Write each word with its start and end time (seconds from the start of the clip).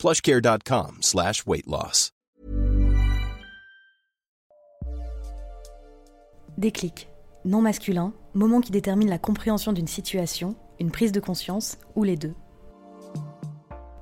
plushcare.com 0.00 0.96
slash 1.02 1.44
weight 1.46 1.66
loss. 1.66 2.10
Déclic. 6.56 7.08
Non 7.44 7.60
masculin, 7.60 8.14
moment 8.34 8.60
qui 8.60 8.70
détermine 8.70 9.10
la 9.10 9.18
compréhension 9.18 9.72
d'une 9.72 9.86
situation, 9.86 10.56
une 10.78 10.90
prise 10.90 11.12
de 11.12 11.20
conscience 11.20 11.76
ou 11.96 12.04
les 12.04 12.16
deux. 12.16 12.34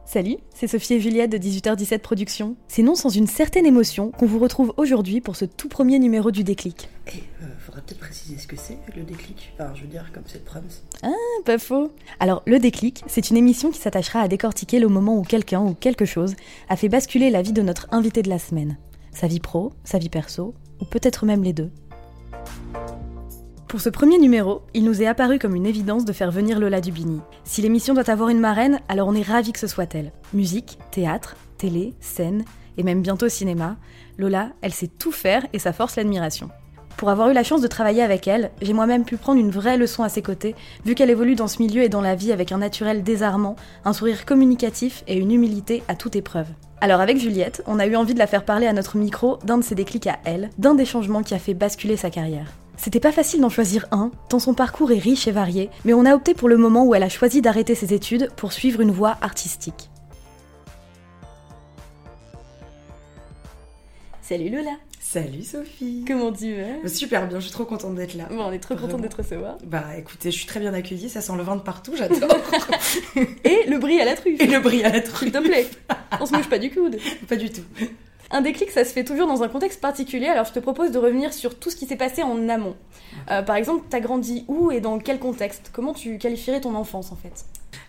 Salut, 0.05 0.39
c'est 0.55 0.69
Sophie 0.69 0.95
et 0.95 1.01
Juliette 1.01 1.31
de 1.31 1.39
18h17 1.39 1.99
Productions. 1.99 2.57
C'est 2.69 2.83
non 2.83 2.95
sans 2.95 3.11
une 3.11 3.27
certaine 3.27 3.67
émotion 3.67 4.11
qu'on 4.13 4.27
vous 4.27 4.39
retrouve 4.39 4.73
aujourd'hui 4.77 5.21
pour 5.21 5.37
ce 5.37 5.45
tout 5.45 5.69
premier 5.69 5.99
numéro 5.99 6.31
du 6.31 6.45
Déclic. 6.45 6.89
Et 7.09 7.25
euh, 7.43 7.47
peut-être 7.81 7.99
préciser 7.99 8.39
ce 8.39 8.47
que 8.47 8.57
c'est 8.57 8.79
le 8.97 9.03
déclic. 9.03 9.53
Enfin, 9.55 9.73
je 9.75 9.83
veux 9.83 9.89
dire, 9.89 10.11
comme 10.13 10.25
cette 10.27 10.47
phrase. 10.47 10.83
Ah, 11.03 11.09
pas 11.45 11.59
faux. 11.59 11.93
Alors, 12.21 12.43
le 12.47 12.59
Déclic, 12.59 13.03
c'est 13.07 13.31
une 13.31 13.37
émission 13.37 13.71
qui 13.71 13.79
s'attachera 13.79 14.21
à 14.21 14.29
décortiquer 14.29 14.79
le 14.79 14.89
moment 14.89 15.17
où 15.17 15.23
quelqu'un 15.23 15.61
ou 15.61 15.75
quelque 15.75 16.05
chose 16.05 16.35
a 16.69 16.77
fait 16.77 16.89
basculer 16.89 17.31
la 17.31 17.43
vie 17.43 17.53
de 17.53 17.63
notre 17.63 17.87
invité 17.91 18.23
de 18.23 18.29
la 18.29 18.39
semaine. 18.39 18.79
Sa 19.13 19.27
vie 19.27 19.41
pro, 19.41 19.73
sa 19.85 19.99
vie 19.99 20.09
perso, 20.09 20.55
ou 20.81 20.85
peut-être 20.85 21.27
même 21.27 21.43
les 21.43 21.53
deux. 21.53 21.71
Pour 23.69 23.81
ce 23.81 23.91
premier 23.91 24.19
numéro, 24.19 24.63
il 24.73 24.85
nous 24.85 25.03
est 25.03 25.07
apparu 25.07 25.39
comme 25.39 25.55
une 25.55 25.67
évidence 25.67 26.07
de 26.07 26.13
faire 26.13 26.31
venir 26.31 26.59
Lola 26.59 26.81
Dubini. 26.81 27.21
Si 27.45 27.61
l'émission 27.61 27.93
doit 27.93 28.11
avoir 28.11 28.31
une 28.31 28.41
marraine, 28.41 28.81
alors 28.89 29.09
on 29.09 29.15
est 29.15 29.23
ravis 29.23 29.53
que 29.53 29.59
ce 29.59 29.67
soit 29.67 29.95
elle. 29.95 30.13
Musique, 30.33 30.79
théâtre, 30.91 31.37
télé, 31.59 31.95
scène, 32.01 32.45
et 32.79 32.83
même 32.83 33.03
bientôt 33.03 33.29
cinéma, 33.29 33.77
Lola, 34.17 34.53
elle 34.63 34.73
sait 34.73 34.89
tout 34.89 35.13
faire 35.13 35.47
et 35.53 35.59
ça 35.59 35.73
force 35.73 35.97
l'admiration. 35.97 36.49
Pour 36.99 37.11
avoir 37.11 37.31
eu 37.31 37.33
la 37.33 37.45
chance 37.45 37.61
de 37.61 37.69
travailler 37.69 38.03
avec 38.03 38.27
elle, 38.27 38.51
j'ai 38.61 38.73
moi-même 38.73 39.05
pu 39.05 39.17
prendre 39.17 39.39
une 39.39 39.53
vraie 39.53 39.77
leçon 39.77 40.03
à 40.03 40.09
ses 40.09 40.21
côtés, 40.21 40.57
vu 40.85 40.97
qu'elle 40.97 41.11
évolue 41.11 41.37
dans 41.37 41.47
ce 41.47 41.63
milieu 41.63 41.85
et 41.85 41.89
dans 41.89 42.01
la 42.01 42.17
vie 42.17 42.33
avec 42.33 42.51
un 42.51 42.59
naturel 42.59 43.05
désarmant, 43.05 43.55
un 43.85 43.93
sourire 43.93 44.27
communicatif 44.27 45.05
et 45.07 45.17
une 45.17 45.31
humilité 45.31 45.85
à 45.87 45.95
toute 45.95 46.17
épreuve. 46.17 46.49
Alors 46.81 47.01
avec 47.01 47.17
Juliette, 47.19 47.63
on 47.69 47.79
a 47.79 47.87
eu 47.87 47.95
envie 47.95 48.15
de 48.15 48.19
la 48.19 48.27
faire 48.27 48.45
parler 48.45 48.67
à 48.67 48.73
notre 48.73 48.97
micro 48.97 49.39
d'un 49.45 49.59
de 49.59 49.63
ses 49.63 49.77
déclics 49.77 50.09
à 50.09 50.19
elle, 50.25 50.51
d'un 50.59 50.75
des 50.75 50.85
changements 50.85 51.23
qui 51.23 51.35
a 51.35 51.39
fait 51.39 51.55
basculer 51.55 51.97
sa 51.97 52.11
carrière. 52.11 52.51
C'était 52.77 52.99
pas 52.99 53.13
facile 53.13 53.43
d'en 53.43 53.49
choisir 53.49 53.87
un, 53.93 54.11
tant 54.29 54.41
son 54.41 54.55
parcours 54.55 54.91
est 54.91 54.99
riche 54.99 55.29
et 55.29 55.33
varié, 55.33 55.71
mais 55.85 55.95
on 55.95 56.05
a 56.05 56.17
opté 56.17 56.35
pour 56.35 56.49
le 56.49 56.57
moment 56.57 56.85
où 56.85 56.97
elle 56.97 57.05
a 57.05 57.09
choisi 57.09 57.41
d'arrêter 57.41 57.77
ses 57.77 57.95
études 57.95 58.29
pour 58.35 58.53
suivre 58.53 58.81
une 58.81 58.91
voie 58.91 59.19
artistique. 59.23 59.89
Salut 64.21 64.51
Lola 64.51 64.73
Salut 65.11 65.43
Sophie 65.43 66.05
Comment 66.07 66.31
tu 66.31 66.55
vas? 66.55 66.87
Super 66.87 67.27
bien, 67.27 67.39
je 67.39 67.45
suis 67.45 67.53
trop 67.53 67.65
contente 67.65 67.95
d'être 67.95 68.13
là. 68.13 68.27
Bon, 68.29 68.43
on 68.43 68.53
est 68.53 68.59
trop 68.59 68.77
contente 68.77 69.01
de 69.01 69.09
te 69.09 69.17
recevoir. 69.17 69.57
Bah 69.65 69.97
écoutez, 69.97 70.31
je 70.31 70.37
suis 70.37 70.45
très 70.45 70.61
bien 70.61 70.75
accueillie, 70.75 71.09
ça 71.09 71.23
sent 71.23 71.33
le 71.35 71.43
vin 71.43 71.57
de 71.57 71.63
partout, 71.63 71.95
j'adore. 71.97 72.29
Et 73.45 73.65
le 73.71 73.79
bris 73.79 73.99
à 74.03 74.05
la 74.05 74.17
truffe 74.17 74.39
Et 74.39 74.47
le 74.47 74.61
bris 74.61 74.85
à 74.85 74.91
la 74.91 75.01
truffe. 75.01 75.21
S'il 75.21 75.33
te 75.33 75.39
plaît 75.39 75.67
On 76.21 76.27
se 76.27 76.35
mouche 76.35 76.51
pas 76.51 76.59
du 76.59 76.71
coude 76.71 76.99
Pas 77.27 77.37
du 77.37 77.49
tout. 77.49 77.63
Un 78.31 78.43
déclic, 78.43 78.71
ça 78.71 78.85
se 78.85 78.93
fait 78.93 79.03
toujours 79.03 79.27
dans 79.27 79.43
un 79.43 79.49
contexte 79.49 79.81
particulier, 79.81 80.27
alors 80.27 80.45
je 80.45 80.53
te 80.53 80.59
propose 80.59 80.91
de 80.91 80.99
revenir 80.99 81.33
sur 81.33 81.59
tout 81.59 81.71
ce 81.71 81.77
qui 81.77 81.87
s'est 81.87 81.97
passé 81.97 82.23
en 82.23 82.47
amont. 82.51 82.77
Euh, 83.31 83.41
par 83.41 83.57
exemple, 83.57 83.87
t'as 83.89 84.01
grandi 84.01 84.45
où 84.47 84.71
et 84.71 84.83
dans 84.83 84.99
quel 84.99 85.19
contexte? 85.19 85.71
Comment 85.73 85.95
tu 85.95 86.19
qualifierais 86.19 86.61
ton 86.61 86.75
enfance 86.75 87.13
en 87.13 87.17
fait? 87.17 87.47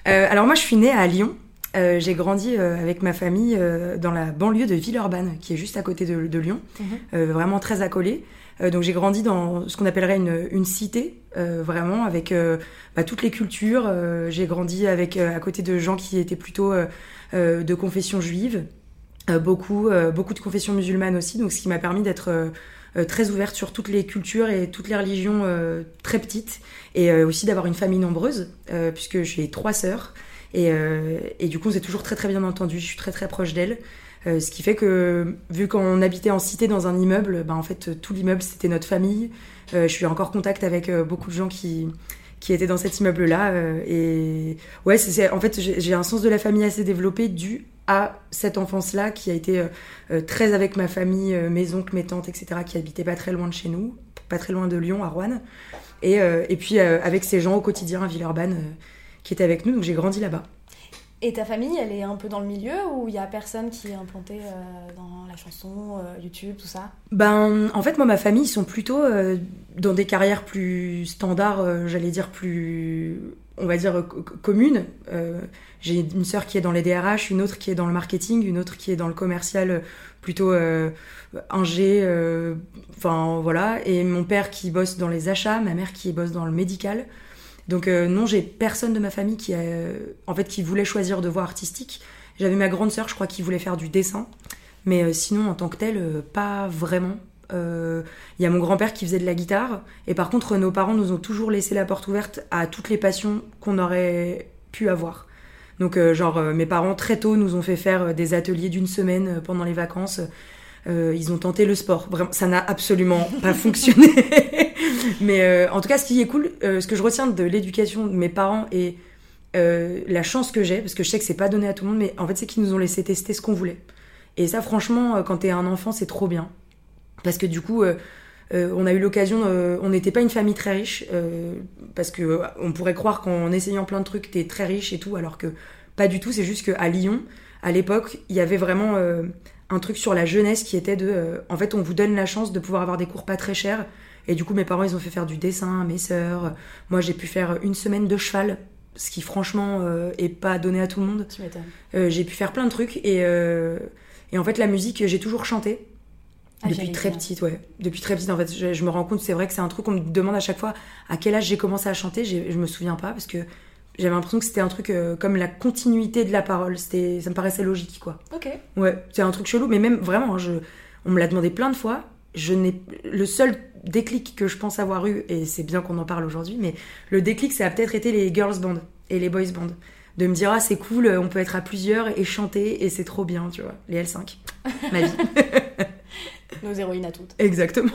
Euh, 0.08 0.26
alors 0.32 0.46
moi 0.46 0.56
je 0.56 0.62
suis 0.62 0.78
née 0.78 0.92
à 0.92 1.06
Lyon. 1.06 1.36
Euh, 1.76 2.00
j'ai 2.00 2.16
grandi 2.16 2.56
euh, 2.58 2.80
avec 2.80 3.04
ma 3.04 3.14
famille 3.14 3.56
euh, 3.56 3.98
dans 3.98 4.12
la 4.12 4.26
banlieue 4.26 4.66
de 4.66 4.74
Villeurbanne, 4.74 5.38
qui 5.40 5.54
est 5.54 5.58
juste 5.58 5.78
à 5.78 5.84
côté 5.84 6.06
de, 6.06 6.26
de 6.26 6.40
Lyon, 6.40 6.62
euh, 7.14 7.32
vraiment 7.32 7.60
très 7.60 7.84
accolée. 7.84 8.26
Euh, 8.62 8.72
donc 8.72 8.82
j'ai 8.82 8.92
grandi 8.92 9.22
dans 9.22 9.70
ce 9.70 9.78
qu'on 9.78 9.86
appellerait 9.86 10.18
une, 10.18 10.48
une 10.52 10.66
cité, 10.66 11.22
euh, 11.38 11.62
vraiment 11.64 12.06
avec 12.06 12.32
euh, 12.32 12.58
bah, 12.96 13.04
toutes 13.04 13.22
les 13.22 13.30
cultures. 13.30 13.84
Euh, 13.86 14.32
j'ai 14.32 14.48
grandi 14.48 14.88
avec 14.88 15.16
euh, 15.16 15.36
à 15.36 15.40
côté 15.40 15.62
de 15.62 15.78
gens 15.78 15.96
qui 15.96 16.18
étaient 16.18 16.36
plutôt 16.36 16.74
euh, 16.74 16.88
euh, 17.36 17.62
de 17.62 17.76
confession 17.76 18.20
juive, 18.20 18.64
euh, 19.30 19.38
beaucoup 19.38 19.90
euh, 19.90 20.10
beaucoup 20.10 20.34
de 20.34 20.40
confession 20.40 20.74
musulmane 20.74 21.16
aussi. 21.16 21.38
Donc 21.38 21.52
ce 21.52 21.62
qui 21.62 21.70
m'a 21.70 21.80
permis 21.80 22.02
d'être 22.02 22.52
très 23.08 23.30
ouverte 23.30 23.56
sur 23.56 23.72
toutes 23.72 23.90
les 23.90 24.08
cultures 24.08 24.50
et 24.50 24.72
toutes 24.72 24.90
les 24.90 24.98
religions 24.98 25.42
euh, 25.44 25.84
très 26.02 26.18
petites, 26.18 26.62
et 26.96 27.12
euh, 27.12 27.28
aussi 27.28 27.46
d'avoir 27.46 27.68
une 27.68 27.76
famille 27.76 28.00
nombreuse, 28.00 28.50
euh, 28.72 28.92
puisque 28.92 29.22
j'ai 29.22 29.52
trois 29.52 29.74
sœurs. 29.74 30.16
Et, 30.54 30.72
euh, 30.72 31.20
et 31.40 31.48
du 31.48 31.60
coup, 31.60 31.70
on 31.70 31.72
s'est 31.72 31.80
toujours 31.82 32.04
très 32.04 32.16
très 32.16 32.28
bien 32.28 32.44
entendu. 32.44 32.80
Je 32.80 32.86
suis 32.86 32.98
très 32.98 33.12
très 33.12 33.28
proche 33.28 33.54
d'elle. 33.54 33.78
Euh, 34.28 34.40
ce 34.40 34.52
qui 34.52 34.64
fait 34.64 34.76
que, 34.76 35.36
vu 35.50 35.68
qu'on 35.68 36.02
habitait 36.02 36.32
en 36.32 36.40
cité 36.40 36.68
dans 36.68 36.88
un 36.88 36.98
immeuble, 37.00 37.44
ben, 37.44 37.56
en 37.56 37.64
fait, 37.64 38.02
tout 38.02 38.14
l'immeuble 38.14 38.42
c'était 38.42 38.68
notre 38.68 38.88
famille. 38.88 39.32
Euh, 39.74 39.88
je 39.88 39.94
suis 39.94 40.06
encore 40.06 40.30
en 40.30 40.32
contact 40.32 40.64
avec 40.64 40.90
euh, 40.90 41.04
beaucoup 41.06 41.30
de 41.30 41.36
gens 41.36 41.48
qui, 41.48 41.88
qui 42.40 42.52
étaient 42.54 42.68
dans 42.68 42.78
cet 42.78 43.00
immeuble-là. 43.00 43.52
euh, 43.52 43.82
et 43.88 44.58
ouais, 44.86 44.98
c'est- 44.98 45.30
en 45.30 45.40
fait, 45.40 45.60
j'ai 45.62 45.94
un 45.94 46.04
sens 46.04 46.22
de 46.22 46.30
la 46.30 46.38
famille 46.40 46.64
assez 46.66 46.84
développé 46.84 47.30
dû 47.30 47.66
à 47.88 48.20
cette 48.32 48.58
enfance-là 48.58 49.10
qui 49.12 49.32
a 49.32 49.34
été 49.34 49.64
euh, 50.12 50.22
très 50.22 50.54
avec 50.54 50.76
ma 50.76 50.88
famille, 50.88 51.36
mes 51.50 51.74
oncles, 51.74 51.96
mes 51.96 52.06
tantes, 52.06 52.28
etc., 52.30 52.62
qui 52.66 52.78
habitaient 52.78 53.04
pas 53.06 53.16
très 53.16 53.32
loin 53.32 53.48
de 53.48 53.54
chez 53.54 53.70
nous, 53.70 53.96
pas 54.28 54.38
très 54.38 54.54
loin 54.54 54.68
de 54.68 54.78
Lyon, 54.78 55.04
à 55.04 55.08
Rouen. 55.08 55.42
Et, 56.02 56.22
euh, 56.22 56.46
et 56.50 56.56
puis 56.58 56.80
euh, 56.80 57.00
avec 57.04 57.24
ces 57.24 57.42
gens 57.42 57.56
au 57.56 57.62
quotidien 57.62 58.04
à 58.04 58.08
Villeurbanne 58.08 58.54
euh, 58.54 58.72
qui 59.30 59.34
étaient 59.36 59.44
avec 59.44 59.64
nous, 59.68 59.74
donc 59.74 59.84
j'ai 59.84 59.94
grandi 59.94 60.20
là-bas. 60.20 60.42
Et 61.22 61.34
ta 61.34 61.46
famille, 61.46 61.78
elle 61.80 61.92
est 61.92 62.02
un 62.02 62.16
peu 62.16 62.30
dans 62.30 62.40
le 62.40 62.48
milieu 62.48 62.74
ou 62.94 63.08
il 63.10 63.14
y 63.14 63.18
a 63.20 63.28
personne 63.28 63.70
qui 63.70 63.90
est 63.90 63.94
implanté 63.94 64.36
euh, 64.40 64.94
dans 64.96 65.28
la 65.30 65.36
chanson, 65.38 65.98
euh, 66.00 66.16
YouTube, 66.20 66.56
tout 66.58 66.66
ça? 66.66 66.92
Ben, 67.12 67.70
en 67.76 67.82
fait, 67.84 67.98
moi, 67.98 68.08
ma 68.08 68.18
famille, 68.18 68.44
ils 68.44 68.48
sont 68.48 68.64
plutôt 68.64 69.04
euh, 69.04 69.38
dans 69.78 69.94
des 69.94 70.06
carrières 70.06 70.46
plus 70.46 71.06
standards, 71.06 71.88
j'allais 71.88 72.10
dire 72.10 72.30
plus, 72.30 73.20
on 73.58 73.68
va 73.68 73.78
dire, 73.78 74.04
co- 74.10 74.24
co- 74.24 74.36
communes. 74.42 74.86
J'ai 75.82 76.00
une 76.00 76.26
sœur 76.26 76.46
qui 76.48 76.58
est 76.58 76.62
dans 76.62 76.72
les 76.72 76.82
DRH, 76.82 77.30
une 77.30 77.42
autre 77.42 77.58
qui 77.60 77.70
est 77.70 77.76
dans 77.76 77.86
le 77.86 77.94
marketing, 77.94 78.44
une 78.46 78.58
autre 78.58 78.78
qui 78.78 78.92
est 78.92 78.96
dans 78.96 79.08
le 79.10 79.14
commercial, 79.14 79.84
plutôt 80.22 80.52
ingé, 81.50 82.02
enfin 82.98 83.40
voilà. 83.42 83.86
Et 83.86 84.04
mon 84.04 84.24
père 84.24 84.50
qui 84.50 84.72
bosse 84.72 84.98
dans 84.98 85.08
les 85.10 85.30
achats, 85.30 85.60
ma 85.60 85.74
mère 85.74 85.94
qui 85.94 86.12
bosse 86.14 86.32
dans 86.32 86.46
le 86.46 86.52
médical. 86.52 87.06
Donc 87.70 87.88
euh, 87.88 88.08
non, 88.08 88.26
j'ai 88.26 88.42
personne 88.42 88.94
de 88.94 89.00
ma 89.00 89.12
famille 89.12 89.38
qui, 89.38 89.54
a, 89.54 89.60
en 90.28 90.36
fait, 90.36 90.46
qui 90.46 90.64
voulait 90.64 90.84
choisir 90.84 91.22
de 91.22 91.30
voie 91.30 91.44
artistique. 91.44 92.02
J'avais 92.40 92.56
ma 92.56 92.68
grande 92.68 92.92
sœur, 92.92 93.08
je 93.08 93.14
crois, 93.14 93.28
qui 93.28 93.42
voulait 93.42 93.60
faire 93.60 93.78
du 93.78 93.90
dessin. 93.90 94.28
Mais 94.86 95.04
euh, 95.04 95.14
sinon, 95.14 95.50
en 95.50 95.54
tant 95.54 95.70
que 95.70 95.78
tel, 95.78 95.96
euh, 95.98 96.22
pas 96.22 96.68
vraiment. 96.68 97.18
Euh, 97.54 98.02
Il 98.40 98.44
y 98.44 98.46
a 98.46 98.50
mon 98.50 98.60
grand-père 98.60 98.94
qui 98.94 99.06
faisait 99.06 99.20
de 99.20 99.26
la 99.26 99.36
guitare. 99.36 99.82
Et 100.08 100.16
par 100.16 100.30
contre, 100.30 100.58
nos 100.58 100.72
parents 100.72 100.96
nous 100.96 101.12
ont 101.12 101.18
toujours 101.18 101.52
laissé 101.52 101.76
la 101.76 101.86
porte 101.86 102.08
ouverte 102.08 102.42
à 102.52 102.66
toutes 102.68 102.90
les 102.90 102.98
passions 102.98 103.44
qu'on 103.60 103.78
aurait 103.78 104.50
pu 104.72 104.90
avoir. 104.90 105.28
Donc, 105.80 105.96
euh, 105.96 106.14
genre, 106.14 106.38
euh, 106.38 106.54
mes 106.54 106.66
parents, 106.66 106.96
très 106.96 107.20
tôt, 107.20 107.38
nous 107.38 107.56
ont 107.56 107.62
fait 107.62 107.78
faire 107.78 108.02
euh, 108.02 108.14
des 108.14 108.34
ateliers 108.34 108.70
d'une 108.70 108.88
semaine 108.88 109.28
euh, 109.28 109.42
pendant 109.42 109.64
les 109.64 109.74
vacances. 109.74 110.22
Euh, 110.88 111.14
ils 111.16 111.32
ont 111.32 111.38
tenté 111.38 111.66
le 111.66 111.76
sport. 111.76 112.08
Vraiment, 112.10 112.32
ça 112.32 112.48
n'a 112.48 112.60
absolument 112.60 113.30
pas 113.42 113.54
fonctionné. 113.54 114.10
Mais 115.22 115.42
euh, 115.42 115.72
en 115.72 115.82
tout 115.82 115.90
cas, 115.90 115.98
ce 115.98 116.06
qui 116.06 116.22
est 116.22 116.28
cool, 116.28 116.52
euh, 116.64 116.82
ce 116.82 116.88
que 116.88 116.96
je 116.96 117.04
retiens 117.04 117.28
de 117.28 117.44
l'éducation 117.44 118.08
de 118.08 118.14
mes 118.14 118.30
parents 118.30 118.66
et 118.72 118.98
la 119.56 120.22
chance 120.22 120.52
que 120.52 120.64
j'ai, 120.64 120.78
parce 120.78 120.94
que 120.94 121.04
je 121.04 121.10
sais 121.10 121.18
que 121.18 121.26
c'est 121.26 121.34
pas 121.34 121.50
donné 121.50 121.68
à 121.68 121.74
tout 121.74 121.84
le 121.84 121.92
monde, 121.92 122.00
mais 122.00 122.14
en 122.20 122.28
fait, 122.28 122.38
c'est 122.38 122.46
qu'ils 122.46 122.62
nous 122.62 122.74
ont 122.74 122.78
laissé 122.78 123.04
tester 123.04 123.34
ce 123.34 123.42
qu'on 123.42 123.54
voulait. 123.54 123.78
Et 124.38 124.48
ça, 124.48 124.62
franchement, 124.62 125.24
quand 125.24 125.38
t'es 125.38 125.50
un 125.50 125.66
enfant, 125.66 125.92
c'est 125.92 126.06
trop 126.06 126.28
bien. 126.28 126.50
Parce 127.24 127.40
que 127.40 127.48
du 127.48 127.60
coup, 127.60 127.84
on 128.54 128.86
a 128.86 128.94
eu 128.94 129.00
l'occasion, 129.00 129.42
on 129.42 129.90
n'était 129.90 130.12
pas 130.12 130.22
une 130.22 130.30
famille 130.30 130.54
très 130.54 130.74
riche, 130.74 131.04
parce 131.96 132.12
que 132.12 132.42
on 132.62 132.74
pourrait 132.74 132.94
croire 132.94 133.22
qu'en 133.22 133.52
essayant 133.52 133.86
plein 133.86 134.00
de 134.00 134.06
trucs, 134.06 134.30
t'es 134.30 134.46
très 134.46 134.68
riche 134.68 134.94
et 134.94 135.00
tout, 135.00 135.16
alors 135.16 135.40
que 135.40 135.48
pas 135.96 136.08
du 136.08 136.20
tout. 136.20 136.32
C'est 136.32 136.44
juste 136.44 136.72
qu'à 136.72 136.88
Lyon, 136.88 137.24
à 137.64 137.72
l'époque, 137.72 138.20
il 138.30 138.36
y 138.36 138.42
avait 138.42 138.58
vraiment 138.58 138.98
un 139.70 139.80
truc 139.80 139.98
sur 139.98 140.14
la 140.14 140.26
jeunesse 140.26 140.64
qui 140.64 140.78
était 140.78 140.96
de, 140.96 141.08
euh, 141.10 141.38
en 141.50 141.58
fait, 141.58 141.74
on 141.74 141.82
vous 141.82 141.94
donne 141.94 142.16
la 142.16 142.26
chance 142.26 142.52
de 142.52 142.60
pouvoir 142.60 142.82
avoir 142.82 142.98
des 142.98 143.06
cours 143.06 143.26
pas 143.26 143.38
très 143.38 143.54
chers. 143.54 143.86
Et 144.28 144.36
du 144.36 144.44
coup, 144.44 144.54
mes 144.54 144.66
parents, 144.66 144.84
ils 144.84 144.96
ont 144.96 145.00
fait 145.00 145.10
faire 145.10 145.26
du 145.26 145.38
dessin, 145.38 145.84
mes 145.86 145.98
sœurs. 145.98 146.56
Moi, 146.90 147.02
j'ai 147.02 147.14
pu 147.14 147.28
faire 147.28 147.60
une 147.64 147.74
semaine 147.74 148.08
de 148.08 148.18
cheval, 148.18 148.58
ce 148.96 149.12
qui 149.12 149.22
franchement 149.22 149.80
euh, 149.82 150.12
est 150.18 150.30
pas 150.30 150.60
donné 150.60 150.82
à 150.82 150.88
tout 150.88 151.00
le 151.00 151.06
monde. 151.06 151.28
Euh, 151.96 152.10
j'ai 152.10 152.24
pu 152.26 152.36
faire 152.36 152.52
plein 152.52 152.66
de 152.66 152.70
trucs 152.70 152.98
et, 152.98 153.24
euh, 153.24 153.80
et 154.32 154.38
en 154.38 154.44
fait 154.44 154.58
la 154.58 154.68
musique 154.68 155.06
j'ai 155.08 155.20
toujours 155.20 155.46
chanté 155.46 155.80
Ah, 156.64 156.70
depuis 156.70 156.92
très 156.92 157.10
petite 157.12 157.42
ouais 157.42 157.62
depuis 157.80 158.02
très 158.02 158.16
petite 158.16 158.30
en 158.30 158.36
fait 158.36 158.54
je, 158.54 158.74
je 158.74 158.84
me 158.84 158.90
rends 158.90 159.06
compte 159.06 159.22
c'est 159.22 159.34
vrai 159.34 159.48
que 159.48 159.54
c'est 159.54 159.62
un 159.62 159.70
truc 159.70 159.86
qu'on 159.86 159.92
me 159.92 160.00
demande 160.02 160.36
à 160.36 160.42
chaque 160.42 160.58
fois 160.58 160.74
à 161.08 161.16
quel 161.16 161.34
âge 161.34 161.46
j'ai 161.46 161.56
commencé 161.58 161.88
à 161.88 161.94
chanter? 161.94 162.26
Je 162.26 162.58
me 162.58 162.68
souviens 162.68 162.96
pas 162.96 163.12
parce 163.12 163.28
que 163.28 163.38
j'avais 164.00 164.16
l'impression 164.16 164.40
que 164.40 164.46
c'était 164.46 164.62
un 164.62 164.68
truc 164.70 164.90
euh, 164.90 165.16
comme 165.16 165.36
la 165.36 165.48
continuité 165.48 166.24
de 166.26 166.32
la 166.32 166.42
parole. 166.42 166.78
C'était, 166.78 167.22
ça 167.22 167.30
me 167.30 167.36
paraissait 167.36 167.64
logique, 167.64 168.00
quoi. 168.00 168.20
Ok. 168.34 168.48
Ouais, 168.78 169.04
c'est 169.12 169.22
un 169.22 169.32
truc 169.32 169.46
chelou, 169.48 169.68
mais 169.68 169.80
même 169.80 169.98
vraiment, 169.98 170.38
je, 170.38 170.54
on 171.06 171.12
me 171.12 171.20
l'a 171.20 171.28
demandé 171.28 171.50
plein 171.50 171.70
de 171.70 171.76
fois. 171.76 172.04
Je 172.34 172.54
n'ai, 172.54 172.82
le 173.04 173.26
seul 173.26 173.58
déclic 173.84 174.36
que 174.36 174.48
je 174.48 174.58
pense 174.58 174.80
avoir 174.80 175.06
eu, 175.08 175.24
et 175.30 175.46
c'est 175.46 175.64
bien 175.64 175.82
qu'on 175.82 175.98
en 175.98 176.06
parle 176.06 176.26
aujourd'hui, 176.26 176.58
mais 176.60 176.76
le 177.10 177.22
déclic, 177.22 177.52
ça 177.54 177.66
a 177.66 177.70
peut-être 177.70 177.96
été 177.96 178.12
les 178.12 178.34
girls 178.34 178.60
band 178.60 178.76
et 179.10 179.20
les 179.20 179.30
boys 179.30 179.52
band. 179.54 179.68
De 180.18 180.28
me 180.28 180.34
dire, 180.34 180.52
ah, 180.52 180.60
c'est 180.60 180.76
cool, 180.76 181.08
on 181.08 181.30
peut 181.30 181.40
être 181.40 181.56
à 181.56 181.62
plusieurs 181.62 182.18
et 182.20 182.24
chanter, 182.26 182.84
et 182.84 182.90
c'est 182.90 183.06
trop 183.06 183.24
bien, 183.26 183.50
tu 183.52 183.62
vois. 183.62 183.76
Les 183.88 184.04
L5, 184.04 184.38
ma 184.92 185.02
vie. 185.04 185.12
Nos 186.64 186.74
héroïnes 186.74 187.06
à 187.06 187.12
toutes. 187.12 187.36
Exactement. 187.40 187.92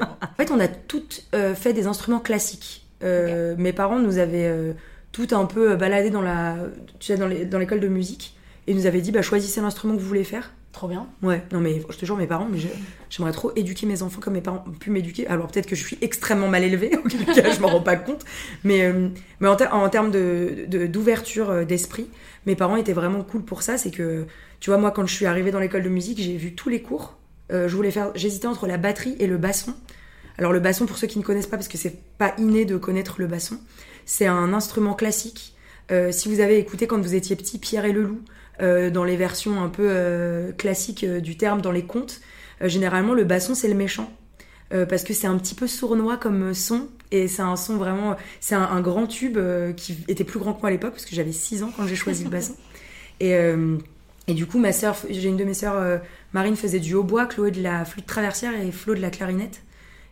en 0.00 0.34
fait, 0.36 0.50
on 0.52 0.60
a 0.60 0.68
toutes 0.68 1.26
euh, 1.34 1.54
fait 1.54 1.72
des 1.72 1.86
instruments 1.86 2.20
classiques. 2.20 2.86
Euh, 3.02 3.54
Mes 3.58 3.72
parents 3.72 3.98
nous 3.98 4.18
avaient 4.18 4.74
euh, 5.18 5.22
toutes 5.22 5.32
un 5.32 5.44
peu 5.46 5.74
baladé 5.76 6.10
dans 6.10 6.22
la, 6.22 6.56
tu 7.00 7.06
sais, 7.06 7.16
dans 7.16 7.26
les- 7.26 7.44
dans 7.44 7.58
l'école 7.58 7.80
de 7.80 7.88
musique 7.88 8.36
et 8.66 8.74
nous 8.74 8.86
avaient 8.86 9.00
dit, 9.00 9.10
bah, 9.12 9.22
choisissez 9.22 9.60
l'instrument 9.60 9.94
que 9.96 10.00
vous 10.00 10.06
voulez 10.06 10.24
faire. 10.24 10.52
Trop 10.72 10.86
bien. 10.86 11.06
Ouais, 11.22 11.42
non 11.52 11.60
mais 11.60 11.82
je 11.90 11.96
te 11.96 12.04
jure, 12.04 12.16
mes 12.16 12.26
parents, 12.26 12.46
mais 12.50 12.58
je- 12.58 12.68
j'aimerais 13.10 13.32
trop 13.32 13.50
éduquer 13.56 13.86
mes 13.86 14.02
enfants 14.02 14.20
comme 14.20 14.34
mes 14.34 14.40
parents 14.42 14.62
ont 14.68 14.70
pu 14.72 14.90
m'éduquer. 14.90 15.26
Alors 15.26 15.48
peut-être 15.48 15.66
que 15.66 15.74
je 15.74 15.82
suis 15.84 15.98
extrêmement 16.02 16.46
mal 16.48 16.62
élevée, 16.62 16.90
auquel 17.04 17.24
cas 17.24 17.50
je 17.50 17.60
m'en 17.60 17.68
rends 17.68 17.80
pas 17.80 17.96
compte. 17.96 18.24
Mais, 18.64 18.82
euh, 18.82 19.08
mais 19.40 19.48
en, 19.48 19.56
ter- 19.56 19.74
en 19.74 19.88
termes 19.88 20.10
de- 20.10 20.66
de- 20.68 20.86
d'ouverture 20.86 21.50
euh, 21.50 21.64
d'esprit, 21.64 22.08
mes 22.46 22.54
parents 22.54 22.76
étaient 22.76 22.92
vraiment 22.92 23.22
cool 23.24 23.42
pour 23.42 23.62
ça. 23.62 23.76
C'est 23.78 23.90
que, 23.90 24.26
tu 24.60 24.70
vois, 24.70 24.78
moi 24.78 24.90
quand 24.92 25.06
je 25.06 25.14
suis 25.14 25.26
arrivée 25.26 25.50
dans 25.50 25.58
l'école 25.60 25.82
de 25.82 25.88
musique, 25.88 26.20
j'ai 26.20 26.36
vu 26.36 26.54
tous 26.54 26.68
les 26.68 26.82
cours. 26.82 27.16
Euh, 27.50 27.66
je 27.66 27.74
voulais 27.74 27.90
faire, 27.90 28.12
j'hésitais 28.14 28.46
entre 28.46 28.66
la 28.66 28.76
batterie 28.76 29.16
et 29.18 29.26
le 29.26 29.38
basson. 29.38 29.74
Alors 30.36 30.52
le 30.52 30.60
basson, 30.60 30.84
pour 30.86 30.98
ceux 30.98 31.06
qui 31.08 31.18
ne 31.18 31.24
connaissent 31.24 31.46
pas, 31.48 31.56
parce 31.56 31.66
que 31.68 31.78
c'est 31.78 31.96
pas 32.18 32.34
inné 32.38 32.64
de 32.66 32.76
connaître 32.76 33.16
le 33.18 33.26
basson, 33.26 33.58
c'est 34.08 34.26
un 34.26 34.54
instrument 34.54 34.94
classique. 34.94 35.54
Euh, 35.92 36.12
si 36.12 36.28
vous 36.28 36.40
avez 36.40 36.58
écouté 36.58 36.86
quand 36.86 36.98
vous 36.98 37.14
étiez 37.14 37.36
petit 37.36 37.58
Pierre 37.58 37.84
et 37.84 37.92
le 37.92 38.02
loup, 38.02 38.20
euh, 38.60 38.90
dans 38.90 39.04
les 39.04 39.16
versions 39.16 39.62
un 39.62 39.68
peu 39.68 39.86
euh, 39.86 40.50
classiques 40.52 41.04
du 41.04 41.36
terme, 41.36 41.60
dans 41.60 41.70
les 41.70 41.84
contes, 41.84 42.22
généralement 42.62 43.12
le 43.12 43.24
basson 43.24 43.54
c'est 43.54 43.68
le 43.68 43.74
méchant. 43.74 44.10
Parce 44.70 45.02
que 45.02 45.14
c'est 45.14 45.26
un 45.26 45.38
petit 45.38 45.54
peu 45.54 45.66
sournois 45.66 46.18
comme 46.18 46.52
son 46.52 46.88
et 47.10 47.26
c'est 47.26 47.40
un 47.40 47.56
son 47.56 47.78
vraiment 47.78 48.16
c'est 48.38 48.54
un, 48.54 48.64
un 48.64 48.82
grand 48.82 49.06
tube 49.06 49.38
qui 49.76 49.96
était 50.08 50.24
plus 50.24 50.38
grand 50.38 50.52
que 50.52 50.60
moi 50.60 50.68
à 50.68 50.72
l'époque 50.72 50.90
parce 50.90 51.06
que 51.06 51.14
j'avais 51.14 51.32
6 51.32 51.62
ans 51.62 51.72
quand 51.74 51.86
j'ai 51.86 51.96
choisi 51.96 52.24
le 52.24 52.28
basson 52.28 52.54
et, 53.20 53.32
et 53.32 54.34
du 54.34 54.44
coup 54.44 54.58
ma 54.58 54.72
sœur 54.72 54.94
j'ai 55.08 55.26
une 55.30 55.38
de 55.38 55.44
mes 55.44 55.54
sœurs 55.54 56.02
Marine 56.34 56.54
faisait 56.54 56.80
du 56.80 56.92
hautbois 56.92 57.24
Chloé 57.24 57.50
de 57.50 57.62
la 57.62 57.86
flûte 57.86 58.04
traversière 58.04 58.52
et 58.60 58.70
Flo 58.70 58.94
de 58.94 59.00
la 59.00 59.08
clarinette 59.08 59.62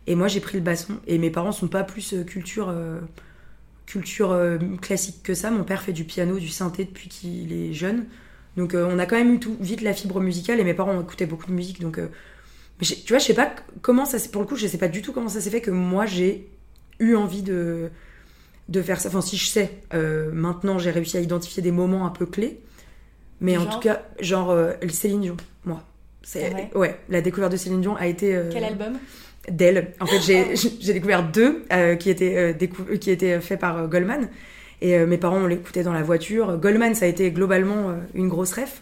et 0.07 0.15
moi 0.15 0.27
j'ai 0.27 0.39
pris 0.39 0.57
le 0.57 0.63
basson 0.63 0.95
et 1.05 1.19
mes 1.19 1.29
parents 1.29 1.51
sont 1.51 1.67
pas 1.67 1.83
plus 1.83 2.15
culture 2.25 2.73
culture 3.87 4.31
euh, 4.31 4.59
classique 4.81 5.23
que 5.23 5.33
ça 5.33 5.49
mon 5.49 5.63
père 5.63 5.81
fait 5.81 5.93
du 5.93 6.03
piano 6.03 6.37
du 6.37 6.49
synthé 6.49 6.83
depuis 6.83 7.09
qu'il 7.09 7.53
est 7.53 7.73
jeune 7.73 8.05
donc 8.57 8.75
euh, 8.75 8.87
on 8.91 8.99
a 8.99 9.05
quand 9.07 9.15
même 9.15 9.33
eu 9.33 9.39
tout 9.39 9.55
vite 9.59 9.81
la 9.81 9.93
fibre 9.93 10.19
musicale 10.19 10.59
et 10.59 10.63
mes 10.63 10.73
parents 10.75 10.91
ont 10.91 11.01
écouté 11.01 11.25
beaucoup 11.25 11.47
de 11.47 11.53
musique 11.53 11.81
donc 11.81 11.97
euh, 11.97 12.09
mais 12.79 12.85
tu 12.85 13.07
vois, 13.07 13.17
je 13.17 13.25
sais 13.25 13.33
pas 13.33 13.55
comment 13.81 14.05
ça 14.05 14.19
s'est. 14.19 14.29
Pour 14.29 14.39
le 14.39 14.47
coup, 14.47 14.55
je 14.55 14.67
sais 14.67 14.77
pas 14.77 14.87
du 14.87 15.01
tout 15.01 15.11
comment 15.11 15.29
ça 15.29 15.41
s'est 15.41 15.49
fait 15.49 15.61
que 15.61 15.71
moi 15.71 16.05
j'ai 16.05 16.47
eu 16.99 17.15
envie 17.15 17.41
de, 17.41 17.89
de 18.69 18.81
faire 18.83 19.01
ça. 19.01 19.09
Enfin, 19.09 19.21
si 19.21 19.35
je 19.35 19.47
sais, 19.47 19.81
maintenant 20.31 20.77
j'ai 20.77 20.91
réussi 20.91 21.17
à 21.17 21.21
identifier 21.21 21.63
des 21.63 21.71
moments 21.71 22.05
un 22.05 22.11
peu 22.11 22.27
clés. 22.27 22.61
Mais 23.41 23.57
en 23.57 23.65
tout 23.65 23.79
cas, 23.79 24.03
genre 24.19 24.55
Céline 24.89 25.21
Dion, 25.21 25.37
moi. 25.65 25.81
C'est, 26.21 26.71
ouais, 26.75 26.99
la 27.09 27.21
découverte 27.21 27.51
de 27.51 27.57
Céline 27.57 27.81
Dion 27.81 27.95
a 27.95 28.05
été. 28.05 28.39
Quel 28.51 28.65
album? 28.65 28.99
D'elle. 29.49 29.93
En 29.99 30.05
fait, 30.05 30.17
Oh. 30.19 30.67
j'ai 30.81 30.93
découvert 30.93 31.23
deux 31.29 31.63
euh, 31.71 31.95
qui 31.95 32.09
étaient 32.09 32.35
euh, 32.37 32.53
décou- 32.53 32.97
qui 32.99 33.11
étaient 33.11 33.39
faits 33.39 33.59
par 33.59 33.77
euh, 33.77 33.87
Goldman. 33.87 34.29
Et 34.81 34.95
euh, 34.97 35.07
mes 35.07 35.17
parents, 35.17 35.37
on 35.37 35.47
l'écoutait 35.47 35.83
dans 35.83 35.93
la 35.93 36.03
voiture. 36.03 36.57
Goldman, 36.57 36.93
ça 36.95 37.05
a 37.05 37.07
été 37.07 37.31
globalement 37.31 37.89
euh, 37.89 37.93
une 38.13 38.27
grosse 38.27 38.53
ref. 38.53 38.81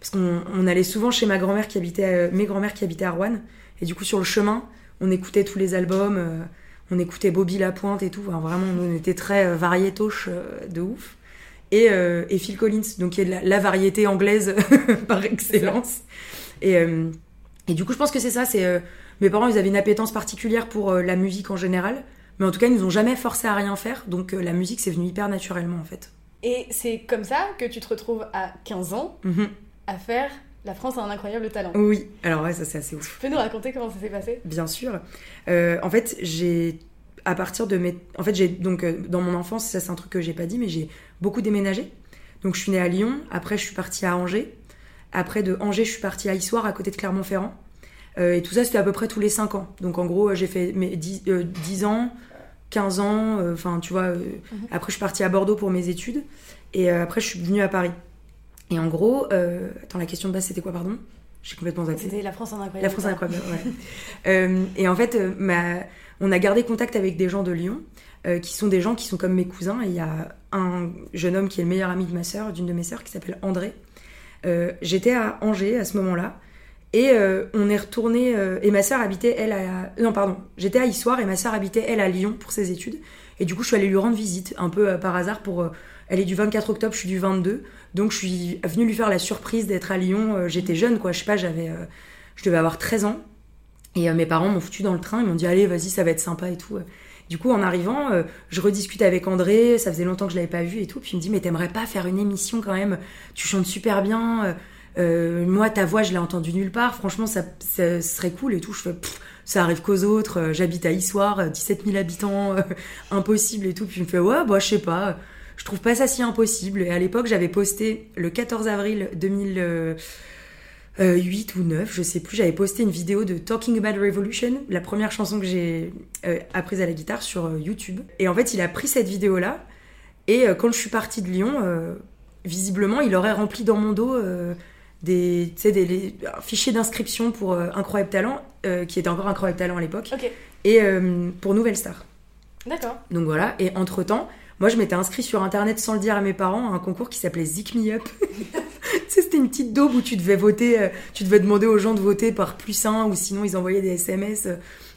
Parce 0.00 0.10
qu'on 0.10 0.40
on 0.54 0.66
allait 0.66 0.82
souvent 0.82 1.10
chez 1.10 1.26
ma 1.26 1.38
grand-mère 1.38 1.68
qui 1.68 1.78
habitait, 1.78 2.04
euh, 2.04 2.28
mes 2.32 2.44
grand-mères 2.46 2.74
qui 2.74 2.84
habitaient 2.84 3.04
à 3.04 3.10
Rouen. 3.12 3.36
Et 3.80 3.84
du 3.86 3.94
coup, 3.94 4.04
sur 4.04 4.18
le 4.18 4.24
chemin, 4.24 4.64
on 5.00 5.10
écoutait 5.10 5.44
tous 5.44 5.58
les 5.58 5.74
albums. 5.74 6.16
euh, 6.18 6.38
on 6.90 6.98
écoutait 6.98 7.30
Bobby 7.32 7.58
Lapointe 7.58 8.02
et 8.02 8.10
tout. 8.10 8.22
Enfin, 8.28 8.38
vraiment, 8.40 8.66
on 8.80 8.94
était 8.94 9.14
très 9.14 9.44
euh, 9.46 9.56
variétoche 9.56 10.28
euh, 10.30 10.66
de 10.68 10.80
ouf. 10.80 11.16
Et, 11.72 11.88
euh, 11.90 12.24
et 12.30 12.38
Phil 12.38 12.56
Collins, 12.56 12.82
donc 12.98 13.10
qui 13.12 13.22
est 13.22 13.24
de 13.24 13.30
la, 13.32 13.42
la 13.42 13.58
variété 13.58 14.06
anglaise 14.06 14.54
par 15.08 15.24
excellence. 15.24 16.02
Et, 16.62 16.76
euh, 16.76 17.06
et 17.66 17.74
du 17.74 17.84
coup, 17.84 17.92
je 17.92 17.98
pense 17.98 18.12
que 18.12 18.20
c'est 18.20 18.30
ça. 18.30 18.44
C'est 18.44 18.64
euh, 18.64 18.78
mes 19.20 19.30
parents, 19.30 19.48
ils 19.48 19.58
avaient 19.58 19.68
une 19.68 19.76
appétence 19.76 20.12
particulière 20.12 20.68
pour 20.68 20.90
euh, 20.90 21.02
la 21.02 21.16
musique 21.16 21.50
en 21.50 21.56
général, 21.56 22.02
mais 22.38 22.46
en 22.46 22.50
tout 22.50 22.58
cas, 22.60 22.66
ils 22.66 22.74
nous 22.74 22.84
ont 22.84 22.90
jamais 22.90 23.16
forcé 23.16 23.46
à 23.48 23.54
rien 23.54 23.74
faire. 23.76 24.04
Donc 24.08 24.34
euh, 24.34 24.40
la 24.42 24.52
musique, 24.52 24.80
c'est 24.80 24.90
venu 24.90 25.06
hyper 25.06 25.28
naturellement 25.28 25.78
en 25.80 25.84
fait. 25.84 26.10
Et 26.42 26.66
c'est 26.70 27.00
comme 27.00 27.24
ça 27.24 27.48
que 27.58 27.64
tu 27.64 27.80
te 27.80 27.88
retrouves 27.88 28.26
à 28.32 28.52
15 28.64 28.92
ans 28.92 29.18
Mhm. 29.24 29.48
à 29.86 29.94
faire 29.98 30.30
La 30.64 30.74
France 30.74 30.98
a 30.98 31.02
un 31.02 31.10
incroyable 31.10 31.48
talent. 31.50 31.70
Oui. 31.76 32.08
Alors 32.24 32.42
ouais, 32.42 32.52
ça 32.52 32.64
c'est 32.64 32.78
assez 32.78 32.96
ouf. 32.96 33.14
Tu 33.14 33.20
peux 33.20 33.28
nous 33.32 33.38
raconter 33.38 33.72
comment 33.72 33.88
ça 33.90 33.98
s'est 34.00 34.10
passé? 34.10 34.40
Bien 34.44 34.66
sûr. 34.66 34.98
Euh, 35.48 35.78
en 35.82 35.90
fait, 35.90 36.16
j'ai 36.20 36.80
à 37.24 37.34
partir 37.34 37.66
de 37.66 37.76
mes, 37.76 37.96
en 38.18 38.22
fait, 38.22 38.34
j'ai 38.34 38.48
donc 38.48 38.84
dans 39.08 39.20
mon 39.20 39.34
enfance, 39.34 39.64
ça 39.66 39.80
c'est 39.80 39.90
un 39.90 39.94
truc 39.96 40.10
que 40.10 40.20
j'ai 40.20 40.32
pas 40.32 40.46
dit, 40.46 40.58
mais 40.58 40.68
j'ai 40.68 40.88
beaucoup 41.20 41.40
déménagé. 41.40 41.90
Donc 42.42 42.54
je 42.54 42.60
suis 42.62 42.70
née 42.72 42.80
à 42.80 42.86
Lyon. 42.88 43.20
Après, 43.30 43.56
je 43.58 43.64
suis 43.64 43.74
partie 43.74 44.06
à 44.06 44.16
Angers. 44.16 44.54
Après 45.12 45.42
de 45.42 45.56
Angers, 45.60 45.84
je 45.84 45.92
suis 45.92 46.00
partie 46.00 46.28
à 46.28 46.34
Issoire, 46.34 46.66
à 46.66 46.72
côté 46.72 46.90
de 46.90 46.96
Clermont-Ferrand. 46.96 47.54
Euh, 48.18 48.34
et 48.34 48.42
tout 48.42 48.54
ça, 48.54 48.64
c'était 48.64 48.78
à 48.78 48.82
peu 48.82 48.92
près 48.92 49.08
tous 49.08 49.20
les 49.20 49.28
5 49.28 49.54
ans. 49.54 49.68
Donc 49.80 49.98
en 49.98 50.06
gros, 50.06 50.30
euh, 50.30 50.34
j'ai 50.34 50.46
fait 50.46 50.72
mes 50.72 50.96
10, 50.96 51.22
euh, 51.28 51.42
10 51.42 51.84
ans, 51.84 52.10
15 52.70 53.00
ans. 53.00 53.38
Enfin, 53.52 53.78
tu 53.80 53.92
vois. 53.92 54.02
euh, 54.04 54.18
Après, 54.70 54.88
je 54.90 54.92
suis 54.96 55.00
partie 55.00 55.22
à 55.22 55.28
Bordeaux 55.28 55.56
pour 55.56 55.70
mes 55.70 55.88
études. 55.88 56.22
Et 56.74 56.90
après, 56.90 57.20
je 57.20 57.26
suis 57.26 57.40
venue 57.40 57.62
à 57.62 57.68
Paris. 57.68 57.90
Et 58.70 58.78
en 58.78 58.88
gros, 58.88 59.26
euh, 59.32 59.68
attends, 59.82 59.98
la 59.98 60.06
question 60.06 60.28
de 60.28 60.34
base, 60.34 60.44
c'était 60.46 60.60
quoi, 60.60 60.72
pardon? 60.72 60.98
J'ai 61.42 61.54
complètement 61.56 61.84
zappé. 61.84 61.98
C'était 62.02 62.22
La 62.22 62.32
France 62.32 62.52
un 62.52 62.56
incroyable 62.60 62.82
La 62.82 62.90
France 62.90 63.04
talent. 63.04 63.14
incroyable, 63.14 63.44
ouais. 63.52 63.72
Euh, 64.26 64.64
et 64.76 64.88
en 64.88 64.96
fait, 64.96 65.14
euh, 65.14 65.32
ma- 65.38 65.84
on 66.20 66.32
a 66.32 66.38
gardé 66.40 66.64
contact 66.64 66.96
avec 66.96 67.16
des 67.16 67.28
gens 67.28 67.42
de 67.44 67.52
Lyon, 67.52 67.80
qui 68.42 68.54
sont 68.56 68.66
des 68.66 68.80
gens 68.80 68.96
qui 68.96 69.06
sont 69.06 69.16
comme 69.16 69.34
mes 69.34 69.46
cousins. 69.46 69.80
Et 69.82 69.86
il 69.86 69.92
y 69.92 70.00
a 70.00 70.34
un 70.50 70.90
jeune 71.14 71.36
homme 71.36 71.48
qui 71.48 71.60
est 71.60 71.62
le 71.64 71.68
meilleur 71.70 71.90
ami 71.90 72.06
de 72.06 72.12
ma 72.12 72.24
sœur, 72.24 72.52
d'une 72.52 72.66
de 72.66 72.72
mes 72.72 72.82
sœurs, 72.82 73.04
qui 73.04 73.12
s'appelle 73.12 73.38
André. 73.42 73.72
J'étais 74.82 75.12
à 75.14 75.38
Angers 75.42 75.78
à 75.78 75.84
ce 75.84 75.96
moment-là. 75.98 76.36
Et 76.96 77.10
euh, 77.10 77.44
on 77.52 77.68
est 77.68 77.76
retourné. 77.76 78.34
euh, 78.34 78.58
et 78.62 78.70
ma 78.70 78.82
sœur 78.82 79.02
habitait, 79.02 79.34
elle, 79.36 79.52
à. 79.52 79.92
Non, 80.00 80.14
pardon. 80.14 80.38
J'étais 80.56 80.78
à 80.78 80.86
Issoire 80.86 81.20
et 81.20 81.26
ma 81.26 81.36
sœur 81.36 81.52
habitait, 81.52 81.84
elle, 81.86 82.00
à 82.00 82.08
Lyon 82.08 82.34
pour 82.40 82.52
ses 82.52 82.72
études. 82.72 82.96
Et 83.38 83.44
du 83.44 83.54
coup, 83.54 83.62
je 83.62 83.66
suis 83.66 83.76
allée 83.76 83.88
lui 83.88 83.98
rendre 83.98 84.16
visite, 84.16 84.54
un 84.56 84.70
peu 84.70 84.88
euh, 84.88 84.96
par 84.96 85.14
hasard, 85.14 85.42
pour. 85.42 85.70
elle 86.08 86.20
est 86.20 86.24
du 86.24 86.34
24 86.34 86.70
octobre, 86.70 86.94
je 86.94 87.00
suis 87.00 87.08
du 87.10 87.18
22. 87.18 87.64
Donc, 87.92 88.12
je 88.12 88.16
suis 88.16 88.60
venue 88.64 88.86
lui 88.86 88.94
faire 88.94 89.10
la 89.10 89.18
surprise 89.18 89.66
d'être 89.66 89.92
à 89.92 89.98
Lyon. 89.98 90.48
J'étais 90.48 90.74
jeune, 90.74 90.98
quoi. 90.98 91.12
Je 91.12 91.18
sais 91.18 91.26
pas, 91.26 91.36
j'avais. 91.36 91.70
je 92.34 92.44
devais 92.44 92.56
avoir 92.56 92.78
13 92.78 93.04
ans. 93.04 93.20
Et 93.94 94.10
mes 94.12 94.24
parents 94.24 94.48
m'ont 94.48 94.60
foutu 94.60 94.82
dans 94.82 94.94
le 94.94 95.00
train, 95.00 95.20
ils 95.20 95.26
m'ont 95.26 95.34
dit 95.34 95.46
allez 95.46 95.66
vas-y 95.66 95.88
ça 95.88 96.04
va 96.04 96.10
être 96.10 96.20
sympa 96.20 96.50
et 96.50 96.58
tout. 96.58 96.78
Du 97.30 97.38
coup 97.38 97.50
en 97.50 97.62
arrivant, 97.62 98.10
je 98.50 98.60
rediscute 98.60 99.00
avec 99.00 99.26
André, 99.26 99.78
ça 99.78 99.90
faisait 99.90 100.04
longtemps 100.04 100.26
que 100.26 100.32
je 100.32 100.36
l'avais 100.36 100.50
pas 100.50 100.62
vu 100.62 100.80
et 100.80 100.86
tout, 100.86 101.00
puis 101.00 101.12
il 101.14 101.16
me 101.16 101.22
dit 101.22 101.30
mais 101.30 101.40
t'aimerais 101.40 101.70
pas 101.70 101.86
faire 101.86 102.06
une 102.06 102.18
émission 102.18 102.60
quand 102.60 102.74
même, 102.74 102.98
tu 103.32 103.48
chantes 103.48 103.64
super 103.64 104.02
bien, 104.02 104.54
euh, 104.98 105.44
moi 105.46 105.70
ta 105.70 105.84
voix 105.84 106.02
je 106.02 106.12
l'ai 106.12 106.18
entendue 106.18 106.52
nulle 106.52 106.72
part, 106.72 106.94
franchement 106.94 107.26
ça, 107.26 107.42
serait 107.60 108.30
cool 108.30 108.54
et 108.54 108.60
tout. 108.60 108.72
Je 108.72 108.82
fais 108.82 108.94
ça 109.44 109.62
arrive 109.62 109.80
qu'aux 109.80 110.02
autres, 110.02 110.40
euh, 110.40 110.52
j'habite 110.52 110.86
à 110.86 110.90
Issoire, 110.90 111.38
euh, 111.38 111.48
17 111.48 111.84
000 111.86 111.96
habitants, 111.96 112.56
euh, 112.56 112.62
impossible 113.10 113.66
et 113.66 113.74
tout. 113.74 113.86
Puis 113.86 114.00
il 114.00 114.04
me 114.04 114.08
fait 114.08 114.18
ouais 114.18 114.44
bah 114.46 114.58
je 114.58 114.66
sais 114.66 114.78
pas, 114.80 115.18
je 115.56 115.64
trouve 115.64 115.80
pas 115.80 115.94
ça 115.94 116.06
si 116.06 116.22
impossible. 116.22 116.82
Et 116.82 116.90
à 116.90 116.98
l'époque 116.98 117.26
j'avais 117.26 117.48
posté 117.48 118.10
le 118.16 118.30
14 118.30 118.68
avril 118.68 119.08
2000. 119.14 119.54
euh, 119.58 119.94
euh, 120.98 121.16
8 121.16 121.56
ou 121.56 121.62
9, 121.62 121.92
je 121.92 122.02
sais 122.02 122.20
plus, 122.20 122.36
j'avais 122.38 122.52
posté 122.52 122.82
une 122.82 122.90
vidéo 122.90 123.24
de 123.24 123.36
Talking 123.36 123.76
About 123.78 124.00
Revolution, 124.00 124.62
la 124.70 124.80
première 124.80 125.12
chanson 125.12 125.38
que 125.38 125.44
j'ai 125.44 125.92
euh, 126.24 126.38
apprise 126.54 126.80
à 126.80 126.86
la 126.86 126.92
guitare 126.92 127.22
sur 127.22 127.46
euh, 127.46 127.58
YouTube. 127.58 128.00
Et 128.18 128.28
en 128.28 128.34
fait, 128.34 128.54
il 128.54 128.60
a 128.62 128.68
pris 128.68 128.88
cette 128.88 129.06
vidéo-là, 129.06 129.62
et 130.26 130.48
euh, 130.48 130.54
quand 130.54 130.72
je 130.72 130.78
suis 130.78 130.90
partie 130.90 131.20
de 131.20 131.28
Lyon, 131.28 131.60
euh, 131.62 131.96
visiblement, 132.44 133.00
il 133.00 133.14
aurait 133.14 133.32
rempli 133.32 133.64
dans 133.64 133.76
mon 133.76 133.92
dos 133.92 134.14
euh, 134.14 134.54
des, 135.02 135.46
des 135.64 135.84
les- 135.84 136.14
un 136.36 136.40
fichier 136.40 136.72
d'inscription 136.72 137.30
pour 137.32 137.52
euh, 137.52 137.68
Incroyable 137.74 138.10
Talent, 138.10 138.40
euh, 138.64 138.84
qui 138.84 138.98
était 138.98 139.08
encore 139.08 139.26
Incroyable 139.28 139.58
Talent 139.58 139.76
à 139.76 139.80
l'époque, 139.80 140.10
et 140.64 140.80
euh, 140.82 141.30
pour 141.40 141.54
Nouvelle 141.54 141.76
Star. 141.76 142.04
d'accord. 142.66 142.96
Donc 143.10 143.24
voilà, 143.24 143.54
et 143.58 143.70
entre-temps, 143.76 144.28
moi 144.58 144.68
je 144.68 144.76
m'étais 144.76 144.94
inscrit 144.94 145.22
sur 145.22 145.42
internet 145.42 145.78
sans 145.78 145.94
le 145.94 146.00
dire 146.00 146.16
à 146.16 146.20
mes 146.20 146.32
parents 146.32 146.72
à 146.72 146.74
un 146.74 146.78
concours 146.78 147.08
qui 147.10 147.18
s'appelait 147.18 147.44
Zik 147.44 147.74
Me 147.74 147.92
Up. 147.94 148.02
c'était 149.08 149.36
une 149.36 149.48
petite 149.48 149.72
daube 149.72 149.94
où 149.94 150.00
tu 150.00 150.16
devais 150.16 150.36
voter, 150.36 150.88
tu 151.12 151.24
devais 151.24 151.40
demander 151.40 151.66
aux 151.66 151.78
gens 151.78 151.94
de 151.94 152.00
voter 152.00 152.32
par 152.32 152.56
plus 152.56 152.86
un 152.86 153.04
ou 153.04 153.14
sinon 153.14 153.44
ils 153.44 153.56
envoyaient 153.56 153.82
des 153.82 153.94
SMS 153.94 154.48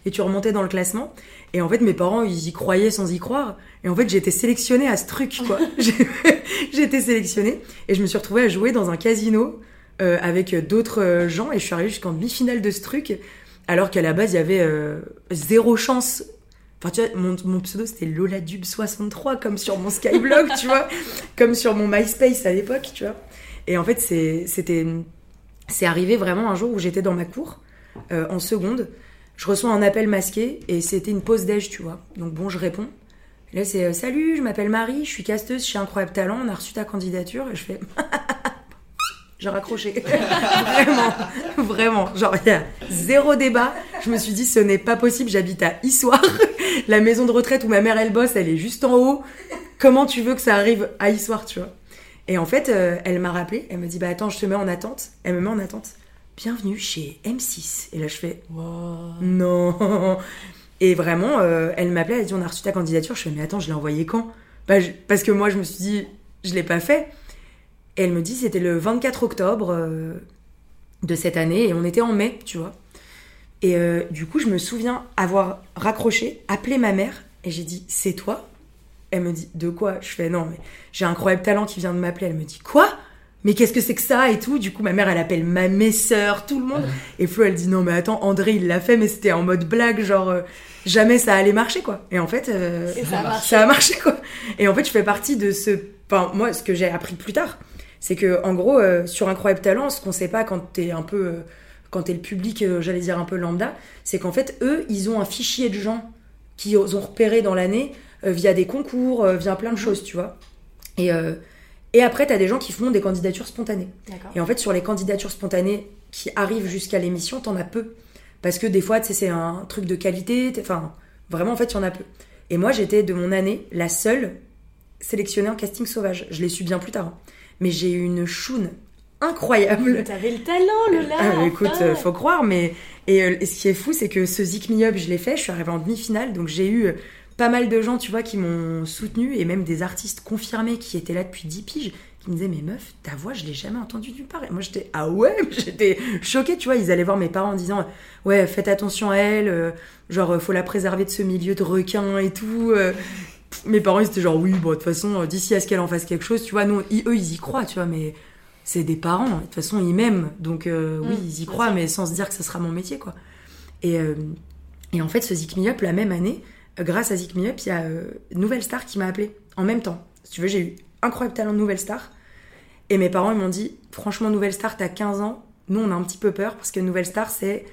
et 0.05 0.11
tu 0.11 0.21
remontais 0.21 0.51
dans 0.51 0.61
le 0.61 0.69
classement. 0.69 1.13
Et 1.53 1.61
en 1.61 1.67
fait, 1.69 1.81
mes 1.81 1.93
parents 1.93 2.21
ils 2.23 2.47
y 2.47 2.53
croyaient 2.53 2.91
sans 2.91 3.11
y 3.11 3.19
croire. 3.19 3.57
Et 3.83 3.89
en 3.89 3.95
fait, 3.95 4.07
j'ai 4.09 4.17
été 4.17 4.31
sélectionnée 4.31 4.87
à 4.87 4.95
ce 4.97 5.07
truc, 5.07 5.41
quoi. 5.47 5.57
J'ai 5.77 6.83
été 6.83 7.01
sélectionnée 7.01 7.61
et 7.87 7.95
je 7.95 8.01
me 8.01 8.07
suis 8.07 8.17
retrouvée 8.17 8.43
à 8.43 8.47
jouer 8.47 8.71
dans 8.71 8.89
un 8.89 8.97
casino 8.97 9.59
euh, 10.01 10.17
avec 10.21 10.55
d'autres 10.67 11.25
gens 11.27 11.51
et 11.51 11.59
je 11.59 11.65
suis 11.65 11.73
arrivée 11.73 11.89
jusqu'en 11.89 12.13
demi-finale 12.13 12.61
de 12.61 12.71
ce 12.71 12.81
truc 12.81 13.19
alors 13.67 13.91
qu'à 13.91 14.01
la 14.01 14.13
base 14.13 14.33
il 14.33 14.35
y 14.35 14.39
avait 14.39 14.61
euh, 14.61 14.99
zéro 15.31 15.77
chance 15.77 16.23
Enfin, 16.81 16.91
tu 16.91 17.01
vois, 17.01 17.09
mon, 17.19 17.35
mon 17.43 17.59
pseudo 17.59 17.85
c'était 17.85 18.05
Lola 18.05 18.39
Dub 18.39 18.63
63 18.63 19.35
comme 19.35 19.57
sur 19.57 19.77
mon 19.77 19.89
Skyblog, 19.89 20.47
tu 20.59 20.67
vois, 20.67 20.87
comme 21.35 21.53
sur 21.53 21.75
mon 21.75 21.89
MySpace 21.89 22.45
à 22.45 22.53
l'époque, 22.53 22.91
tu 22.93 23.03
vois. 23.03 23.15
Et 23.67 23.77
en 23.77 23.83
fait, 23.83 23.99
c'était, 23.99 24.85
c'est 25.67 25.85
arrivé 25.85 26.15
vraiment 26.15 26.49
un 26.49 26.55
jour 26.55 26.71
où 26.73 26.79
j'étais 26.79 27.01
dans 27.01 27.13
ma 27.13 27.25
cour 27.25 27.59
euh, 28.11 28.25
en 28.29 28.39
seconde. 28.39 28.87
Je 29.35 29.45
reçois 29.45 29.71
un 29.71 29.81
appel 29.81 30.07
masqué 30.07 30.61
et 30.69 30.79
c'était 30.79 31.11
une 31.11 31.21
pause 31.21 31.45
déj, 31.45 31.69
tu 31.69 31.81
vois. 31.81 31.99
Donc 32.15 32.33
bon, 32.33 32.47
je 32.47 32.57
réponds. 32.57 32.87
Et 33.53 33.57
là, 33.57 33.65
c'est 33.65 33.83
euh, 33.83 33.93
Salut, 33.93 34.37
je 34.37 34.41
m'appelle 34.41 34.69
Marie, 34.69 35.03
je 35.03 35.09
suis 35.09 35.23
casteuse 35.23 35.65
chez 35.65 35.77
Incroyable 35.77 36.13
Talent, 36.13 36.39
on 36.43 36.47
a 36.47 36.55
reçu 36.55 36.73
ta 36.73 36.85
candidature. 36.85 37.45
Et 37.51 37.55
je 37.55 37.63
fais 37.63 37.79
J'ai 39.39 39.47
raccroché. 39.49 39.91
vraiment, 40.05 41.13
vraiment. 41.57 42.15
Genre, 42.15 42.35
il 42.45 42.49
y 42.49 42.51
a 42.53 42.63
zéro 42.89 43.35
débat. 43.35 43.73
Je 44.03 44.09
me 44.09 44.17
suis 44.17 44.33
dit, 44.33 44.45
ce 44.45 44.59
n'est 44.59 44.77
pas 44.77 44.97
possible, 44.97 45.29
j'habite 45.29 45.63
à 45.63 45.75
Issoire. 45.83 46.21
La 46.89 46.99
maison 46.99 47.25
de 47.25 47.31
retraite 47.31 47.63
où 47.63 47.69
ma 47.69 47.79
mère, 47.79 47.97
elle 47.97 48.11
bosse, 48.11 48.35
elle 48.35 48.49
est 48.49 48.57
juste 48.57 48.83
en 48.83 48.93
haut. 48.95 49.23
Comment 49.77 50.05
tu 50.05 50.21
veux 50.21 50.35
que 50.35 50.41
ça 50.41 50.55
arrive 50.55 50.89
à 50.99 51.09
Issoire, 51.09 51.45
tu 51.45 51.59
vois? 51.59 51.69
Et 52.27 52.37
en 52.37 52.45
fait, 52.45 52.67
euh, 52.67 52.97
elle 53.05 53.19
m'a 53.19 53.31
rappelé, 53.31 53.65
elle 53.71 53.77
me 53.79 53.87
dit, 53.87 53.97
bah 53.97 54.09
attends, 54.09 54.29
je 54.29 54.37
te 54.39 54.45
mets 54.45 54.55
en 54.55 54.67
attente. 54.67 55.03
Elle 55.23 55.35
me 55.35 55.39
met 55.41 55.47
en 55.49 55.59
attente. 55.59 55.91
Bienvenue 56.35 56.77
chez 56.77 57.19
M6. 57.25 57.87
Et 57.93 57.99
là, 57.99 58.07
je 58.07 58.15
fais, 58.17 58.41
non. 59.21 60.17
Et 60.81 60.95
vraiment, 60.95 61.39
euh, 61.39 61.71
elle 61.77 61.91
m'appelait, 61.91 62.15
elle 62.15 62.21
a 62.21 62.25
dit, 62.25 62.33
on 62.33 62.41
a 62.41 62.47
reçu 62.47 62.61
ta 62.61 62.71
candidature. 62.73 63.15
Je 63.15 63.21
fais, 63.21 63.29
mais 63.33 63.41
attends, 63.41 63.59
je 63.61 63.67
l'ai 63.67 63.73
envoyée 63.73 64.05
quand? 64.05 64.31
Bah, 64.67 64.79
je- 64.81 64.91
Parce 65.07 65.23
que 65.23 65.31
moi, 65.31 65.49
je 65.49 65.57
me 65.57 65.63
suis 65.63 65.77
dit, 65.83 66.07
je 66.43 66.53
l'ai 66.53 66.63
pas 66.63 66.79
fait. 66.81 67.07
Et 67.99 68.03
elle 68.03 68.13
me 68.13 68.21
dit, 68.21 68.33
c'était 68.35 68.59
le 68.59 68.77
24 68.77 69.23
octobre 69.23 69.71
euh, 69.71 70.13
de 71.03 71.15
cette 71.15 71.35
année, 71.35 71.67
et 71.67 71.73
on 71.73 71.83
était 71.83 71.99
en 71.99 72.13
mai, 72.13 72.39
tu 72.45 72.57
vois. 72.57 72.71
Et 73.61 73.75
euh, 73.75 74.03
du 74.09 74.25
coup, 74.25 74.39
je 74.39 74.47
me 74.47 74.57
souviens 74.57 75.03
avoir 75.17 75.61
raccroché, 75.75 76.39
appelé 76.47 76.77
ma 76.77 76.93
mère, 76.93 77.23
et 77.43 77.51
j'ai 77.51 77.63
dit, 77.63 77.83
c'est 77.89 78.13
toi? 78.13 78.47
Elle 79.11 79.23
me 79.23 79.33
dit, 79.33 79.49
de 79.53 79.69
quoi? 79.69 79.97
Je 79.99 80.07
fais, 80.07 80.29
non, 80.29 80.47
mais 80.49 80.55
j'ai 80.93 81.03
un 81.03 81.09
incroyable 81.09 81.43
talent 81.43 81.65
qui 81.65 81.81
vient 81.81 81.93
de 81.93 81.99
m'appeler. 81.99 82.27
Elle 82.27 82.35
me 82.35 82.45
dit, 82.45 82.59
quoi? 82.59 82.89
Mais 83.43 83.53
qu'est-ce 83.53 83.73
que 83.73 83.81
c'est 83.81 83.95
que 83.95 84.01
ça 84.01 84.29
et 84.29 84.39
tout? 84.39 84.59
Du 84.59 84.71
coup, 84.71 84.81
ma 84.81 84.93
mère, 84.93 85.09
elle 85.09 85.17
appelle 85.17 85.43
ma 85.43 85.67
mes 85.67 85.91
sœurs, 85.91 86.45
tout 86.45 86.59
le 86.59 86.65
monde. 86.65 86.83
Et 87.19 87.27
Flo, 87.27 87.43
elle 87.43 87.55
dit 87.55 87.67
non, 87.67 87.83
mais 87.83 87.93
attends, 87.93 88.23
André, 88.23 88.53
il 88.53 88.67
l'a 88.67 88.79
fait, 88.79 88.95
mais 88.95 89.07
c'était 89.09 89.31
en 89.33 89.43
mode 89.43 89.67
blague, 89.67 90.01
genre 90.01 90.29
euh, 90.29 90.41
jamais 90.85 91.17
ça 91.17 91.35
allait 91.35 91.53
marcher, 91.53 91.81
quoi. 91.81 92.05
Et 92.11 92.19
en 92.19 92.27
fait, 92.27 92.49
euh, 92.49 92.93
Et 92.95 93.03
ça 93.05 93.19
a 93.19 93.23
marché. 93.23 93.47
ça 93.47 93.61
a 93.61 93.65
marché, 93.65 93.93
quoi. 94.01 94.17
Et 94.57 94.67
en 94.67 94.75
fait, 94.75 94.85
je 94.85 94.91
fais 94.91 95.03
partie 95.03 95.35
de 95.37 95.51
ce. 95.51 95.71
Enfin, 96.11 96.31
moi, 96.33 96.51
ce 96.53 96.63
que 96.63 96.73
j'ai 96.73 96.89
appris 96.89 97.15
plus 97.15 97.31
tard, 97.33 97.57
c'est 97.99 98.15
que, 98.15 98.41
en 98.43 98.53
gros, 98.53 98.79
euh, 98.79 99.05
sur 99.07 99.29
Incroyable 99.29 99.61
Talent, 99.61 99.89
ce 99.89 99.99
qu'on 100.01 100.11
sait 100.11 100.27
pas 100.27 100.43
quand 100.43 100.59
t'es 100.73 100.91
un 100.91 101.01
peu. 101.01 101.25
euh, 101.25 101.33
quand 101.91 102.03
t'es 102.03 102.13
le 102.13 102.19
public, 102.19 102.61
euh, 102.61 102.81
j'allais 102.81 102.99
dire 102.99 103.17
un 103.17 103.25
peu 103.25 103.35
lambda, 103.35 103.73
c'est 104.03 104.19
qu'en 104.19 104.31
fait, 104.31 104.57
eux, 104.61 104.85
ils 104.89 105.09
ont 105.09 105.19
un 105.19 105.25
fichier 105.25 105.69
de 105.69 105.73
gens 105.79 106.11
qui 106.55 106.77
ont 106.77 106.85
repéré 106.85 107.41
dans 107.41 107.55
l'année 107.55 107.93
euh, 108.25 108.31
via 108.31 108.53
des 108.53 108.67
concours, 108.67 109.25
via 109.25 109.55
plein 109.55 109.71
de 109.73 109.77
choses, 109.77 110.03
tu 110.03 110.15
vois. 110.15 110.37
Et, 110.97 111.09
et 111.93 112.03
après, 112.03 112.27
t'as 112.27 112.37
des 112.37 112.47
gens 112.47 112.57
qui 112.59 112.73
font 112.73 112.91
des 112.91 112.99
candidatures 113.01 113.47
spontanées. 113.47 113.87
Et 114.35 114.39
en 114.41 114.45
fait, 114.45 114.59
sur 114.59 114.73
les 114.73 114.81
candidatures 114.81 115.31
spontanées 115.31 115.87
qui 116.11 116.29
arrivent 116.35 116.67
jusqu'à 116.67 116.99
l'émission, 116.99 117.39
t'en 117.39 117.55
as 117.55 117.63
peu. 117.63 117.95
Parce 118.41 118.59
que 118.59 118.67
des 118.67 118.81
fois, 118.81 119.01
c'est 119.01 119.29
un 119.29 119.65
truc 119.69 119.85
de 119.85 119.95
qualité. 119.95 120.51
Enfin, 120.59 120.93
vraiment, 121.29 121.53
en 121.53 121.55
fait, 121.55 121.71
il 121.71 121.75
y 121.75 121.77
en 121.77 121.83
a 121.83 121.91
peu. 121.91 122.03
Et 122.49 122.57
moi, 122.57 122.71
j'étais 122.73 123.01
de 123.03 123.13
mon 123.13 123.31
année 123.31 123.65
la 123.71 123.87
seule 123.89 124.35
sélectionnée 124.99 125.49
en 125.49 125.55
casting 125.55 125.85
sauvage. 125.85 126.27
Je 126.29 126.41
l'ai 126.41 126.49
su 126.49 126.63
bien 126.63 126.79
plus 126.79 126.91
tard. 126.91 127.05
hein. 127.07 127.17
Mais 127.59 127.71
j'ai 127.71 127.91
eu 127.91 128.03
une 128.03 128.25
choune 128.25 128.69
incroyable. 129.21 130.03
T'avais 130.05 130.31
le 130.31 130.39
talent, 130.43 130.63
Lola 130.91 131.15
Ah, 131.19 131.45
écoute, 131.45 131.69
euh, 131.81 131.95
faut 131.95 132.13
croire, 132.13 132.43
mais. 132.43 132.73
Et, 133.07 133.23
euh, 133.23 133.35
et 133.39 133.45
ce 133.45 133.59
qui 133.59 133.67
est 133.67 133.73
fou, 133.73 133.91
c'est 133.93 134.07
que 134.09 134.25
ce 134.25 134.43
Zik 134.43 134.69
Me 134.69 134.83
Up, 134.85 134.95
je 134.97 135.09
l'ai 135.09 135.17
fait, 135.17 135.35
je 135.35 135.41
suis 135.43 135.51
arrivée 135.51 135.71
en 135.71 135.79
demi-finale, 135.79 136.31
donc 136.33 136.47
j'ai 136.47 136.67
eu 136.69 136.85
euh, 136.85 136.93
pas 137.37 137.49
mal 137.49 137.67
de 137.69 137.81
gens, 137.81 137.97
tu 137.97 138.11
vois, 138.11 138.23
qui 138.23 138.37
m'ont 138.37 138.85
soutenu, 138.85 139.35
et 139.35 139.45
même 139.45 139.63
des 139.63 139.81
artistes 139.83 140.21
confirmés 140.21 140.77
qui 140.77 140.95
étaient 140.97 141.13
là 141.13 141.23
depuis 141.23 141.47
10 141.47 141.61
piges, 141.63 141.91
qui 142.21 142.29
me 142.29 142.35
disaient, 142.35 142.47
mais 142.49 142.61
meuf, 142.61 142.93
ta 143.03 143.11
voix, 143.17 143.33
je 143.33 143.45
l'ai 143.45 143.53
jamais 143.53 143.79
entendue 143.79 144.11
nulle 144.11 144.25
part. 144.27 144.43
Et 144.45 144.49
moi, 144.51 144.61
j'étais, 144.61 144.89
ah 144.93 145.09
ouais, 145.09 145.35
j'étais 145.51 145.97
choquée, 146.21 146.55
tu 146.57 146.69
vois, 146.69 146.75
ils 146.77 146.91
allaient 146.91 147.03
voir 147.03 147.17
mes 147.17 147.29
parents 147.29 147.51
en 147.51 147.55
disant, 147.55 147.85
ouais, 148.25 148.45
faites 148.47 148.67
attention 148.69 149.09
à 149.09 149.17
elle, 149.17 149.47
euh, 149.49 149.71
genre, 150.09 150.41
faut 150.41 150.53
la 150.53 150.63
préserver 150.63 151.03
de 151.03 151.09
ce 151.09 151.23
milieu 151.23 151.55
de 151.55 151.63
requins 151.63 152.19
et 152.19 152.31
tout. 152.31 152.71
euh. 152.75 152.93
Mes 153.65 153.81
parents, 153.81 153.99
ils 153.99 154.07
étaient 154.07 154.21
genre, 154.21 154.37
oui, 154.37 154.53
bon, 154.53 154.69
de 154.69 154.75
toute 154.75 154.83
façon, 154.83 155.21
euh, 155.21 155.25
d'ici 155.25 155.55
à 155.55 155.59
ce 155.59 155.67
qu'elle 155.67 155.79
en 155.79 155.87
fasse 155.87 156.05
quelque 156.05 156.23
chose, 156.23 156.43
tu 156.43 156.51
vois, 156.51 156.65
ils- 156.89 157.03
eux, 157.07 157.15
ils 157.15 157.33
y 157.33 157.37
croient, 157.37 157.65
tu 157.65 157.75
vois, 157.75 157.85
mais 157.85 158.13
c'est 158.63 158.83
des 158.83 158.95
parents, 158.95 159.37
de 159.37 159.41
toute 159.43 159.55
façon, 159.55 159.79
ils 159.79 159.93
m'aiment, 159.93 160.29
donc 160.39 160.67
euh, 160.67 160.99
oui, 161.01 161.15
Mm, 161.15 161.23
ils 161.25 161.41
y 161.41 161.45
croient, 161.45 161.71
mais 161.71 161.87
sans 161.87 162.05
se 162.05 162.13
dire 162.13 162.29
que 162.29 162.35
ce 162.35 162.43
sera 162.43 162.59
mon 162.59 162.69
métier, 162.69 162.99
quoi. 162.99 163.15
Et, 163.81 163.99
euh, 163.99 164.15
et 164.93 165.01
en 165.01 165.07
fait, 165.09 165.21
ce 165.21 165.33
Zik 165.33 165.57
Me 165.57 165.67
Up, 165.69 165.81
la 165.81 165.93
même 165.93 166.11
année, 166.11 166.43
grâce 166.77 167.11
à 167.11 167.15
Zik 167.15 167.35
Me 167.35 167.49
Up, 167.49 167.55
il 167.65 167.69
y 167.69 167.71
a 167.71 167.81
euh, 167.81 168.11
Nouvelle 168.35 168.61
Star 168.63 168.85
qui 168.85 168.99
m'a 168.99 169.07
appelé 169.07 169.35
en 169.57 169.63
même 169.63 169.81
temps. 169.81 170.05
Si 170.23 170.31
tu 170.33 170.41
veux, 170.41 170.47
j'ai 170.47 170.59
eu 170.61 170.75
incroyable 171.01 171.33
talent 171.35 171.53
de 171.53 171.57
Nouvelle 171.57 171.79
Star. 171.79 172.11
Et 172.91 172.97
mes 172.97 173.09
parents, 173.09 173.31
ils 173.31 173.37
m'ont 173.37 173.49
dit, 173.49 173.75
franchement, 173.91 174.29
Nouvelle 174.29 174.53
Star, 174.53 174.77
t'as 174.77 174.89
15 174.89 175.21
ans. 175.21 175.43
Nous, 175.69 175.79
on 175.79 175.91
a 175.91 175.95
un 175.95 176.03
petit 176.03 176.17
peu 176.17 176.31
peur 176.31 176.55
parce 176.55 176.71
que 176.71 176.79
Nouvelle 176.79 177.05
Star, 177.05 177.29
c'est 177.29 177.65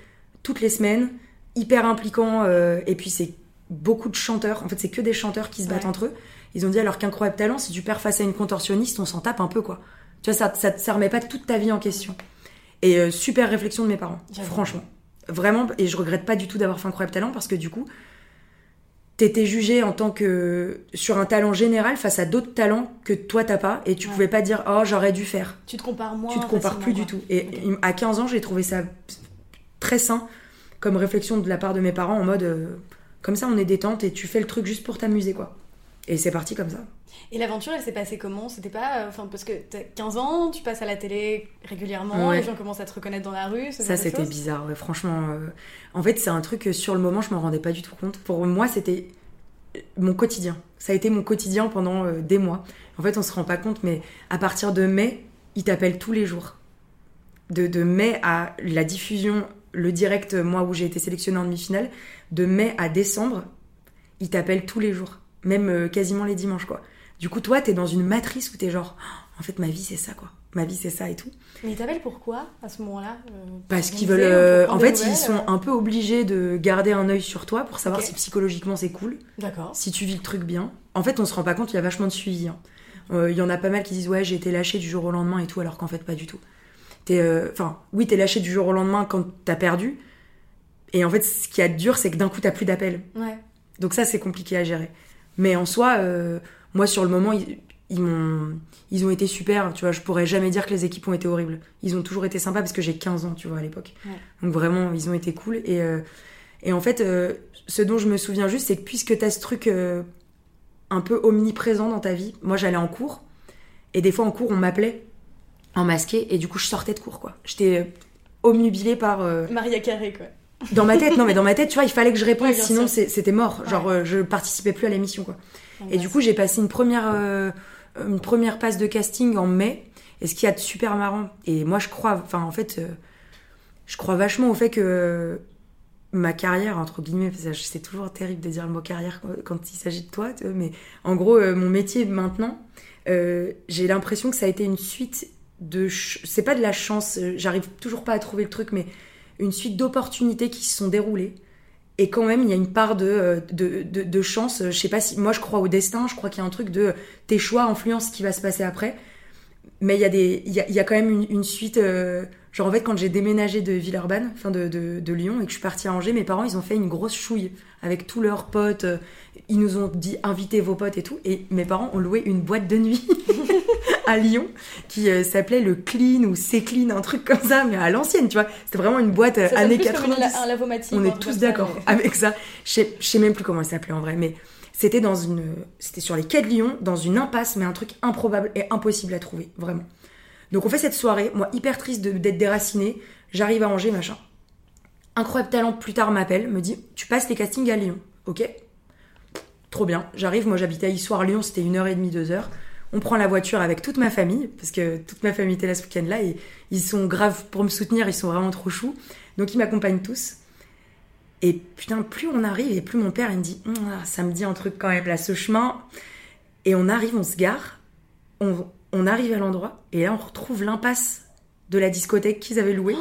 toutes 0.43 0.61
les 0.61 0.69
semaines, 0.71 1.11
hyper 1.55 1.87
impliquant, 1.87 2.45
et 2.87 2.95
puis 2.95 3.09
c'est 3.11 3.35
beaucoup 3.71 4.09
de 4.09 4.15
chanteurs. 4.15 4.63
En 4.65 4.69
fait, 4.69 4.79
c'est 4.79 4.91
que 4.91 5.01
des 5.01 5.13
chanteurs 5.13 5.51
qui 5.51 5.63
se 5.63 5.69
battent 5.69 5.83
Ouais. 5.83 5.89
entre 5.89 6.05
eux. 6.07 6.15
Ils 6.55 6.65
ont 6.67 6.71
dit, 6.71 6.79
alors 6.79 6.99
qu'incroyable 6.99 7.37
talent, 7.37 7.59
si 7.59 7.73
tu 7.73 7.83
perds 7.83 8.01
face 8.01 8.21
à 8.21 8.25
une 8.25 8.33
contorsionniste, 8.35 8.99
on 9.01 9.05
s'en 9.05 9.21
tape 9.21 9.41
un 9.41 9.49
peu, 9.49 9.61
quoi. 9.63 9.81
Tu 10.23 10.31
vois, 10.31 10.39
ça, 10.39 10.53
ça, 10.55 10.77
ça 10.79 10.93
remet 10.95 11.09
pas 11.09 11.21
toute 11.21 11.47
ta 11.47 11.59
vie 11.59 11.71
en 11.73 11.79
question. 11.79 12.15
Et 12.83 12.99
euh, 12.99 13.11
super 13.11 13.51
réflexion 13.51 13.83
de 13.85 13.89
mes 13.89 13.97
parents, 13.97 14.21
franchement. 14.45 14.83
Vraiment, 15.29 15.67
et 15.79 15.87
je 15.89 15.97
regrette 15.97 16.25
pas 16.25 16.37
du 16.37 16.47
tout 16.47 16.57
d'avoir 16.59 16.79
fait 16.79 16.87
incroyable 16.89 17.13
talent 17.13 17.33
parce 17.33 17.49
que 17.49 17.57
du 17.57 17.69
coup, 17.71 17.87
t'étais 19.17 19.47
jugé 19.47 19.83
en 19.83 19.93
tant 19.93 20.11
que 20.11 20.81
sur 20.95 21.19
un 21.19 21.25
talent 21.27 21.53
général 21.53 21.97
face 21.97 22.19
à 22.19 22.27
d'autres 22.27 22.53
talents 22.55 22.93
que 23.03 23.13
toi 23.15 23.43
t'as 23.45 23.57
pas 23.57 23.81
et 23.87 23.97
tu 23.97 24.07
Ouais. 24.09 24.13
pouvais 24.13 24.29
pas 24.29 24.43
dire 24.43 24.63
oh 24.69 24.83
j'aurais 24.85 25.13
dû 25.13 25.25
faire. 25.25 25.57
Tu 25.67 25.77
te 25.79 25.83
compares 25.83 26.15
moins 26.17 26.33
tu 26.33 26.39
te 26.39 26.47
compares 26.47 26.79
plus 26.79 26.93
du 26.93 27.07
tout. 27.07 27.21
Et 27.31 27.49
à 27.83 27.93
15 27.93 28.21
ans, 28.21 28.27
j'ai 28.29 28.41
trouvé 28.41 28.63
ça 28.63 28.83
très 29.81 29.99
sain 29.99 30.29
comme 30.81 30.97
réflexion 30.97 31.39
de 31.39 31.49
la 31.49 31.57
part 31.57 31.73
de 31.75 31.81
mes 31.81 31.93
parents 31.93 32.19
en 32.21 32.25
mode 32.25 32.43
euh, 32.43 32.77
comme 33.23 33.37
ça 33.37 33.49
on 33.49 33.57
est 33.57 33.65
détente 33.65 34.05
et 34.05 34.13
tu 34.13 34.27
fais 34.27 34.41
le 34.41 34.47
truc 34.47 34.67
juste 34.67 34.85
pour 34.85 34.99
t'amuser 34.99 35.33
quoi. 35.35 35.57
Et 36.09 36.17
c'est 36.17 36.31
parti 36.31 36.55
comme 36.55 36.71
ça. 36.71 36.79
Et 37.33 37.39
l'aventure, 37.39 37.73
elle 37.75 37.81
s'est 37.83 37.91
passée 37.93 38.17
comment? 38.19 38.49
C'était 38.49 38.69
pas. 38.69 39.01
euh, 39.01 39.09
Enfin, 39.09 39.27
parce 39.29 39.43
que 39.43 39.53
t'as 39.71 39.81
15 39.81 40.17
ans, 40.19 40.51
tu 40.53 40.63
passes 40.63 40.83
à 40.83 40.87
la 40.87 40.95
télé 40.97 41.49
régulièrement, 41.65 42.29
Ouais. 42.29 42.37
les 42.39 42.43
gens 42.45 42.55
commencent 42.55 42.79
à 42.79 42.85
te 42.85 42.93
reconnaître 42.93 43.25
dans 43.25 43.33
la 43.33 43.49
rue. 43.49 43.73
Ça, 43.73 43.97
c'était 43.97 44.25
bizarre, 44.25 44.67
ouais, 44.67 44.75
franchement. 44.77 45.31
euh, 45.31 45.49
En 45.95 46.03
fait, 46.03 46.19
c'est 46.21 46.31
un 46.31 46.41
truc 46.43 46.61
que 46.61 46.73
sur 46.73 46.95
le 46.95 47.01
moment, 47.01 47.23
je 47.23 47.35
m'en 47.35 47.41
rendais 47.41 47.59
pas 47.59 47.73
du 47.73 47.83
tout 47.83 47.97
compte. 47.97 48.19
Pour 48.19 48.47
moi, 48.47 48.69
c'était 48.69 49.09
mon 49.99 50.15
quotidien. 50.15 50.57
Ça 50.79 50.93
a 50.93 50.97
été 50.97 51.11
mon 51.11 51.23
quotidien 51.25 51.67
pendant 51.69 52.05
euh, 52.05 52.21
des 52.21 52.39
mois. 52.39 52.63
En 52.99 53.03
fait, 53.03 53.19
on 53.19 53.23
se 53.23 53.33
rend 53.33 53.45
pas 53.45 53.57
compte, 53.57 53.83
mais 53.83 54.03
à 54.31 54.39
partir 54.39 54.73
de 54.73 54.87
mai, 54.87 55.25
ils 55.57 55.65
t'appellent 55.65 55.99
tous 55.99 56.13
les 56.13 56.27
jours. 56.27 56.55
De, 57.51 57.67
de 57.67 57.83
mai 57.83 58.21
à 58.23 58.55
la 58.63 58.85
diffusion, 58.85 59.47
le 59.73 59.91
direct, 59.91 60.35
euh, 60.35 60.45
moi 60.45 60.63
où 60.63 60.75
j'ai 60.75 60.85
été 60.85 60.99
sélectionnée 61.01 61.39
en 61.39 61.45
demi-finale, 61.45 61.91
de 62.33 62.47
mai 62.47 62.75
à 62.79 62.89
décembre, 62.89 63.45
ils 64.21 64.31
t'appellent 64.31 64.67
tous 64.67 64.81
les 64.81 64.93
jours. 64.93 65.19
Même 65.45 65.69
euh, 65.69 65.89
quasiment 65.89 66.25
les 66.25 66.35
dimanches, 66.35 66.65
quoi. 66.67 66.81
Du 67.21 67.29
coup, 67.29 67.41
toi, 67.41 67.61
t'es 67.61 67.73
dans 67.73 67.87
une 67.87 68.03
matrice 68.05 68.53
où 68.53 68.57
t'es 68.57 68.71
genre, 68.71 68.97
Oh, 69.01 69.41
en 69.41 69.43
fait, 69.43 69.59
ma 69.59 69.69
vie, 69.69 69.83
c'est 69.85 69.97
ça, 69.97 70.13
quoi. 70.13 70.31
Ma 70.55 70.65
vie, 70.65 70.77
c'est 70.77 70.91
ça 70.91 71.09
et 71.11 71.17
tout. 71.17 71.31
Mais 71.63 71.73
ils 71.73 71.77
t'appellent 71.77 72.01
pourquoi 72.03 72.47
à 72.63 72.69
ce 72.69 72.81
moment-là 72.83 73.17
euh, 73.31 73.45
Parce 73.69 73.91
qu'ils 73.91 74.09
veulent. 74.09 74.21
euh, 74.23 74.67
en 74.69 74.79
fait, 74.79 75.03
ils 75.07 75.15
sont 75.17 75.35
euh 75.35 75.39
un 75.51 75.59
peu 75.59 75.71
obligés 75.71 76.25
de 76.25 76.57
garder 76.57 76.93
un 76.93 77.09
œil 77.11 77.21
sur 77.21 77.45
toi 77.47 77.65
pour 77.65 77.79
savoir 77.79 78.01
si 78.03 78.15
psychologiquement 78.15 78.75
c'est 78.77 78.89
cool, 78.91 79.19
D'accord. 79.39 79.71
si 79.75 79.93
tu 79.93 80.07
vis 80.07 80.15
le 80.17 80.23
truc 80.23 80.43
bien. 80.45 80.73
En 80.95 81.03
fait, 81.03 81.21
on 81.21 81.27
se 81.27 81.35
rend 81.35 81.43
pas 81.43 81.53
compte, 81.55 81.73
il 81.73 81.77
y 81.77 81.79
a 81.79 81.83
vachement 81.83 82.07
de 82.07 82.13
suivi. 82.13 82.49
hein. 82.49 82.57
Il 83.13 83.37
y 83.37 83.43
en 83.43 83.51
a 83.51 83.59
pas 83.59 83.69
mal 83.69 83.83
qui 83.83 83.93
disent 83.95 84.09
ouais, 84.09 84.25
j'ai 84.25 84.37
été 84.37 84.51
lâché 84.51 84.79
du 84.79 84.89
jour 84.89 85.05
au 85.05 85.11
lendemain 85.11 85.39
et 85.39 85.47
tout, 85.47 85.61
alors 85.61 85.77
qu'en 85.77 85.87
fait, 85.89 86.03
pas 86.05 86.15
du 86.15 86.27
tout. 86.27 86.39
Enfin, 87.53 87.79
oui, 87.93 88.07
t'es 88.07 88.17
lâché 88.17 88.41
du 88.41 88.51
jour 88.51 88.67
au 88.67 88.73
lendemain 88.73 89.05
quand 89.05 89.27
t'as 89.45 89.57
perdu. 89.57 89.99
Et 90.93 91.05
en 91.05 91.11
fait, 91.11 91.23
ce 91.23 91.49
qui 91.49 91.61
est 91.61 91.69
dur, 91.69 91.99
c'est 91.99 92.11
que 92.11 92.17
d'un 92.17 92.29
coup, 92.29 92.41
t'as 92.41 92.51
plus 92.51 92.65
d'appel. 92.65 93.01
Ouais. 93.15 93.39
Donc 93.81 93.95
ça, 93.95 94.05
c'est 94.05 94.19
compliqué 94.19 94.57
à 94.57 94.65
gérer. 94.65 94.91
Mais 95.39 95.57
en 95.57 95.67
soi, 95.67 95.97
euh, 95.99 96.39
moi, 96.75 96.87
sur 96.87 97.03
le 97.03 97.11
moment, 97.11 97.33
ils, 97.33 97.59
ils 97.91 98.01
m'ont, 98.01 98.59
ils 98.91 99.05
ont 99.05 99.11
été 99.11 99.27
super. 99.27 99.73
Tu 99.75 99.83
vois, 99.83 99.93
je 99.93 100.01
pourrais 100.01 100.27
jamais 100.27 100.51
dire 100.51 100.67
que 100.67 100.71
les 100.71 100.85
équipes 100.85 101.09
ont 101.09 101.13
été 101.13 101.29
horribles. 101.29 101.61
Ils 101.83 101.97
ont 101.97 102.03
toujours 102.03 102.25
été 102.25 102.39
sympas 102.39 102.61
parce 102.61 102.73
que 102.73 102.83
j'ai 102.83 102.97
15 102.97 103.25
ans, 103.25 103.35
tu 103.35 103.49
vois, 103.49 103.59
à 103.59 103.63
l'époque. 103.63 103.95
Ouais. 104.07 104.13
Donc 104.43 104.53
vraiment, 104.53 104.93
ils 104.93 105.11
ont 105.11 105.15
été 105.15 105.35
cool. 105.35 105.57
Et, 105.65 105.81
euh, 105.81 106.01
et 106.63 106.73
en 106.73 106.81
fait, 106.81 107.01
euh, 107.01 107.35
ce 107.67 107.83
dont 107.83 107.99
je 107.99 108.09
me 108.09 108.17
souviens 108.17 108.49
juste, 108.49 108.69
c'est 108.69 108.77
que 108.77 108.83
puisque 108.83 109.17
t'as 109.19 109.31
ce 109.31 109.41
truc 109.41 109.69
un 109.69 111.01
peu 111.01 111.21
omniprésent 111.23 111.89
dans 111.91 112.01
ta 112.01 112.15
vie, 112.15 112.35
moi, 112.43 112.57
j'allais 112.57 112.77
en 112.77 112.89
cours. 112.89 113.23
Et 113.93 114.01
des 114.01 114.13
fois, 114.13 114.25
en 114.25 114.31
cours, 114.31 114.51
on 114.51 114.57
m'appelait 114.57 115.05
en 115.75 115.85
masqué. 115.85 116.35
Et 116.35 116.39
du 116.39 116.49
coup, 116.49 116.59
je 116.59 116.67
sortais 116.67 116.95
de 116.95 117.01
cours, 117.01 117.21
quoi. 117.21 117.37
J'étais 117.45 117.93
omnubilée 118.43 118.97
par... 118.97 119.19
Maria 119.51 119.81
Carré, 119.81 120.13
quoi. 120.13 120.27
Dans 120.73 120.85
ma 120.85 120.97
tête, 120.97 121.17
non, 121.17 121.25
mais 121.25 121.35
dans 121.35 121.43
ma 121.43 121.55
tête, 121.55 121.69
tu 121.69 121.75
vois, 121.75 121.85
il 121.85 121.91
fallait 121.91 122.13
que 122.13 122.19
je 122.19 122.25
réponde, 122.25 122.53
sinon 122.55 122.87
c'était 122.87 123.33
mort. 123.33 123.61
Ouais. 123.65 123.71
Genre, 123.71 123.89
euh, 123.89 124.05
je 124.05 124.21
participais 124.21 124.73
plus 124.73 124.87
à 124.87 124.91
l'émission, 124.91 125.25
quoi. 125.25 125.37
Et 125.91 125.93
Ouais. 125.93 125.97
du 125.99 126.09
coup, 126.09 126.21
j'ai 126.21 126.33
passé 126.35 126.61
une 126.61 126.69
première, 126.69 127.11
euh, 127.15 127.51
une 128.07 128.21
première 128.21 128.59
passe 128.59 128.79
de 128.79 128.87
casting 128.87 129.37
en 129.37 129.47
mai. 129.47 129.85
Et 130.23 130.27
ce 130.27 130.35
qu'il 130.35 130.47
y 130.47 130.51
a 130.51 130.55
de 130.55 130.59
super 130.59 130.97
marrant, 130.97 131.29
et 131.45 131.65
moi 131.65 131.79
je 131.79 131.89
crois, 131.91 132.19
enfin 132.25 132.41
en 132.41 132.51
fait, 132.51 132.77
euh, 132.79 132.87
je 133.85 133.99
crois 133.99 134.17
vachement 134.17 134.49
au 134.49 134.55
fait 134.55 134.71
que 134.71 135.39
ma 136.13 136.33
carrière, 136.33 136.79
entre 136.79 137.03
guillemets, 137.03 137.31
c'est 137.53 137.81
toujours 137.83 138.11
terrible 138.11 138.41
de 138.41 138.49
dire 138.49 138.65
le 138.65 138.73
mot 138.73 138.81
carrière 138.81 139.21
quand, 139.45 139.71
il 139.71 139.77
s'agit 139.77 140.05
de 140.05 140.11
toi, 140.11 140.33
tu 140.33 140.45
vois, 140.45 140.55
mais 140.55 140.73
en 141.05 141.17
gros, 141.17 141.37
euh, 141.37 141.55
mon 141.55 141.69
métier 141.69 142.07
maintenant, 142.07 142.59
euh, 143.11 143.53
j'ai 143.69 143.87
l'impression 143.87 144.31
que 144.31 144.37
ça 144.37 144.47
a 144.47 144.49
été 144.49 144.65
une 144.65 144.79
suite 144.79 145.29
de. 145.61 145.87
C'est 146.25 146.43
pas 146.43 146.55
de 146.55 146.63
la 146.63 146.73
chance, 146.73 147.19
j'arrive 147.37 147.69
toujours 147.81 148.03
pas 148.03 148.15
à 148.15 148.19
trouver 148.19 148.45
le 148.45 148.49
truc, 148.51 148.73
mais 148.73 148.87
une 149.39 149.53
suite 149.53 149.77
d'opportunités 149.77 150.51
qui 150.51 150.65
se 150.65 150.77
sont 150.77 150.89
déroulées. 150.89 151.35
Et 151.99 152.11
quand 152.11 152.25
même, 152.25 152.43
il 152.43 152.51
y 152.51 152.53
a 152.53 152.57
une 152.57 152.73
part 152.73 152.97
de, 152.97 153.07
euh, 153.07 153.41
de, 153.53 153.83
de, 153.83 154.23
chance. 154.23 154.63
Je 154.65 154.71
sais 154.79 154.89
pas 154.89 155.01
si. 155.01 155.19
Moi, 155.19 155.33
je 155.33 155.41
crois 155.41 155.61
au 155.61 155.69
destin, 155.69 156.07
je 156.09 156.15
crois 156.15 156.29
qu'il 156.31 156.43
y 156.43 156.45
a 156.45 156.47
un 156.47 156.51
truc 156.51 156.71
de 156.71 156.95
tes 157.27 157.39
choix 157.39 157.65
influencent 157.65 158.09
ce 158.11 158.17
qui 158.17 158.23
va 158.23 158.33
se 158.33 158.41
passer 158.41 158.65
après. 158.65 158.97
Mais 159.81 159.95
il 159.95 160.01
y 160.01 160.05
a 160.05 160.09
des, 160.09 160.43
il 160.47 160.53
y 160.53 160.61
a, 160.61 160.69
il 160.69 160.75
y 160.75 160.81
a 160.81 160.85
quand 160.85 160.95
même 160.95 161.11
une, 161.11 161.27
une 161.31 161.45
suite. 161.45 161.79
euh, 161.79 162.25
genre 162.57 162.69
en 162.69 162.73
fait, 162.73 162.81
quand 162.83 162.97
j'ai 162.97 163.09
déménagé 163.11 163.61
de 163.61 163.73
Villeurbanne, 163.73 164.31
enfin 164.35 164.51
de, 164.51 164.67
de, 164.69 164.99
de 165.01 165.13
Lyon, 165.13 165.41
et 165.41 165.45
que 165.45 165.51
je 165.51 165.55
suis 165.57 165.63
partie 165.63 165.89
à 165.89 165.93
Angers, 165.93 166.13
mes 166.13 166.25
parents 166.25 166.45
ils 166.45 166.57
ont 166.57 166.63
fait 166.63 166.75
une 166.75 166.89
grosse 166.89 167.15
chouille 167.15 167.53
avec 167.83 168.07
tous 168.07 168.21
leurs 168.23 168.47
potes. 168.47 168.85
euh, 168.85 168.97
Ils 169.49 169.59
nous 169.59 169.77
ont 169.77 169.91
dit 169.95 170.17
invitez 170.23 170.61
vos 170.63 170.75
potes 170.75 170.97
et 170.97 171.03
tout. 171.03 171.21
Et 171.27 171.45
mes 171.51 171.65
parents 171.67 171.91
ont 171.93 171.99
loué 171.99 172.23
une 172.25 172.41
boîte 172.41 172.67
de 172.67 172.79
nuit 172.79 173.07
à 174.07 174.17
Lyon 174.17 174.47
qui 174.89 175.11
euh, 175.11 175.23
s'appelait 175.23 175.61
le 175.61 175.75
Clean 175.75 176.23
ou 176.25 176.35
C'est 176.35 176.63
Clean, 176.63 176.91
un 176.97 177.01
truc 177.03 177.25
comme 177.25 177.43
ça, 177.47 177.65
mais 177.65 177.77
à 177.77 177.91
l'ancienne, 177.91 178.29
tu 178.29 178.39
vois. 178.39 178.47
C'était 178.65 178.79
vraiment 178.79 178.99
une 179.01 179.11
boîte 179.11 179.37
euh, 179.39 179.49
années 179.57 179.77
plus 179.79 179.93
comme 179.93 180.05
une 180.07 180.15
90. 180.17 180.21
la- 180.21 180.43
un 180.43 180.47
lavomatique. 180.47 180.93
On 180.97 181.05
est 181.05 181.19
tous 181.19 181.37
d'accord 181.39 181.71
mais- 181.77 181.83
avec 181.93 182.15
ça. 182.15 182.35
Je 182.65 182.73
sais, 182.73 182.95
je 182.99 183.07
sais 183.07 183.19
même 183.19 183.35
plus 183.35 183.45
comment 183.45 183.61
elle 183.61 183.67
s'appelait 183.67 183.93
en 183.93 184.01
vrai, 184.01 184.17
mais 184.17 184.35
c'était 184.73 185.01
dans 185.01 185.15
une, 185.15 185.43
c'était 185.79 186.01
sur 186.01 186.17
les 186.17 186.25
quais 186.25 186.43
de 186.43 186.49
Lyon, 186.49 186.77
dans 186.81 186.97
une 186.97 187.19
impasse, 187.19 187.57
mais 187.57 187.65
un 187.65 187.73
truc 187.73 187.91
improbable 188.03 188.51
et 188.55 188.65
impossible 188.71 189.15
à 189.15 189.19
trouver, 189.19 189.49
vraiment. 189.59 189.83
Donc 190.53 190.65
on 190.65 190.69
fait 190.69 190.79
cette 190.79 190.95
soirée, 190.95 191.31
moi 191.35 191.49
hyper 191.53 191.79
triste 191.79 192.03
d'être 192.03 192.39
déracinée, 192.39 193.01
j'arrive 193.33 193.63
à 193.63 193.69
Angers, 193.69 193.91
machin. 193.91 194.17
Incroyable 195.17 195.51
talent, 195.51 195.73
plus 195.73 195.95
tard 195.95 196.11
m'appelle, 196.11 196.49
me 196.49 196.61
dit, 196.61 196.79
tu 196.95 197.07
passes 197.07 197.29
les 197.29 197.35
castings 197.35 197.71
à 197.71 197.77
Lyon, 197.77 197.99
ok 198.27 198.49
Trop 199.71 199.85
bien, 199.85 200.07
j'arrive, 200.15 200.47
moi 200.47 200.57
j'habitais 200.57 200.87
à 200.87 200.91
Issoire-Lyon, 200.91 201.43
c'était 201.43 201.63
une 201.63 201.77
heure 201.77 201.87
et 201.87 201.95
demie, 201.95 202.11
deux 202.11 202.31
heures. 202.31 202.51
On 202.93 203.01
prend 203.01 203.17
la 203.17 203.27
voiture 203.27 203.61
avec 203.61 203.83
toute 203.83 203.97
ma 203.97 204.11
famille, 204.11 204.47
parce 204.47 204.71
que 204.71 204.99
toute 204.99 205.23
ma 205.23 205.33
famille 205.33 205.55
était 205.55 205.67
là 205.67 205.75
ce 205.75 205.83
week-end-là, 205.83 206.23
et 206.23 206.37
ils 206.71 206.81
sont 206.81 207.07
graves 207.07 207.45
pour 207.51 207.65
me 207.65 207.69
soutenir, 207.69 208.09
ils 208.09 208.15
sont 208.15 208.29
vraiment 208.29 208.51
trop 208.51 208.71
choux. 208.71 208.95
Donc 209.39 209.53
ils 209.55 209.59
m'accompagnent 209.59 210.01
tous. 210.01 210.37
Et 211.43 211.53
putain, 211.53 212.03
plus 212.03 212.29
on 212.29 212.45
arrive 212.45 212.77
et 212.77 212.81
plus 212.81 212.99
mon 212.99 213.11
père 213.11 213.31
il 213.31 213.39
me 213.39 213.43
dit 213.43 213.61
ah, 213.67 214.05
ça 214.05 214.23
me 214.23 214.33
dit 214.33 214.45
un 214.45 214.55
truc 214.55 214.75
quand 214.79 214.89
même 214.89 215.05
là, 215.05 215.17
ce 215.17 215.35
chemin. 215.35 215.83
Et 216.65 216.75
on 216.75 216.89
arrive, 216.89 217.17
on 217.17 217.23
se 217.23 217.37
gare, 217.37 217.79
on, 218.41 218.67
on 218.93 219.07
arrive 219.07 219.33
à 219.33 219.39
l'endroit 219.39 219.83
et 219.93 220.05
là 220.05 220.13
on 220.13 220.25
retrouve 220.25 220.63
l'impasse 220.63 221.27
de 221.71 221.79
la 221.79 221.91
discothèque 221.91 222.41
qu'ils 222.41 222.59
avaient 222.59 222.73
louée. 222.73 222.97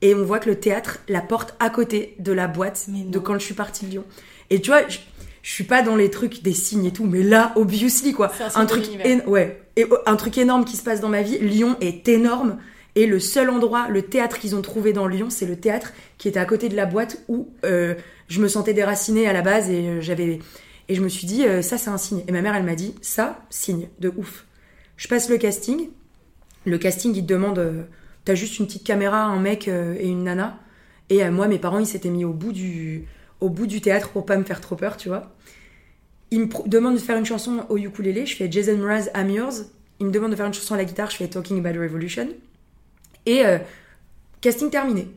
Et 0.00 0.14
on 0.14 0.24
voit 0.24 0.38
que 0.38 0.48
le 0.48 0.60
théâtre, 0.60 1.00
la 1.08 1.20
porte 1.20 1.56
à 1.58 1.70
côté 1.70 2.14
de 2.20 2.30
la 2.30 2.46
boîte 2.46 2.86
de 2.88 3.18
quand 3.18 3.34
je 3.34 3.44
suis 3.44 3.54
partie 3.54 3.84
de 3.84 3.90
Lyon. 3.90 4.04
Et 4.48 4.60
tu 4.60 4.70
vois, 4.70 4.86
je, 4.88 4.98
je 5.42 5.50
suis 5.50 5.64
pas 5.64 5.82
dans 5.82 5.96
les 5.96 6.10
trucs 6.10 6.42
des 6.42 6.52
signes 6.52 6.84
et 6.84 6.92
tout, 6.92 7.04
mais 7.04 7.22
là, 7.22 7.52
obviously 7.56 8.12
quoi. 8.12 8.30
Un 8.54 8.66
truc, 8.66 8.84
ouais, 9.26 9.62
et 9.76 9.86
oh, 9.90 9.96
un 10.06 10.16
truc 10.16 10.36
énorme 10.38 10.64
qui 10.64 10.76
se 10.76 10.82
passe 10.82 11.00
dans 11.00 11.08
ma 11.08 11.22
vie. 11.22 11.38
Lyon 11.38 11.76
est 11.80 12.08
énorme. 12.08 12.58
Et 12.94 13.06
le 13.06 13.20
seul 13.20 13.48
endroit, 13.48 13.88
le 13.88 14.02
théâtre 14.02 14.38
qu'ils 14.38 14.56
ont 14.56 14.62
trouvé 14.62 14.92
dans 14.92 15.06
Lyon, 15.06 15.30
c'est 15.30 15.46
le 15.46 15.56
théâtre 15.56 15.92
qui 16.18 16.26
était 16.26 16.40
à 16.40 16.44
côté 16.44 16.68
de 16.68 16.74
la 16.74 16.84
boîte 16.84 17.22
où 17.28 17.48
euh, 17.64 17.94
je 18.26 18.40
me 18.40 18.48
sentais 18.48 18.74
déracinée 18.74 19.28
à 19.28 19.32
la 19.32 19.40
base 19.40 19.70
et 19.70 19.88
euh, 19.88 20.00
j'avais 20.00 20.40
et 20.88 20.94
je 20.94 21.00
me 21.00 21.08
suis 21.08 21.26
dit 21.26 21.44
euh, 21.44 21.62
ça 21.62 21.78
c'est 21.78 21.90
un 21.90 21.98
signe. 21.98 22.24
Et 22.26 22.32
ma 22.32 22.42
mère 22.42 22.56
elle 22.56 22.64
m'a 22.64 22.74
dit 22.74 22.94
ça 23.00 23.40
signe 23.50 23.88
de 24.00 24.12
ouf. 24.16 24.46
Je 24.98 25.06
passe 25.08 25.30
le 25.30 25.38
casting. 25.38 25.88
Le 26.66 26.76
casting 26.76 27.14
il 27.14 27.22
te 27.22 27.32
demande 27.32 27.58
euh, 27.58 27.84
t'as 28.26 28.34
juste 28.34 28.58
une 28.58 28.66
petite 28.66 28.84
caméra, 28.84 29.22
un 29.22 29.40
mec 29.40 29.68
euh, 29.68 29.94
et 29.98 30.08
une 30.08 30.24
nana. 30.24 30.58
Et 31.08 31.24
euh, 31.24 31.30
moi 31.30 31.48
mes 31.48 31.58
parents 31.58 31.78
ils 31.78 31.86
s'étaient 31.86 32.10
mis 32.10 32.26
au 32.26 32.34
bout 32.34 32.52
du 32.52 33.04
au 33.40 33.48
bout 33.48 33.68
du 33.68 33.80
théâtre 33.80 34.10
pour 34.10 34.26
pas 34.26 34.36
me 34.36 34.44
faire 34.44 34.60
trop 34.60 34.76
peur, 34.76 34.96
tu 34.96 35.08
vois. 35.08 35.32
Ils 36.30 36.40
me 36.40 36.68
demandent 36.68 36.96
de 36.96 37.00
faire 37.00 37.16
une 37.16 37.24
chanson 37.24 37.64
au 37.70 37.78
ukulélé, 37.78 38.26
je 38.26 38.36
fais 38.36 38.50
Jason 38.50 38.76
Mraz 38.76 39.08
I'm 39.14 39.30
Yours. 39.30 39.66
Ils 40.00 40.06
me 40.06 40.10
demandent 40.10 40.32
de 40.32 40.36
faire 40.36 40.46
une 40.46 40.52
chanson 40.52 40.74
à 40.74 40.76
la 40.76 40.84
guitare, 40.84 41.10
je 41.10 41.16
fais 41.16 41.28
Talking 41.28 41.64
About 41.64 41.80
Revolution. 41.80 42.28
Et 43.24 43.42
casting 44.40 44.70
terminé. 44.70 45.08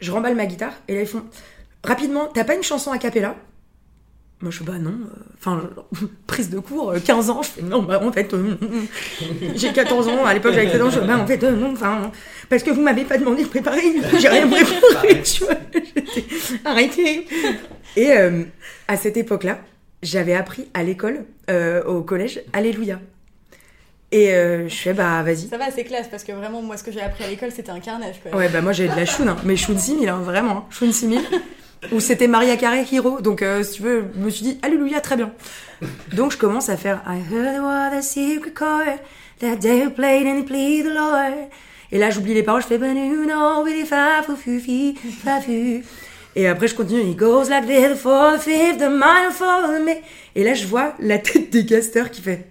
Je 0.00 0.10
remballe 0.10 0.34
ma 0.34 0.46
guitare 0.46 0.72
et 0.88 0.94
là 0.94 1.02
ils 1.02 1.06
font 1.06 1.22
rapidement, 1.84 2.26
t'as 2.26 2.44
pas 2.44 2.56
une 2.56 2.62
chanson 2.62 2.90
a 2.90 2.98
cappella? 2.98 3.36
Moi 4.42 4.50
je 4.50 4.58
fais 4.58 4.64
bah 4.64 4.78
non, 4.78 4.90
euh, 4.90 5.22
enfin 5.38 5.68
prise 6.26 6.48
de 6.48 6.58
cours, 6.58 6.92
euh, 6.92 6.98
15 6.98 7.28
ans, 7.28 7.42
je 7.42 7.48
fais 7.48 7.62
non, 7.62 7.82
bah 7.82 8.00
en 8.02 8.10
fait 8.10 8.32
euh, 8.32 8.56
j'ai 9.54 9.70
14 9.70 10.08
ans, 10.08 10.24
à 10.24 10.32
l'époque 10.32 10.54
j'avais 10.54 10.70
14 10.70 10.82
ans, 10.82 10.90
je 10.90 11.00
fais 11.00 11.06
bah 11.06 11.18
en 11.18 11.26
fait 11.26 11.44
euh, 11.44 11.52
non, 11.52 11.72
enfin 11.72 12.10
parce 12.48 12.62
que 12.62 12.70
vous 12.70 12.80
m'avez 12.80 13.04
pas 13.04 13.18
demandé 13.18 13.42
de 13.42 13.48
préparer, 13.48 13.82
j'ai 14.18 14.28
rien 14.28 14.48
préparé, 14.80 15.22
tu 15.22 15.44
vois, 15.44 15.56
arrêtez. 16.64 17.26
Et 17.96 18.12
euh, 18.12 18.44
à 18.88 18.96
cette 18.96 19.16
époque-là, 19.16 19.58
j'avais 20.02 20.34
appris 20.34 20.68
à 20.74 20.82
l'école, 20.82 21.24
euh, 21.50 21.82
au 21.84 22.02
collège, 22.02 22.40
Alléluia. 22.52 23.00
Et 24.12 24.34
euh, 24.34 24.68
je 24.68 24.74
fais 24.74 24.92
bah 24.92 25.22
vas-y. 25.22 25.48
Ça 25.48 25.58
va, 25.58 25.70
c'est 25.70 25.84
classe 25.84 26.08
parce 26.08 26.24
que 26.24 26.32
vraiment, 26.32 26.62
moi, 26.62 26.76
ce 26.76 26.82
que 26.82 26.90
j'ai 26.90 27.00
appris 27.00 27.22
à 27.22 27.28
l'école, 27.28 27.52
c'était 27.52 27.70
un 27.70 27.78
carnage. 27.78 28.16
Quoi. 28.20 28.36
Ouais, 28.36 28.48
bah 28.48 28.60
moi 28.60 28.72
j'ai 28.72 28.88
de 28.88 28.96
la 28.96 29.06
choune, 29.06 29.28
hein. 29.28 29.36
mais 29.44 29.56
choune 29.56 29.78
6000, 29.78 30.08
hein, 30.08 30.20
vraiment, 30.24 30.56
hein. 30.56 30.64
choune 30.70 30.92
6000. 30.92 31.20
Où 31.92 32.00
c'était 32.00 32.26
Maria 32.28 32.56
Carey 32.56 32.84
Hero, 32.92 33.20
donc 33.20 33.40
euh, 33.42 33.62
si 33.62 33.72
tu 33.76 33.82
veux, 33.82 34.04
je 34.14 34.20
me 34.24 34.30
suis 34.30 34.42
dit, 34.44 34.58
Alléluia, 34.62 35.00
très 35.00 35.16
bien. 35.16 35.32
Donc 36.14 36.32
je 36.32 36.36
commence 36.36 36.68
à 36.68 36.76
faire 36.76 37.02
I 37.06 37.20
heard 37.32 37.62
was 37.62 37.96
a 37.96 38.02
secret 38.02 38.52
chord 38.54 38.98
that 39.40 39.56
they 39.60 39.88
played 39.88 40.26
and 40.26 40.40
he 40.40 40.42
pleased 40.44 40.84
the 40.86 40.94
Lord. 40.94 41.48
Et 41.90 41.98
là 41.98 42.10
j'oublie 42.10 42.34
les 42.34 42.42
paroles, 42.42 42.60
je 42.62 42.66
fais 42.66 42.76
But 42.78 42.94
you 42.94 43.24
know, 43.24 43.64
really 43.64 43.86
fa 43.86 44.22
fu 44.22 44.36
fu 44.36 44.60
fi 44.60 44.94
fa 45.24 45.40
fu. 45.40 45.82
Et 46.36 46.46
après 46.46 46.68
je 46.68 46.74
continue, 46.74 47.00
it 47.00 47.16
goes 47.16 47.48
like 47.48 47.66
this, 47.66 47.88
the 47.88 47.96
fourth, 47.96 48.40
the 48.40 48.42
fifth, 48.42 48.78
the 48.78 48.90
minor 48.90 49.32
fall, 49.32 49.62
the 49.80 49.82
mi- 49.84 50.02
Et 50.36 50.44
là 50.44 50.52
je 50.54 50.66
vois 50.66 50.92
la 51.00 51.18
tête 51.18 51.50
des 51.50 51.64
casteurs 51.64 52.10
qui 52.10 52.20
fait 52.20 52.49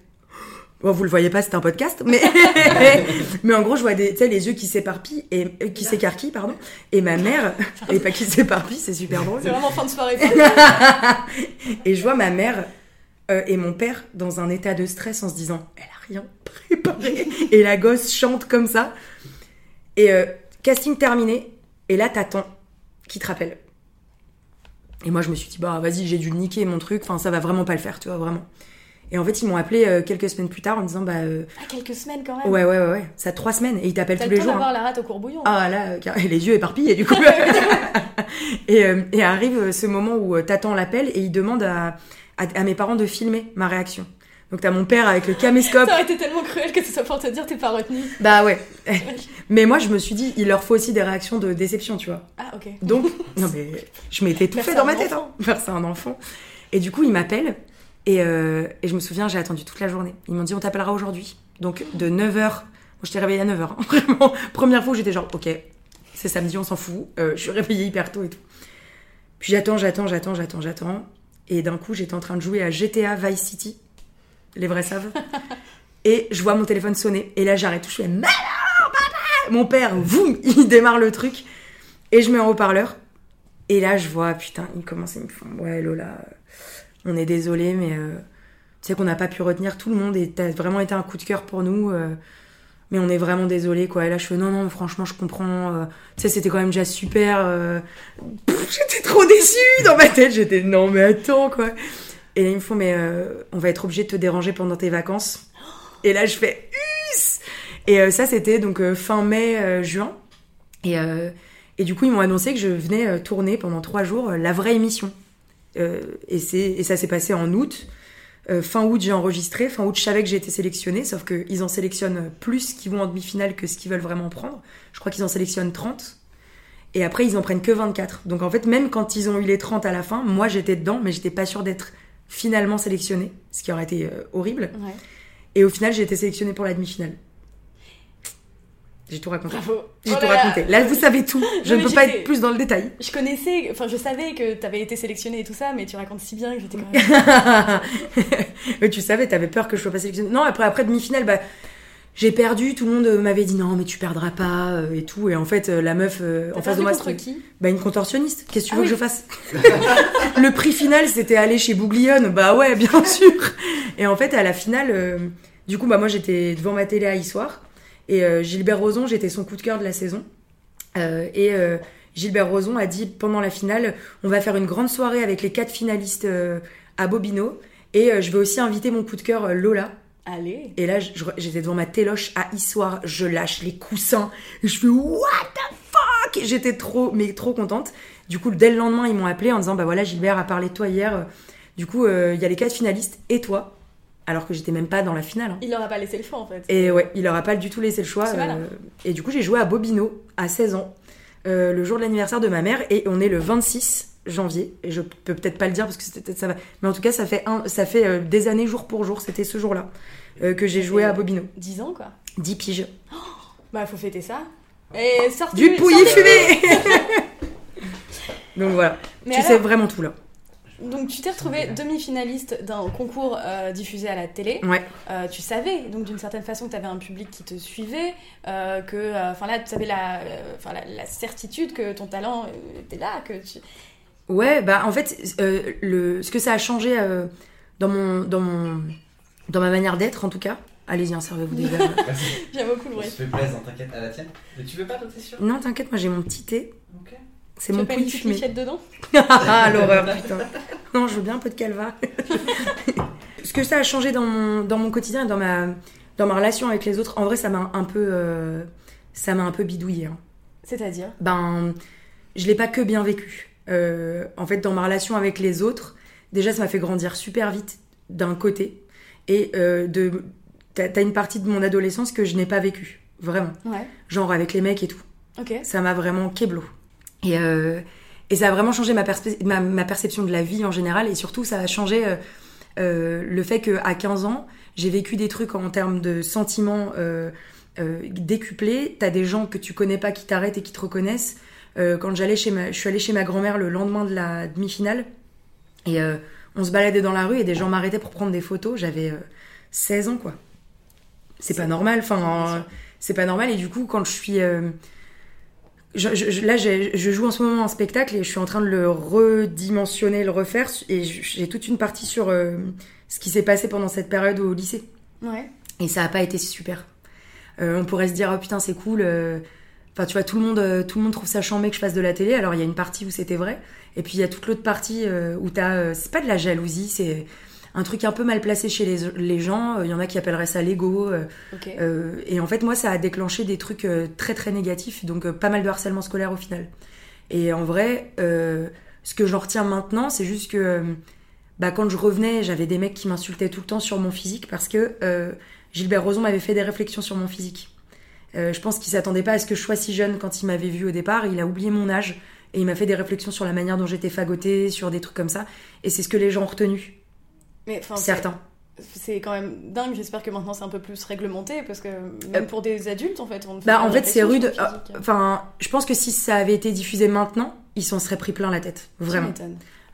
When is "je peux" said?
204.91-205.33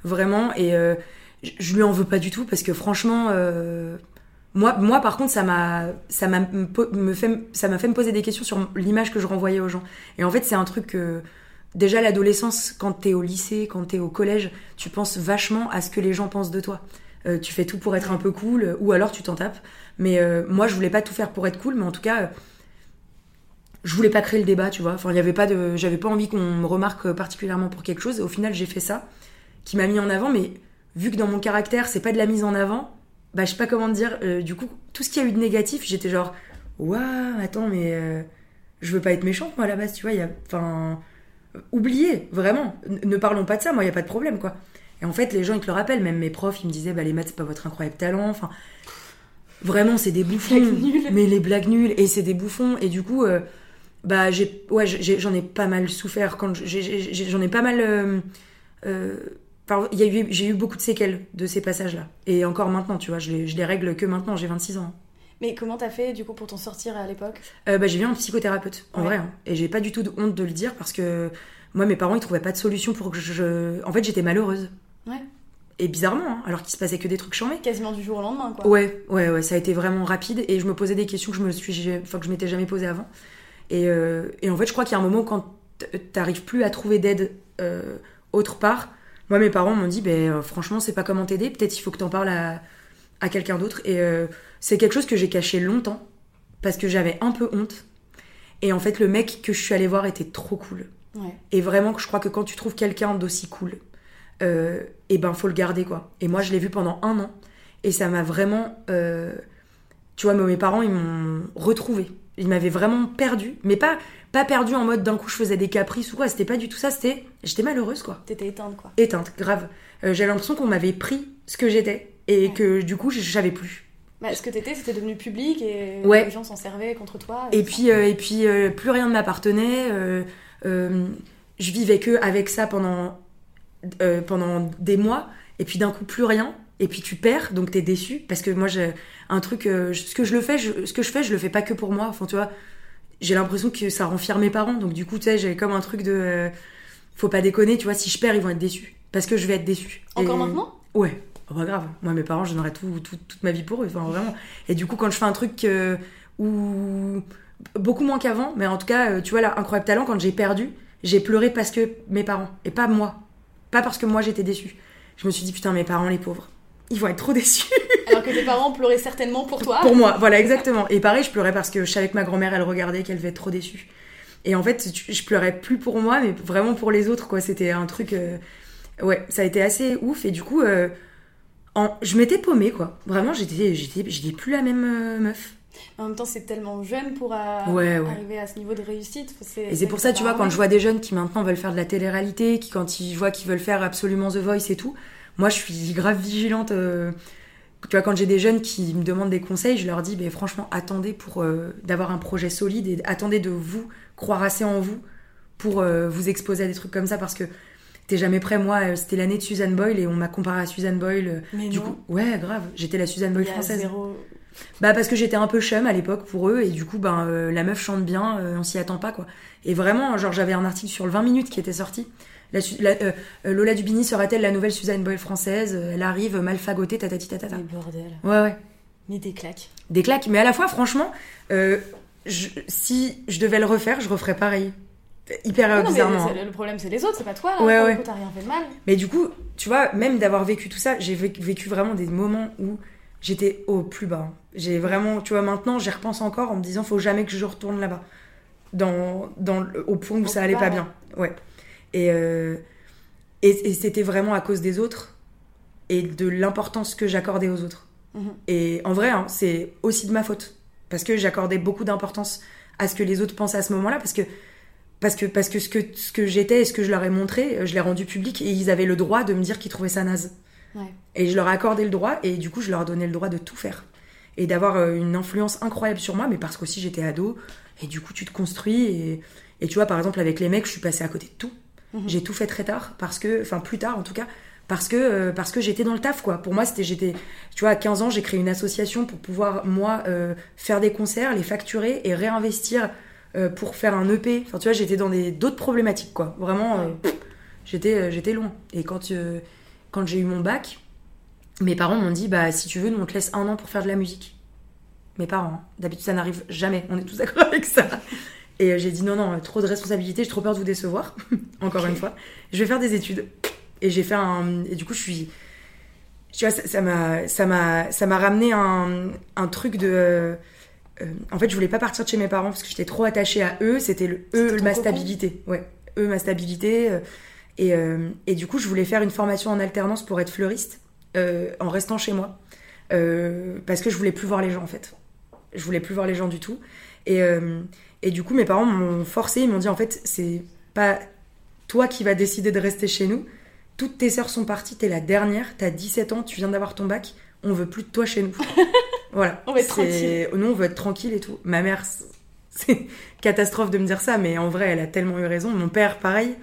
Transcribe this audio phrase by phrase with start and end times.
[0.03, 0.53] vraiment.
[0.55, 0.95] Et euh,
[1.43, 3.97] je- lui en veux pas du tout parce que franchement, euh,
[4.53, 8.11] moi, moi par contre, ça m'a, ça m'a me fait, ça m'a fait me poser
[8.13, 9.83] des questions sur l'image que je renvoyais aux gens.
[10.17, 11.21] Et en fait, c'est un truc que
[11.73, 15.89] déjà l'adolescence, quand t'es au lycée, quand t'es au collège, tu penses vachement à ce
[15.89, 16.79] que les gens pensent de toi.
[17.27, 19.57] Euh, tu fais tout pour être un peu cool, ou alors tu t'en tapes.
[19.97, 22.31] Mais euh, moi, je voulais pas tout faire pour être cool, mais en tout cas,
[23.83, 24.93] je voulais pas créer le débat, tu vois.
[24.93, 28.19] Enfin, il y avait pas j'avais pas envie qu'on me remarque particulièrement pour quelque chose.
[28.21, 29.07] Au final, j'ai fait ça,
[29.63, 30.29] qui m'a mis en avant.
[30.31, 30.51] Mais
[30.95, 32.95] vu que dans mon caractère, c'est pas de la mise en avant,
[33.33, 34.17] bah, je sais pas comment te dire.
[34.23, 36.33] euh, du coup, tout ce qu'il y a eu de négatif, j'étais genre,
[36.79, 36.99] waouh,
[37.41, 38.23] attends, mais euh,
[38.81, 40.25] je veux pas être méchante moi à la base, tu vois.
[40.47, 40.99] enfin,
[41.71, 42.75] oubliez, vraiment.
[43.03, 44.55] Ne parlons pas de ça, moi, y a pas de problème, quoi.
[45.05, 46.01] Et en fait, les gens, ils te le rappellent.
[46.01, 48.27] Même mes profs, ils me disaient, bah, les maths, c'est pas votre incroyable talent.
[48.29, 48.49] Enfin,
[49.61, 50.59] vraiment, c'est des bouffons.
[50.59, 51.09] Nulles.
[51.11, 52.77] Mais les blagues nulles, et c'est des bouffons.
[52.81, 53.39] Et du coup, euh,
[54.03, 56.37] bah, j'ai, ouais, j'en ai pas mal souffert.
[56.37, 57.79] Quand j'en ai pas mal.
[57.79, 58.19] euh,
[58.85, 59.17] euh,
[59.93, 62.07] j'ai eu beaucoup de séquelles de ces passages-là.
[62.27, 64.93] Et encore maintenant, tu vois, je les, je les règle que maintenant, j'ai 26 ans.
[65.41, 67.41] Mais comment t'as fait du coup pour t'en sortir à l'époque?
[67.67, 69.05] Euh, bah, j'ai vu un psychothérapeute, en Ouais.
[69.07, 69.15] vrai.
[69.17, 69.29] hein.
[69.45, 71.29] Et j'ai pas du tout de honte de le dire parce que
[71.73, 73.83] moi, mes parents, ils trouvaient pas de solution pour que je.
[73.83, 74.69] En fait, j'étais malheureuse.
[75.07, 75.21] Ouais.
[75.77, 77.57] Et bizarrement, hein, alors qu'il se passait que des trucs chambés.
[77.57, 78.65] Quasiment du jour au lendemain quoi.
[78.65, 81.37] Ouais, ouais, ouais, ça a été vraiment rapide et je me posais des questions que
[81.37, 83.07] je me suis, enfin, que je m'étais jamais posées avant.
[83.69, 85.53] Et, euh, et en fait, je crois qu'il y a un moment quand
[86.13, 87.97] t'arrives plus à trouver d'aide euh,
[88.31, 88.89] autre part.
[89.29, 91.49] Moi, mes parents m'ont dit, ben euh, franchement, c'est pas comment t'aider.
[91.49, 92.61] Peut-être il faut que t'en parles à,
[93.19, 93.81] à quelqu'un d'autre.
[93.83, 94.27] Et euh,
[94.61, 96.07] c'est quelque chose que j'ai caché longtemps
[96.61, 97.85] parce que j'avais un peu honte.
[98.61, 100.87] Et en fait, le mec que je suis allée voir était trop cool.
[101.15, 101.35] Ouais.
[101.51, 103.77] Et vraiment, je crois que quand tu trouves quelqu'un d'aussi cool,
[104.41, 106.11] euh, et ben faut le garder quoi.
[106.21, 107.31] Et moi, je l'ai vu pendant un an,
[107.83, 109.33] et ça m'a vraiment, euh,
[110.15, 112.07] tu vois, mes parents ils m'ont retrouvé.
[112.37, 113.97] Ils m'avaient vraiment perdu, mais pas
[114.33, 116.27] pas perdu en mode d'un coup je faisais des caprices ou quoi.
[116.27, 116.91] C'était pas du tout ça.
[116.91, 118.91] C'était, j'étais malheureuse quoi, T'étais éteinte quoi.
[118.97, 119.69] éteinte, grave.
[120.03, 122.53] Euh, J'avais l'impression qu'on m'avait pris ce que j'étais et Ouais.
[122.53, 123.85] que du coup je savais plus.
[124.21, 126.25] Bah, ce que t'étais c'était devenu public et Ouais.
[126.25, 127.47] les gens s'en servaient contre toi.
[127.53, 129.89] Et puis, euh, et puis euh, plus rien ne m'appartenait.
[129.91, 130.23] euh,
[131.59, 133.17] je vivais que avec ça pendant,
[134.01, 135.29] euh, pendant des mois.
[135.59, 136.53] Et puis d'un coup, plus rien.
[136.79, 138.19] Et puis tu perds, donc t'es déçu.
[138.27, 138.93] Parce que moi, j'ai
[139.29, 139.65] un truc.
[139.65, 141.61] euh, ce, que je le fais, je, ce que je fais, je le fais pas
[141.61, 142.07] que pour moi.
[142.09, 142.51] Enfin, tu vois,
[143.21, 144.73] j'ai l'impression que ça rend fier mes parents.
[144.73, 146.11] Donc du coup, tu sais, j'ai comme un truc de.
[146.11, 146.49] euh,
[147.15, 148.95] faut pas déconner, tu vois, si je perds, ils vont être déçus.
[149.13, 150.03] Parce que je vais être déçu.
[150.15, 150.75] Encore Et- maintenant?
[150.93, 151.87] Ouais, oh, pas grave.
[152.03, 154.35] Moi, mes parents, je donnerais tout, tout- toute ma vie pour eux, enfin, vraiment.
[154.67, 155.95] Et du coup, quand je fais un truc euh,
[156.39, 157.21] où.
[157.79, 160.71] Beaucoup moins qu'avant, mais en tout cas, tu vois, là, Incroyable Talent, quand j'ai perdu,
[161.03, 163.15] j'ai pleuré parce que mes parents, et pas moi.
[163.75, 164.73] Pas parce que moi j'étais déçue.
[165.17, 166.47] Je me suis dit, putain, mes parents, les pauvres,
[166.89, 167.65] ils vont être trop déçus.
[168.07, 169.79] Alors que tes parents pleuraient certainement pour toi.
[169.81, 170.87] pour moi, voilà, exactement.
[170.87, 173.27] Et pareil, je pleurais parce que je savais que ma grand-mère, elle regardait, qu'elle devait
[173.29, 173.89] être trop déçue.
[174.45, 177.41] Et en fait, je pleurais plus pour moi, mais vraiment pour les autres, quoi.
[177.41, 178.13] C'était un truc.
[178.13, 178.37] euh,
[179.01, 180.23] Ouais, ça a été assez ouf.
[180.23, 180.87] Et du coup, euh,
[181.73, 181.97] en...
[182.01, 182.97] je m'étais paumée, quoi.
[183.07, 185.55] Vraiment, j'étais, j'étais, j'étais plus la même euh, meuf.
[185.97, 188.09] En même temps, c'est tellement jeune pour euh, Ouais, ouais.
[188.09, 189.35] arriver à ce niveau de réussite.
[189.57, 191.71] Et c'est pour ça, tu vois, quand je vois des jeunes qui maintenant veulent faire
[191.71, 194.95] de la télé-réalité, qui quand ils voient qu'ils veulent faire absolument The Voice et tout,
[195.37, 196.71] moi je suis grave vigilante.
[196.71, 197.11] euh,
[197.89, 200.29] Tu vois, quand j'ai des jeunes qui me demandent des conseils, je leur dis, ben
[200.31, 204.79] franchement, attendez pour euh, d'avoir un projet solide et attendez de vous croire assez en
[204.79, 204.97] vous
[205.57, 207.43] pour euh, vous exposer à des trucs comme ça parce que
[208.07, 208.57] t'es jamais prêt.
[208.57, 211.43] Moi, c'était l'année de Suzanne Boyle et on m'a comparé à Suzanne Boyle.
[211.53, 211.83] Mais du non.
[211.83, 213.79] coup, ouais, grave, j'étais la Suzanne Boyle française.
[213.81, 214.15] zéro.
[214.81, 217.25] Bah parce que j'étais un peu chum à l'époque pour eux et du coup ben
[217.27, 219.25] euh, la meuf chante bien, euh, on s'y attend pas quoi.
[219.65, 222.07] Et vraiment genre j'avais un article sur le 20 minutes qui était sorti.
[222.53, 222.59] La,
[223.01, 223.11] euh,
[223.43, 225.75] Lola Dubini sera-t-elle la nouvelle Suzanne Boyle française?
[225.93, 227.57] Elle arrive mal fagotée tatati tatata.
[227.57, 228.11] Mais bordel.
[228.23, 228.55] Ouais ouais.
[229.09, 229.69] Mais des claques.
[229.89, 231.11] Des claques mais à la fois franchement
[231.49, 234.73] je- si je devais le refaire, je referais pareil.
[235.43, 236.27] Hyper non, mais bizarrement.
[236.27, 236.33] hein.
[236.45, 237.55] le problème, c'est les autres, c'est pas toi.
[237.59, 237.99] Là, Ouais, ouais.
[238.03, 238.63] T'as rien fait de mal?
[238.85, 242.05] Mais du coup, tu vois, même d'avoir vécu tout ça, j'ai vécu, vécu vraiment des
[242.05, 242.77] moments où
[243.25, 244.31] j'étais au plus bas.
[244.53, 247.43] J'ai vraiment, tu vois, maintenant, j'y repense encore en me disant, faut jamais que je
[247.43, 248.03] retourne là-bas.
[248.71, 250.93] Dans, dans au point où Au ça allait bas, pas bien.
[251.17, 251.33] Ouais.
[251.93, 252.57] Et, euh,
[253.41, 255.17] et, et c'était vraiment à cause des autres
[255.89, 257.87] et de l'importance que j'accordais aux autres.
[258.13, 258.33] Mhm.
[258.47, 260.55] Et en vrai, hein, c'est aussi de ma faute.
[260.89, 262.41] Parce que j'accordais beaucoup d'importance
[262.77, 263.97] à ce que les autres pensaient à ce moment-là.
[263.97, 264.21] Parce que,
[264.99, 267.09] parce que, parce que ce que, ce que j'étais et ce que je leur ai
[267.09, 269.71] montré, euh, je l'ai rendu public et ils avaient le droit de me dire qu'ils
[269.71, 270.35] trouvaient ça naze.
[270.75, 270.93] Ouais.
[271.15, 273.13] Et je leur ai accordé le droit et du coup, je leur ai donné le
[273.13, 273.85] droit de tout faire.
[274.37, 277.37] Et d'avoir euh, une influence incroyable sur moi, mais parce qu'aussi j'étais ado.
[277.81, 278.85] Et du coup, tu te construis.
[278.85, 279.21] Et,
[279.61, 281.51] et tu vois, par exemple, avec les mecs, je suis passée à côté de tout.
[281.95, 282.03] Mhm.
[282.07, 284.27] J'ai tout fait très tard, parce que, enfin plus tard en tout cas,
[284.67, 286.39] parce que, euh, parce que j'étais dans le taf quoi.
[286.39, 287.13] Pour moi, c'était, j'étais,
[287.55, 290.91] tu vois, à 15 ans, j'ai créé une association pour pouvoir, moi, euh, faire des
[290.91, 292.89] concerts, les facturer et réinvestir
[293.37, 294.43] euh, pour faire un EP.
[294.45, 296.35] Enfin, tu vois, j'étais dans des, d'autres problématiques quoi.
[296.39, 296.91] Vraiment,
[297.63, 298.51] j'étais, j'étais loin.
[298.73, 299.11] Et quand,
[299.95, 300.77] quand j'ai eu mon bac,
[301.61, 303.69] mes parents m'ont dit, bah, si tu veux, nous on te laisse un an pour
[303.69, 304.35] faire de la musique.
[305.17, 305.61] Mes parents, hein.
[305.79, 307.87] d'habitude ça n'arrive jamais, on est tous d'accord avec ça.
[308.59, 311.15] Et euh, j'ai dit non, non, trop de responsabilités, j'ai trop peur de vous décevoir,
[311.61, 312.13] encore une fois.
[312.51, 313.25] Je vais faire des études.
[313.81, 314.65] Et j'ai fait un.
[314.65, 315.29] Et du coup, je suis.
[316.33, 319.87] Tu vois, ça m'a ça m'a ça m'a ramené un, un truc de.
[319.87, 320.35] euh,
[321.01, 323.05] euh, en fait, je voulais pas partir de chez mes parents parce que j'étais trop
[323.05, 323.79] attachée à eux.
[323.79, 325.41] C'était le, eux ma stabilité.
[325.47, 325.63] Ouais,
[325.97, 326.89] eux ma stabilité.
[327.59, 330.81] Euh, et, et du coup, je voulais faire une formation en alternance pour être fleuriste
[331.17, 332.39] euh, en restant chez moi.
[332.93, 334.95] Euh, parce que je voulais plus voir les gens en fait.
[335.53, 336.59] Je voulais plus voir les gens du tout.
[337.07, 337.21] Et,
[338.01, 340.41] et du coup, mes parents m'ont forcé, ils m'ont dit en fait, c'est
[340.73, 340.99] pas
[341.67, 343.25] toi qui vas décider de rester chez nous.
[343.77, 346.85] Toutes tes sœurs sont parties, t'es la dernière, t'as 17 ans, tu viens d'avoir ton
[346.85, 347.13] bac,
[347.43, 348.31] on veut plus de toi chez nous.
[349.13, 349.43] voilà.
[349.47, 350.29] On veut être tranquille.
[350.33, 351.39] Nous, on veut être tranquille et tout.
[351.43, 351.83] Ma mère,
[352.49, 352.87] c'est
[353.21, 355.49] catastrophe de me dire ça, mais en vrai, elle a tellement eu raison.
[355.51, 356.35] Mon père, pareil.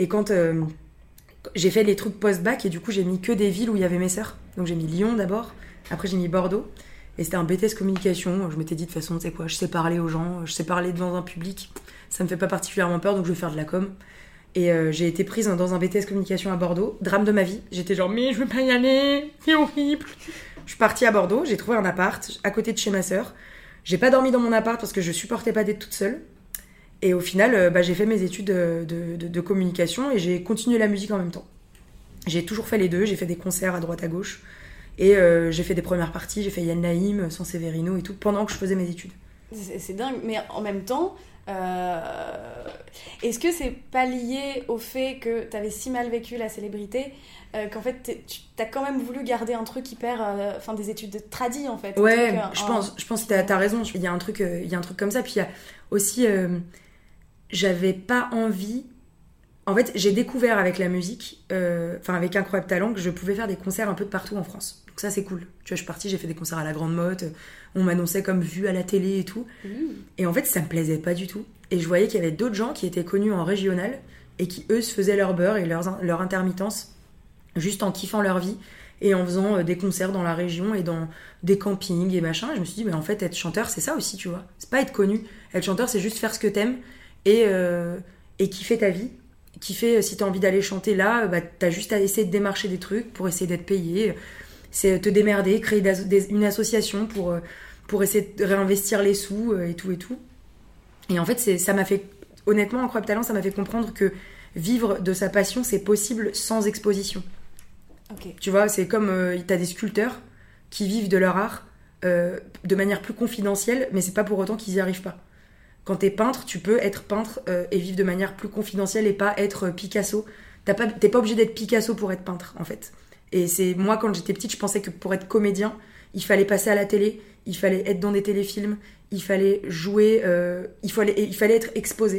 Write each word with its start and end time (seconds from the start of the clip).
Et 0.00 0.08
quand 0.08 0.30
euh, 0.30 0.62
j'ai 1.54 1.70
fait 1.70 1.84
les 1.84 1.94
trucs 1.94 2.18
post-bac, 2.18 2.64
et 2.64 2.70
du 2.70 2.80
coup, 2.80 2.90
j'ai 2.90 3.04
mis 3.04 3.20
que 3.20 3.32
des 3.32 3.50
villes 3.50 3.68
où 3.68 3.76
il 3.76 3.82
y 3.82 3.84
avait 3.84 3.98
mes 3.98 4.08
sœurs. 4.08 4.38
Donc 4.56 4.66
j'ai 4.66 4.74
mis 4.74 4.86
Lyon 4.86 5.12
d'abord, 5.12 5.52
après 5.90 6.08
j'ai 6.08 6.16
mis 6.16 6.26
Bordeaux. 6.26 6.66
Et 7.18 7.24
c'était 7.24 7.36
un 7.36 7.44
BTS 7.44 7.74
communication. 7.76 8.50
Je 8.50 8.56
m'étais 8.56 8.74
dit 8.74 8.84
de 8.84 8.88
toute 8.90 8.98
façon, 8.98 9.16
tu 9.16 9.24
sais 9.24 9.30
quoi, 9.30 9.46
je 9.46 9.54
sais 9.54 9.68
parler 9.68 9.98
aux 9.98 10.08
gens, 10.08 10.46
je 10.46 10.52
sais 10.52 10.64
parler 10.64 10.94
devant 10.94 11.14
un 11.16 11.22
public. 11.22 11.70
Ça 12.08 12.24
me 12.24 12.30
fait 12.30 12.38
pas 12.38 12.46
particulièrement 12.46 12.98
peur, 12.98 13.14
donc 13.14 13.26
je 13.26 13.32
vais 13.32 13.38
faire 13.38 13.50
de 13.50 13.58
la 13.58 13.64
com. 13.64 13.90
Et 14.54 14.72
euh, 14.72 14.90
j'ai 14.90 15.06
été 15.06 15.22
prise 15.22 15.48
dans 15.48 15.74
un 15.74 15.78
BTS 15.78 16.06
communication 16.08 16.50
à 16.50 16.56
Bordeaux. 16.56 16.96
Drame 17.02 17.24
de 17.24 17.32
ma 17.32 17.42
vie. 17.42 17.60
J'étais 17.70 17.94
genre, 17.94 18.08
mais 18.08 18.32
je 18.32 18.38
veux 18.38 18.46
pas 18.46 18.62
y 18.62 18.70
aller, 18.70 19.34
c'est 19.44 19.54
horrible. 19.54 20.06
Je 20.64 20.70
suis 20.70 20.78
partie 20.78 21.04
à 21.04 21.12
Bordeaux, 21.12 21.44
j'ai 21.44 21.58
trouvé 21.58 21.76
un 21.76 21.84
appart 21.84 22.40
à 22.42 22.50
côté 22.50 22.72
de 22.72 22.78
chez 22.78 22.90
ma 22.90 23.02
sœur. 23.02 23.34
J'ai 23.84 23.98
pas 23.98 24.08
dormi 24.08 24.30
dans 24.30 24.40
mon 24.40 24.52
appart 24.52 24.80
parce 24.80 24.94
que 24.94 25.02
je 25.02 25.12
supportais 25.12 25.52
pas 25.52 25.62
d'être 25.62 25.80
toute 25.80 25.92
seule. 25.92 26.22
Et 27.02 27.14
au 27.14 27.20
final, 27.20 27.54
euh, 27.54 27.70
bah, 27.70 27.82
j'ai 27.82 27.94
fait 27.94 28.06
mes 28.06 28.22
études 28.22 28.46
de, 28.46 28.84
de- 29.16 29.40
communication 29.40 30.10
et 30.10 30.18
j'ai 30.18 30.42
continué 30.42 30.78
la 30.78 30.86
musique 30.86 31.10
en 31.10 31.18
même 31.18 31.30
temps. 31.30 31.46
J'ai 32.26 32.44
toujours 32.44 32.68
fait 32.68 32.78
les 32.78 32.88
deux, 32.88 33.04
j'ai 33.06 33.16
fait 33.16 33.26
des 33.26 33.36
concerts 33.36 33.74
à 33.74 33.80
droite 33.80 34.04
à 34.04 34.08
gauche. 34.08 34.42
Et 34.98 35.16
euh, 35.16 35.50
j'ai 35.50 35.62
fait 35.62 35.74
des 35.74 35.82
premières 35.82 36.12
parties, 36.12 36.42
j'ai 36.42 36.50
fait 36.50 36.60
Yann 36.62 36.80
Naïm, 36.80 37.30
San 37.30 37.46
Severino 37.46 37.96
et 37.96 38.02
tout, 38.02 38.14
pendant 38.14 38.44
que 38.44 38.52
je 38.52 38.58
faisais 38.58 38.74
mes 38.74 38.90
études. 38.90 39.12
C'est 39.52 39.94
dingue, 39.94 40.16
mais 40.24 40.36
en 40.50 40.60
même 40.60 40.84
temps, 40.84 41.16
euh, 41.48 42.00
est-ce 43.22 43.38
que 43.38 43.50
c'est 43.50 43.70
pas 43.90 44.04
lié 44.04 44.64
au 44.68 44.78
fait 44.78 45.16
que 45.20 45.44
t'avais 45.44 45.70
si 45.70 45.90
mal 45.90 46.10
vécu 46.10 46.36
la 46.36 46.48
célébrité 46.48 47.12
euh, 47.56 47.66
qu'en 47.66 47.80
fait 47.80 47.94
t'es- 48.02 48.22
tu 48.26 48.40
as 48.58 48.66
quand 48.66 48.84
même 48.84 49.00
voulu 49.00 49.24
garder 49.24 49.54
un 49.54 49.64
truc 49.64 49.90
hyper, 49.90 50.18
euh, 50.22 50.52
enfin 50.56 50.74
des 50.74 50.90
études 50.90 51.10
de 51.10 51.18
tradi 51.18 51.66
en 51.68 51.78
fait. 51.78 51.98
Ouais, 51.98 52.28
truc, 52.28 52.38
euh, 52.38 52.46
je 52.52 52.64
pense, 52.64 52.94
je 52.96 53.06
pense 53.06 53.24
que 53.24 53.28
t'as 53.28 53.54
as 53.54 53.58
raison. 53.58 53.82
Il 53.94 54.00
y 54.00 54.06
a 54.06 54.12
un 54.12 54.18
truc, 54.18 54.40
euh, 54.40 54.60
il 54.62 54.68
y 54.70 54.74
a 54.74 54.78
un 54.78 54.82
truc 54.82 54.96
comme 54.96 55.10
ça. 55.10 55.22
Puis 55.22 55.32
il 55.36 55.38
y 55.38 55.42
a 55.42 55.48
aussi, 55.90 56.26
euh, 56.26 56.58
j'avais 57.52 57.92
pas 57.92 58.28
envie. 58.32 58.84
En 59.66 59.74
fait, 59.74 59.92
j'ai 59.94 60.12
découvert 60.12 60.58
avec 60.58 60.78
la 60.78 60.88
musique, 60.88 61.44
euh, 61.52 61.96
enfin 62.00 62.14
avec 62.14 62.34
Incroyable 62.34 62.68
Talent, 62.68 62.92
que 62.92 63.00
je 63.00 63.10
pouvais 63.10 63.34
faire 63.34 63.46
des 63.46 63.56
concerts 63.56 63.88
un 63.88 63.94
peu 63.94 64.04
de 64.04 64.10
partout 64.10 64.36
en 64.36 64.42
France. 64.42 64.84
Donc 64.88 65.00
ça, 65.00 65.10
c'est 65.10 65.22
cool. 65.22 65.40
Tu 65.40 65.46
vois, 65.46 65.50
je 65.70 65.76
suis 65.76 65.86
partie, 65.86 66.08
j'ai 66.08 66.18
fait 66.18 66.26
des 66.26 66.34
concerts 66.34 66.58
à 66.58 66.64
la 66.64 66.72
Grande 66.72 66.94
Motte. 66.94 67.24
On 67.74 67.84
m'annonçait 67.84 68.22
comme 68.22 68.40
vue 68.40 68.66
à 68.66 68.72
la 68.72 68.82
télé 68.82 69.18
et 69.18 69.24
tout. 69.24 69.46
Mmh. 69.64 69.68
Et 70.18 70.26
en 70.26 70.32
fait, 70.32 70.46
ça 70.46 70.60
me 70.60 70.66
plaisait 70.66 70.98
pas 70.98 71.14
du 71.14 71.26
tout. 71.26 71.44
Et 71.70 71.78
je 71.78 71.86
voyais 71.86 72.08
qu'il 72.08 72.16
y 72.18 72.22
avait 72.22 72.32
d'autres 72.32 72.54
gens 72.54 72.72
qui 72.72 72.86
étaient 72.86 73.04
connus 73.04 73.32
en 73.32 73.44
régional 73.44 73.98
et 74.38 74.48
qui, 74.48 74.66
eux, 74.70 74.80
se 74.80 74.92
faisaient 74.92 75.16
leur 75.16 75.34
beurre 75.34 75.56
et 75.56 75.66
leur, 75.66 76.02
leur 76.02 76.20
intermittence 76.20 76.94
juste 77.56 77.82
en 77.82 77.92
kiffant 77.92 78.22
leur 78.22 78.38
vie 78.38 78.56
et 79.00 79.14
en 79.14 79.24
faisant 79.24 79.56
euh, 79.56 79.62
des 79.62 79.76
concerts 79.76 80.12
dans 80.12 80.22
la 80.22 80.34
région 80.34 80.74
et 80.74 80.82
dans 80.82 81.08
des 81.42 81.58
campings 81.58 82.12
et 82.12 82.20
machin. 82.20 82.50
Et 82.52 82.56
je 82.56 82.60
me 82.60 82.64
suis 82.64 82.74
dit, 82.74 82.84
mais 82.84 82.92
en 82.92 83.02
fait, 83.02 83.22
être 83.22 83.36
chanteur, 83.36 83.68
c'est 83.68 83.80
ça 83.80 83.94
aussi, 83.94 84.16
tu 84.16 84.28
vois. 84.28 84.44
C'est 84.58 84.70
pas 84.70 84.80
être 84.80 84.92
connu. 84.92 85.24
Être 85.54 85.64
chanteur, 85.64 85.88
c'est 85.88 86.00
juste 86.00 86.18
faire 86.18 86.34
ce 86.34 86.38
que 86.38 86.48
t'aimes 86.48 86.76
et, 87.24 87.44
euh, 87.46 87.98
et 88.38 88.48
kiffer 88.50 88.78
ta 88.78 88.90
vie. 88.90 89.10
Kiffer, 89.60 89.98
euh, 89.98 90.02
si 90.02 90.16
t'as 90.16 90.24
envie 90.26 90.40
d'aller 90.40 90.62
chanter 90.62 90.94
là, 90.94 91.24
euh, 91.24 91.26
bah, 91.28 91.40
t'as 91.40 91.70
juste 91.70 91.92
à 91.92 92.00
essayer 92.00 92.26
de 92.26 92.32
démarcher 92.32 92.68
des 92.68 92.78
trucs 92.78 93.12
pour 93.12 93.28
essayer 93.28 93.46
d'être 93.46 93.66
payé. 93.66 94.14
C'est 94.70 95.00
te 95.00 95.08
démerder, 95.08 95.60
créer 95.60 95.80
des- 95.80 96.30
une 96.30 96.44
association 96.44 97.06
pour, 97.06 97.30
euh, 97.30 97.40
pour 97.88 98.02
essayer 98.02 98.34
de 98.38 98.44
réinvestir 98.44 99.02
les 99.02 99.14
sous 99.14 99.52
euh, 99.52 99.66
et 99.68 99.74
tout 99.74 99.90
et 99.92 99.96
tout. 99.98 100.18
Et 101.10 101.18
en 101.18 101.24
fait, 101.24 101.58
ça 101.58 101.72
m'a 101.74 101.84
fait, 101.84 102.04
honnêtement, 102.46 102.82
Incroyable 102.82 103.06
Talent, 103.06 103.22
ça 103.22 103.32
m'a 103.32 103.42
fait 103.42 103.50
comprendre 103.50 103.92
que 103.92 104.12
vivre 104.56 105.00
de 105.00 105.12
sa 105.12 105.28
passion, 105.28 105.64
c'est 105.64 105.80
possible 105.80 106.30
sans 106.34 106.66
exposition. 106.66 107.22
Tu 108.40 108.50
vois, 108.50 108.68
c'est 108.68 108.86
comme 108.86 109.08
euh, 109.08 109.38
t'as 109.46 109.56
des 109.56 109.66
sculpteurs 109.66 110.20
qui 110.70 110.86
vivent 110.86 111.08
de 111.08 111.16
leur 111.18 111.36
art 111.36 111.66
euh, 112.04 112.38
de 112.64 112.74
manière 112.76 113.02
plus 113.02 113.14
confidentielle, 113.14 113.88
mais 113.92 114.00
c'est 114.00 114.14
pas 114.14 114.24
pour 114.24 114.38
autant 114.38 114.56
qu'ils 114.56 114.74
y 114.74 114.80
arrivent 114.80 115.02
pas. 115.02 115.18
Quand 115.90 115.96
t'es 115.96 116.10
peintre, 116.10 116.44
tu 116.44 116.60
peux 116.60 116.78
être 116.78 117.02
peintre 117.02 117.40
euh, 117.48 117.64
et 117.72 117.78
vivre 117.78 117.96
de 117.96 118.04
manière 118.04 118.36
plus 118.36 118.46
confidentielle 118.48 119.08
et 119.08 119.12
pas 119.12 119.34
être 119.38 119.64
euh, 119.64 119.70
Picasso. 119.72 120.24
T'as 120.64 120.74
pas- 120.74 120.86
T'es 120.86 121.08
pas, 121.08 121.18
obligé 121.18 121.34
d'être 121.34 121.52
Picasso 121.52 121.96
pour 121.96 122.12
être 122.12 122.22
peintre, 122.22 122.54
en 122.60 122.64
fait. 122.64 122.92
Et 123.32 123.48
c'est 123.48 123.74
moi, 123.74 123.96
quand 123.96 124.14
j'étais 124.14 124.32
petite, 124.32 124.52
je 124.52 124.56
pensais 124.56 124.80
que 124.80 124.90
pour 124.90 125.12
être 125.14 125.26
comédien, 125.26 125.74
il 126.14 126.22
fallait 126.24 126.44
passer 126.44 126.70
à 126.70 126.76
la 126.76 126.84
télé, 126.84 127.20
il 127.44 127.56
fallait 127.56 127.82
être 127.90 127.98
dans 127.98 128.12
des 128.12 128.22
téléfilms, 128.22 128.76
il 129.10 129.20
fallait 129.20 129.62
jouer, 129.66 130.22
euh, 130.24 130.64
il, 130.84 130.92
fallait, 130.92 131.14
il 131.18 131.34
fallait 131.34 131.56
être 131.56 131.70
exposé. 131.74 132.18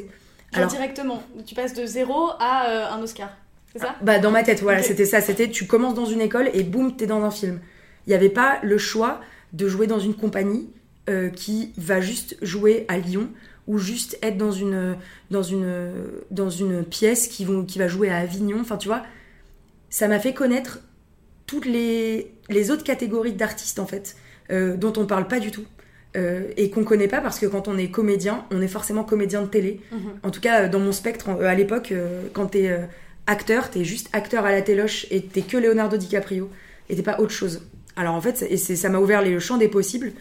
Genre 0.51 0.63
Alors- 0.63 0.69
directement, 0.69 1.23
tu 1.45 1.55
passes 1.55 1.73
de 1.73 1.85
zéro 1.85 2.31
à 2.41 2.69
euh, 2.69 2.91
un 2.97 3.01
Oscar, 3.01 3.29
c'est 3.71 3.79
ça? 3.79 3.95
Bah 4.01 4.19
dans 4.19 4.31
ma 4.31 4.43
tête, 4.43 4.61
voilà, 4.61 4.83
c'était 4.83 5.05
ça. 5.05 5.21
C'était 5.21 5.49
tu 5.49 5.65
commences 5.65 5.95
dans 5.95 6.03
une 6.03 6.19
école 6.19 6.49
et 6.53 6.63
boum, 6.63 6.97
t'es 6.97 7.07
dans 7.07 7.23
un 7.23 7.31
film. 7.31 7.61
Il 8.05 8.09
n'y 8.09 8.15
avait 8.15 8.27
pas 8.27 8.59
le 8.63 8.77
choix 8.77 9.21
de 9.53 9.69
jouer 9.69 9.87
dans 9.87 9.99
une 9.99 10.13
compagnie 10.13 10.69
euh, 11.09 11.29
qui 11.29 11.71
va 11.77 12.01
juste 12.01 12.35
jouer 12.41 12.83
à 12.89 12.97
Lyon 12.97 13.29
ou 13.67 13.77
juste 13.77 14.17
être 14.21 14.37
dans 14.37 14.51
une 14.51 14.95
dans 15.29 15.43
une 15.43 15.93
dans 16.31 16.49
une 16.49 16.83
pièce 16.83 17.27
qui 17.27 17.45
vont 17.45 17.63
qui 17.65 17.79
va 17.79 17.87
jouer 17.87 18.09
à 18.09 18.17
Avignon. 18.17 18.59
Enfin, 18.61 18.77
tu 18.77 18.87
vois, 18.87 19.03
ça 19.89 20.07
m'a 20.07 20.19
fait 20.19 20.33
connaître 20.33 20.79
toutes 21.47 21.65
les 21.65 22.33
les 22.49 22.71
autres 22.71 22.83
catégories 22.83 23.33
d'artistes 23.33 23.79
en 23.79 23.85
fait 23.85 24.15
euh, 24.51 24.75
dont 24.77 24.93
on 24.97 25.05
parle 25.05 25.27
pas 25.27 25.39
du 25.39 25.51
tout. 25.51 25.65
euh, 26.17 26.51
et 26.57 26.69
qu'on 26.69 26.83
connaît 26.83 27.07
pas 27.07 27.21
parce 27.21 27.39
que 27.39 27.45
quand 27.45 27.67
on 27.69 27.77
est 27.77 27.89
comédien, 27.89 28.45
on 28.51 28.61
est 28.61 28.67
forcément 28.67 29.03
comédien 29.05 29.41
de 29.41 29.47
télé. 29.47 29.79
Mhm. 29.91 29.99
En 30.23 30.29
tout 30.31 30.41
cas, 30.41 30.67
dans 30.67 30.79
mon 30.79 30.91
spectre, 30.91 31.29
euh, 31.29 31.45
à 31.47 31.55
l'époque, 31.55 31.93
quand 32.33 32.47
t'es 32.47 32.67
euh, 32.69 32.79
acteur, 33.27 33.69
t'es 33.69 33.85
juste 33.85 34.09
acteur 34.11 34.45
à 34.45 34.51
la 34.51 34.61
téloche 34.61 35.05
et 35.09 35.21
t'es 35.21 35.41
que 35.41 35.55
Leonardo 35.57 35.95
DiCaprio 35.97 36.49
et 36.89 36.95
t'es 36.95 37.01
pas 37.03 37.19
autre 37.19 37.31
chose. 37.31 37.61
Alors 37.95 38.13
en 38.15 38.21
fait, 38.21 38.45
et 38.49 38.57
ça 38.57 38.89
m'a 38.89 38.99
ouvert 38.99 39.21
les 39.21 39.39
champs 39.39 39.57
des 39.57 39.69
possibles. 39.69 40.11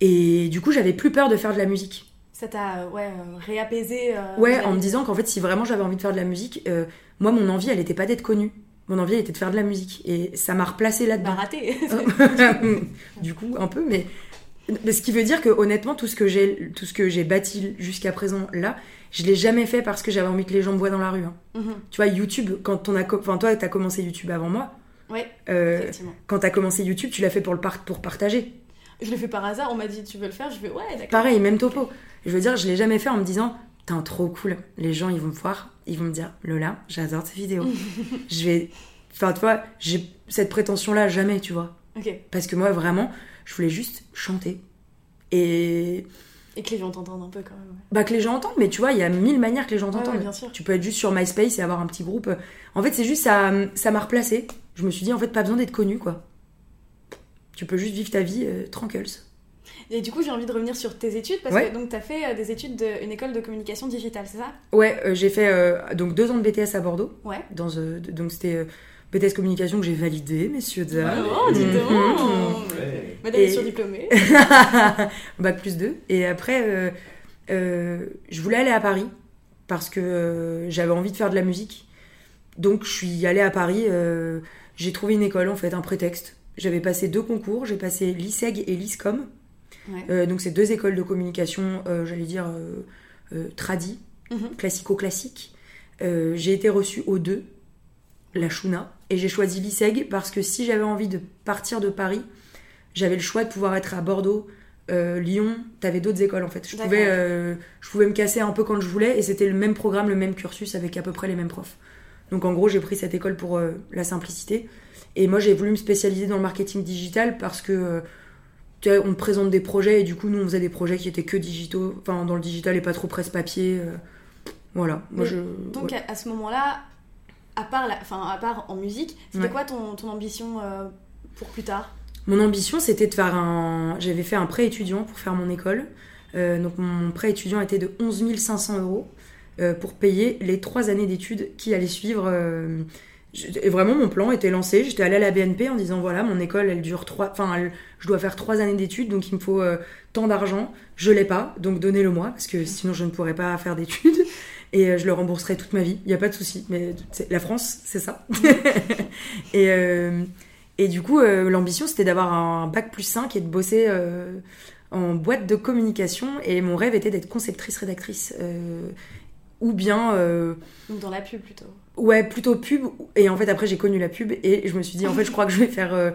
Et 0.00 0.48
du 0.48 0.60
coup, 0.60 0.72
j'avais 0.72 0.92
plus 0.92 1.12
peur 1.12 1.28
de 1.28 1.36
faire 1.36 1.52
de 1.52 1.58
la 1.58 1.66
musique. 1.66 2.09
Ça 2.40 2.48
t'a 2.48 2.78
euh, 2.84 2.88
ouais, 2.88 3.04
euh, 3.08 3.36
réapaisé 3.44 4.16
euh, 4.16 4.36
Ouais, 4.38 4.60
en 4.64 4.72
me 4.72 4.78
disant 4.80 5.04
qu'en 5.04 5.14
fait, 5.14 5.28
si 5.28 5.40
vraiment 5.40 5.66
j'avais 5.66 5.82
envie 5.82 5.96
de 5.96 6.00
faire 6.00 6.12
de 6.12 6.16
la 6.16 6.24
musique, 6.24 6.66
moi, 7.18 7.32
mon 7.32 7.48
envie, 7.50 7.68
elle 7.68 7.78
était 7.80 7.92
pas 7.92 8.06
d'être 8.06 8.22
connue. 8.22 8.50
Mon 8.88 8.98
envie, 8.98 9.12
elle 9.14 9.20
était 9.20 9.32
de 9.32 9.36
faire 9.36 9.50
de 9.50 9.56
la 9.56 9.62
musique. 9.62 10.02
Et 10.06 10.34
ça 10.36 10.54
m'a 10.54 10.64
replacé 10.64 11.04
Bah 11.06 11.10
là-dedans. 11.16 11.34
raté 11.34 11.76
du 13.22 13.34
coup, 13.34 13.54
un 13.58 13.66
peu, 13.66 13.84
mais, 13.86 14.06
mais 14.84 14.92
ce 14.92 15.02
qui 15.02 15.12
veut 15.12 15.22
dire 15.22 15.40
que 15.42 15.48
honnêtement, 15.50 15.94
tout 15.94 16.06
ce 16.06 16.16
que 16.16 16.26
j'ai, 16.26 16.70
tout 16.74 16.86
ce 16.86 16.94
que 16.94 17.08
j'ai 17.08 17.24
bâti 17.24 17.74
jusqu'à 17.78 18.10
présent 18.12 18.46
là, 18.52 18.76
je 19.10 19.22
l'ai 19.24 19.34
jamais 19.34 19.66
fait 19.66 19.82
parce 19.82 20.02
que 20.02 20.10
j'avais 20.10 20.28
envie 20.28 20.44
que 20.44 20.52
les 20.52 20.62
gens 20.62 20.72
me 20.72 20.78
voient 20.78 20.90
dans 20.90 20.98
la 20.98 21.10
rue. 21.10 21.24
hein. 21.24 21.34
Mhm. 21.54 21.74
Tu 21.90 21.96
vois, 21.96 22.06
YouTube, 22.06 22.52
quand 22.62 22.88
on 22.88 22.96
a, 22.96 23.02
enfin 23.14 23.36
toi, 23.38 23.54
t'as 23.56 23.68
commencé 23.68 24.02
YouTube 24.02 24.30
avant 24.30 24.48
moi. 24.48 24.72
Ouais, 25.10 25.26
Euh, 25.48 25.78
effectivement. 25.80 26.12
quand 26.26 26.38
t'as 26.38 26.50
commencé 26.50 26.84
YouTube, 26.84 27.10
tu 27.10 27.20
l'as 27.20 27.30
fait 27.30 27.40
pour 27.40 27.52
le 27.52 27.60
par- 27.60 27.84
pour 27.84 28.00
partager. 28.00 28.54
Je 29.02 29.10
l'ai 29.10 29.16
fait 29.16 29.28
par 29.28 29.44
hasard, 29.44 29.68
on 29.72 29.74
m'a 29.74 29.86
dit 29.88 30.04
tu 30.04 30.18
veux 30.18 30.26
le 30.26 30.32
faire, 30.32 30.50
je 30.50 30.58
vais 30.60 30.68
ouais, 30.70 30.82
d'accord. 30.92 31.08
Pareil, 31.10 31.40
même 31.40 31.58
topo. 31.58 31.88
Je 32.26 32.30
veux 32.30 32.40
dire, 32.40 32.56
je 32.56 32.66
l'ai 32.66 32.76
jamais 32.76 32.98
fait 32.98 33.08
en 33.08 33.16
me 33.16 33.24
disant, 33.24 33.56
t'es 33.86 33.94
trop 34.04 34.28
cool. 34.28 34.56
Les 34.78 34.92
gens, 34.94 35.08
ils 35.08 35.20
vont 35.20 35.28
me 35.28 35.32
voir, 35.32 35.70
ils 35.86 35.98
vont 35.98 36.04
me 36.04 36.12
dire, 36.12 36.32
Lola, 36.44 36.76
j'adore 36.88 37.24
tes 37.24 37.34
vidéos. 37.34 37.66
je 38.28 38.44
vais, 38.44 38.70
enfin, 39.12 39.32
tu 39.32 39.40
vois, 39.40 39.62
j'ai 39.78 40.04
cette 40.28 40.48
prétention-là 40.50 41.08
jamais, 41.08 41.40
tu 41.40 41.52
vois. 41.52 41.76
Ok. 41.96 42.08
Parce 42.30 42.46
que 42.46 42.56
moi, 42.56 42.70
vraiment, 42.72 43.10
je 43.44 43.54
voulais 43.54 43.70
juste 43.70 44.04
chanter. 44.12 44.60
Et 45.32 46.06
Et 46.56 46.62
que 46.62 46.70
les 46.70 46.78
gens 46.78 46.90
t'entendent 46.90 47.22
un 47.22 47.28
peu 47.28 47.40
quand 47.42 47.54
même. 47.56 47.68
ouais. 47.70 47.76
bah 47.92 48.04
que 48.04 48.12
les 48.12 48.20
gens 48.20 48.34
entendent, 48.34 48.54
mais 48.58 48.68
tu 48.68 48.80
vois, 48.80 48.92
il 48.92 48.98
y 48.98 49.02
a 49.02 49.08
mille 49.08 49.38
manières 49.40 49.66
que 49.66 49.72
les 49.72 49.78
gens 49.78 49.86
Ouais, 49.88 49.92
t'entendent. 49.94 50.14
ouais, 50.16 50.20
bien 50.20 50.32
sûr. 50.32 50.50
Tu 50.52 50.62
peux 50.62 50.72
être 50.74 50.82
juste 50.82 50.98
sur 50.98 51.12
MySpace 51.12 51.58
et 51.58 51.62
avoir 51.62 51.80
un 51.80 51.86
petit 51.86 52.02
groupe. 52.04 52.28
En 52.74 52.82
fait, 52.82 52.92
c'est 52.92 53.04
juste 53.04 53.22
ça, 53.24 53.50
ça 53.74 53.90
m'a 53.90 54.00
replacé. 54.00 54.46
Je 54.74 54.84
me 54.84 54.90
suis 54.90 55.04
dit, 55.04 55.12
en 55.12 55.18
fait, 55.18 55.28
pas 55.28 55.42
besoin 55.42 55.56
d'être 55.56 55.72
connu, 55.72 55.98
quoi. 55.98 56.22
Tu 57.56 57.66
peux 57.66 57.76
juste 57.76 57.94
vivre 57.94 58.10
ta 58.10 58.22
vie 58.22 58.44
euh, 58.46 58.66
tranquille. 58.66 59.04
Et 59.90 60.00
du 60.00 60.10
coup, 60.12 60.22
j'ai 60.22 60.30
envie 60.30 60.46
de 60.46 60.52
revenir 60.52 60.74
sur 60.76 60.98
tes 60.98 61.16
études 61.16 61.40
parce 61.42 61.54
Ouais. 61.54 61.68
que 61.70 61.74
donc 61.74 61.88
t'as 61.90 62.00
fait 62.00 62.24
euh, 62.26 62.34
des 62.34 62.50
études 62.50 62.76
d'une 62.76 63.10
école 63.12 63.32
de 63.32 63.40
communication 63.40 63.86
digitale, 63.88 64.24
c'est 64.26 64.38
ça? 64.38 64.52
Ouais, 64.72 65.00
euh, 65.04 65.14
j'ai 65.14 65.28
fait 65.30 65.48
euh, 65.48 65.78
donc 65.94 66.14
deux 66.14 66.30
ans 66.30 66.38
de 66.38 66.42
BTS 66.48 66.74
à 66.76 66.80
Bordeaux. 66.80 67.12
Ouais. 67.24 67.40
Dans, 67.50 67.68
donc 68.10 68.32
c'était 68.32 68.66
BTS 69.12 69.34
communication 69.34 69.78
que 69.80 69.86
j'ai 69.86 69.94
validé, 69.94 70.48
messieurs 70.48 70.84
dames. 70.84 71.26
Oh, 71.28 71.50
dis 71.52 71.64
donc 71.64 71.90
Mhm. 71.90 72.78
Ouais. 72.78 73.16
Madame 73.24 73.40
Et- 73.40 73.44
est 73.44 73.50
surdiplômée. 73.50 74.08
Bac 75.38 75.60
plus 75.60 75.76
2. 75.76 75.96
Et 76.08 76.26
après, 76.26 76.94
je 77.48 78.40
voulais 78.40 78.56
aller 78.56 78.70
à 78.70 78.80
Paris 78.80 79.06
parce 79.66 79.88
que 79.90 80.66
j'avais 80.68 80.92
envie 80.92 81.12
de 81.12 81.16
faire 81.16 81.30
de 81.30 81.34
la 81.34 81.42
musique. 81.42 81.86
Donc 82.58 82.84
je 82.84 82.92
suis 82.92 83.26
allée 83.26 83.40
à 83.40 83.50
Paris. 83.50 83.84
euh, 83.88 84.40
j'ai 84.76 84.92
trouvé 84.92 85.14
une 85.14 85.22
école, 85.22 85.48
en 85.48 85.56
fait, 85.56 85.74
un 85.74 85.80
prétexte. 85.82 86.36
J'avais 86.56 86.80
passé 86.80 87.08
deux 87.08 87.22
concours. 87.22 87.66
J'ai 87.66 87.76
passé 87.76 88.12
l'ISEG 88.12 88.64
et 88.66 88.74
l'ISCOM. 88.76 89.26
Ouais. 89.88 90.04
Euh, 90.10 90.26
donc 90.26 90.40
c'est 90.40 90.50
deux 90.50 90.72
écoles 90.72 90.94
de 90.94 91.02
communication, 91.02 91.82
euh, 91.86 92.04
j'allais 92.06 92.24
dire, 92.24 92.46
euh, 92.46 92.80
euh, 93.34 93.48
tradi, 93.56 93.98
Mhm. 94.30 94.54
classico-classique. 94.56 95.52
Euh, 96.02 96.34
j'ai 96.36 96.52
été 96.52 96.68
reçue 96.68 97.02
aux 97.06 97.18
deux, 97.18 97.42
la 98.34 98.48
Shuna, 98.48 98.92
et 99.10 99.16
j'ai 99.16 99.28
choisi 99.28 99.60
l'ISEG 99.60 100.08
parce 100.08 100.30
que 100.30 100.40
si 100.42 100.64
j'avais 100.64 100.84
envie 100.84 101.08
de 101.08 101.18
partir 101.44 101.80
de 101.80 101.88
Paris, 101.88 102.22
j'avais 102.94 103.16
le 103.16 103.22
choix 103.22 103.42
de 103.44 103.50
pouvoir 103.52 103.74
être 103.74 103.94
à 103.94 104.00
Bordeaux 104.00 104.46
euh, 104.90 105.20
Lyon, 105.20 105.56
t'avais 105.80 106.00
d'autres 106.00 106.22
écoles 106.22 106.42
en 106.44 106.48
fait. 106.48 106.68
Je 106.68 106.76
pouvais, 106.76 107.06
euh, 107.08 107.54
je 107.80 107.90
pouvais 107.90 108.06
me 108.06 108.12
casser 108.12 108.40
un 108.40 108.50
peu 108.52 108.64
quand 108.64 108.80
je 108.80 108.88
voulais 108.88 109.18
et 109.18 109.22
c'était 109.22 109.46
le 109.46 109.54
même 109.54 109.74
programme, 109.74 110.08
le 110.08 110.16
même 110.16 110.34
cursus 110.34 110.74
avec 110.74 110.96
à 110.96 111.02
peu 111.02 111.12
près 111.12 111.28
les 111.28 111.36
mêmes 111.36 111.48
profs. 111.48 111.76
Donc 112.30 112.44
en 112.44 112.52
gros, 112.52 112.68
j'ai 112.68 112.80
pris 112.80 112.96
cette 112.96 113.14
école 113.14 113.36
pour 113.36 113.56
euh, 113.58 113.72
la 113.92 114.04
simplicité. 114.04 114.68
Et 115.16 115.26
moi, 115.26 115.38
j'ai 115.40 115.54
voulu 115.54 115.70
me 115.72 115.76
spécialiser 115.76 116.26
dans 116.26 116.36
le 116.36 116.42
marketing 116.42 116.82
digital 116.84 117.36
parce 117.38 117.62
que 117.62 118.02
tu 118.80 118.88
vois, 118.88 118.98
on 119.06 119.12
te 119.12 119.18
présente 119.18 119.50
des 119.50 119.60
projets 119.60 120.00
et 120.00 120.04
du 120.04 120.14
coup, 120.14 120.28
nous, 120.28 120.38
on 120.40 120.44
faisait 120.44 120.60
des 120.60 120.68
projets 120.68 120.96
qui 120.96 121.08
étaient 121.08 121.24
que 121.24 121.36
digitaux, 121.36 121.94
enfin 122.00 122.24
dans 122.24 122.34
le 122.34 122.40
digital 122.40 122.76
et 122.76 122.80
pas 122.80 122.92
trop 122.92 123.08
presse-papier. 123.08 123.78
euh, 123.80 123.96
voilà. 124.74 125.02
Moi, 125.10 125.24
Mais 125.24 125.26
je. 125.26 125.36
Donc 125.72 125.90
ouais. 125.92 126.02
à, 126.08 126.12
à 126.12 126.14
ce 126.14 126.28
moment-là, 126.28 126.80
à 127.56 127.64
part, 127.64 127.86
la, 127.88 127.94
à 127.96 128.38
part 128.38 128.64
en 128.68 128.76
musique, 128.76 129.16
c'était 129.32 129.44
Ouais. 129.44 129.50
quoi 129.50 129.64
ton, 129.64 129.94
ton 129.96 130.08
ambition 130.10 130.60
euh, 130.62 130.88
pour 131.36 131.48
plus 131.48 131.62
tard? 131.62 131.94
Mon 132.26 132.40
ambition, 132.42 132.80
c'était 132.80 133.06
de 133.06 133.14
faire 133.14 133.34
un. 133.34 133.96
J'avais 133.98 134.22
fait 134.22 134.36
un 134.36 134.46
prêt 134.46 134.66
étudiant 134.66 135.02
pour 135.04 135.18
faire 135.18 135.34
mon 135.34 135.50
école. 135.50 135.86
Euh, 136.34 136.62
donc 136.62 136.78
mon 136.78 137.10
prêt 137.10 137.30
étudiant 137.30 137.60
était 137.60 137.78
de 137.78 137.90
11 138.00 138.36
500 138.36 138.78
euros 138.80 139.08
pour 139.80 139.92
payer 139.92 140.38
les 140.40 140.58
trois 140.58 140.88
années 140.88 141.06
d'études 141.06 141.54
qui 141.58 141.74
allaient 141.74 141.86
suivre. 141.86 142.30
Et 143.62 143.68
vraiment, 143.68 143.94
mon 143.94 144.08
plan 144.08 144.32
était 144.32 144.50
lancé. 144.50 144.82
J'étais 144.84 145.04
allée 145.04 145.16
à 145.16 145.20
la 145.20 145.30
BNP 145.30 145.68
en 145.68 145.76
disant 145.76 146.00
voilà, 146.00 146.22
mon 146.24 146.40
école, 146.40 146.68
elle 146.68 146.82
dure 146.82 147.04
trois. 147.04 147.30
Enfin, 147.30 147.54
elle- 147.56 147.72
je 148.00 148.08
dois 148.08 148.18
faire 148.18 148.34
trois 148.34 148.60
années 148.60 148.74
d'études, 148.74 149.08
donc 149.08 149.28
il 149.28 149.34
me 149.36 149.40
faut 149.40 149.62
euh, 149.62 149.76
tant 150.12 150.26
d'argent. 150.26 150.72
Je 150.96 151.12
l'ai 151.12 151.24
pas, 151.24 151.54
donc 151.58 151.78
donnez-le 151.78 152.10
moi, 152.10 152.28
parce 152.30 152.48
que 152.48 152.64
sinon 152.64 152.92
je 152.92 153.04
ne 153.04 153.10
pourrais 153.10 153.34
pas 153.34 153.56
faire 153.58 153.76
d'études. 153.76 154.16
Et 154.72 154.88
euh, 154.90 154.98
je 154.98 155.06
le 155.06 155.12
rembourserai 155.12 155.56
toute 155.56 155.72
ma 155.72 155.82
vie. 155.82 155.98
Il 156.04 156.08
n'y 156.08 156.14
a 156.14 156.18
pas 156.18 156.28
de 156.28 156.34
souci. 156.34 156.64
Mais 156.68 156.94
la 157.30 157.38
France, 157.40 157.78
c'est 157.84 157.98
ça. 158.00 158.26
et, 159.52 159.70
euh, 159.70 160.22
et 160.78 160.88
du 160.88 161.02
coup, 161.02 161.20
l'ambition, 161.20 161.86
c'était 161.86 162.04
d'avoir 162.04 162.32
un 162.32 162.66
bac 162.68 162.90
plus 162.92 163.02
5 163.02 163.34
et 163.36 163.40
de 163.40 163.48
bosser 163.48 163.88
en 164.92 165.14
boîte 165.14 165.46
de 165.46 165.56
communication. 165.56 166.28
Et 166.44 166.60
mon 166.62 166.76
rêve 166.76 166.94
était 166.94 167.10
d'être 167.10 167.28
conceptrice-rédactrice. 167.28 168.34
ou 169.60 169.72
bien, 169.72 170.14
dans 170.88 171.10
la 171.10 171.20
pub 171.20 171.40
plutôt. 171.40 171.66
Ouais, 172.00 172.24
plutôt 172.24 172.56
pub. 172.56 172.86
Et 173.16 173.28
en 173.28 173.36
fait, 173.36 173.48
après, 173.48 173.66
j'ai 173.66 173.76
connu 173.76 173.98
la 173.98 174.08
pub 174.08 174.32
et 174.32 174.66
je 174.66 174.76
me 174.76 174.82
suis 174.82 174.98
dit, 174.98 175.06
en 175.06 175.12
fait, 175.14 175.24
je 175.24 175.30
crois 175.30 175.46
que 175.46 175.52
je 175.52 175.60
vais 175.60 175.66
faire. 175.66 175.94
euh, 175.94 176.10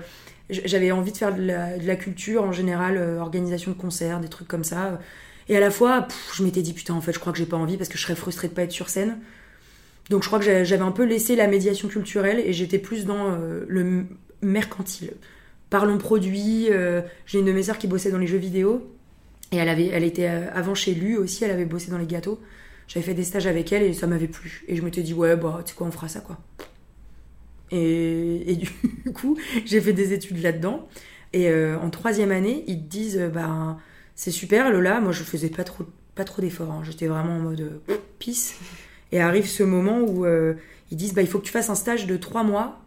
J'avais 0.50 0.92
envie 0.92 1.12
de 1.12 1.18
faire 1.18 1.34
de 1.36 1.42
la, 1.42 1.96
culture 1.96 2.44
en 2.44 2.52
général, 2.52 2.98
euh, 2.98 3.20
organisation 3.20 3.72
de 3.72 3.78
concerts, 3.78 4.20
des 4.20 4.28
trucs 4.28 4.48
comme 4.48 4.64
ça. 4.64 5.00
Et 5.48 5.56
à 5.56 5.60
la 5.60 5.72
fois, 5.72 6.08
je 6.34 6.44
m'étais 6.44 6.62
dit, 6.62 6.74
putain, 6.74 6.94
en 6.94 7.02
fait, 7.02 7.14
je 7.14 7.20
crois 7.20 7.32
que 7.32 7.40
j'ai 7.40 7.46
pas 7.46 7.58
envie 7.58 7.78
parce 7.78 7.90
que 7.90 7.98
je 7.98 8.04
serais 8.04 8.16
frustrée 8.16 8.48
de 8.48 8.54
pas 8.54 8.64
être 8.64 8.72
sur 8.72 8.90
scène. 8.90 9.18
Donc 10.10 10.22
je 10.22 10.28
crois 10.28 10.38
que 10.38 10.46
j'avais 10.46 10.84
un 10.84 10.92
peu 10.92 11.04
laissé 11.04 11.36
la 11.36 11.48
médiation 11.48 11.88
culturelle 11.88 12.40
et 12.40 12.54
j'étais 12.54 12.78
plus 12.78 13.06
dans 13.06 13.32
euh, 13.32 13.66
le 13.68 14.06
mercantile. 14.44 15.14
Parlons 15.72 15.98
produits. 15.98 16.68
j'ai 17.26 17.40
une 17.40 17.46
de 17.46 17.52
mes 17.52 17.64
sœurs 17.64 17.80
qui 17.80 17.88
bossait 17.88 18.12
dans 18.12 18.20
les 18.20 18.28
jeux 18.28 18.38
vidéo 18.38 18.88
et 19.52 19.58
elle 19.58 19.68
avait, 19.68 19.88
elle 19.88 20.04
était 20.04 20.28
avant 20.28 20.76
chez 20.76 20.94
Lu 20.94 21.18
aussi, 21.18 21.44
elle 21.44 21.50
avait 21.50 21.66
bossé 21.66 21.90
dans 21.90 21.98
les 21.98 22.06
gâteaux. 22.06 22.40
J'avais 22.88 23.06
fait 23.06 23.14
des 23.14 23.24
stages 23.24 23.48
avec 23.48 23.72
elle 23.74 23.84
et 23.84 23.94
ça 23.94 24.08
m'avait 24.08 24.28
plu. 24.28 24.64
Et 24.68 24.76
je 24.76 24.82
m'étais 24.82 25.02
dit 25.02 25.14
ouais 25.14 25.36
bah 25.36 25.62
tu 25.66 25.72
sais 25.72 25.78
quoi 25.78 25.88
on 25.88 25.92
fera 25.92 26.08
ça 26.08 26.20
quoi. 26.22 26.38
Et, 27.72 28.52
et 28.52 28.56
du 28.56 28.70
coup 29.14 29.38
j'ai 29.66 29.82
fait 29.82 29.94
des 29.94 30.14
études 30.14 30.42
là-dedans. 30.42 30.88
Et 31.34 31.50
euh, 31.50 31.78
en 31.80 31.90
troisième 31.90 32.32
année 32.32 32.64
ils 32.68 32.78
te 32.84 32.88
disent 32.90 33.30
bah 33.34 33.78
c'est 34.16 34.32
super 34.32 34.72
Lola. 34.72 35.02
Moi 35.02 35.12
je 35.12 35.24
faisais 35.24 35.50
pas 35.50 35.64
trop 35.64 35.86
pas 36.16 36.24
trop 36.24 36.42
d'efforts. 36.42 36.72
hein. 36.72 36.82
J'étais 36.84 37.08
vraiment 37.08 37.36
en 37.38 37.40
mode 37.40 37.62
euh, 37.90 37.96
pisse. 38.20 38.56
Et 39.12 39.20
arrive 39.20 39.48
ce 39.48 39.64
moment 39.64 40.00
où 40.02 40.26
euh, 40.26 40.54
ils 40.92 40.98
disent 40.98 41.14
bah 41.14 41.22
il 41.22 41.28
faut 41.28 41.40
que 41.40 41.46
tu 41.46 41.52
fasses 41.52 41.70
un 41.70 41.76
stage 41.76 42.06
de 42.08 42.18
trois 42.18 42.44
mois 42.44 42.82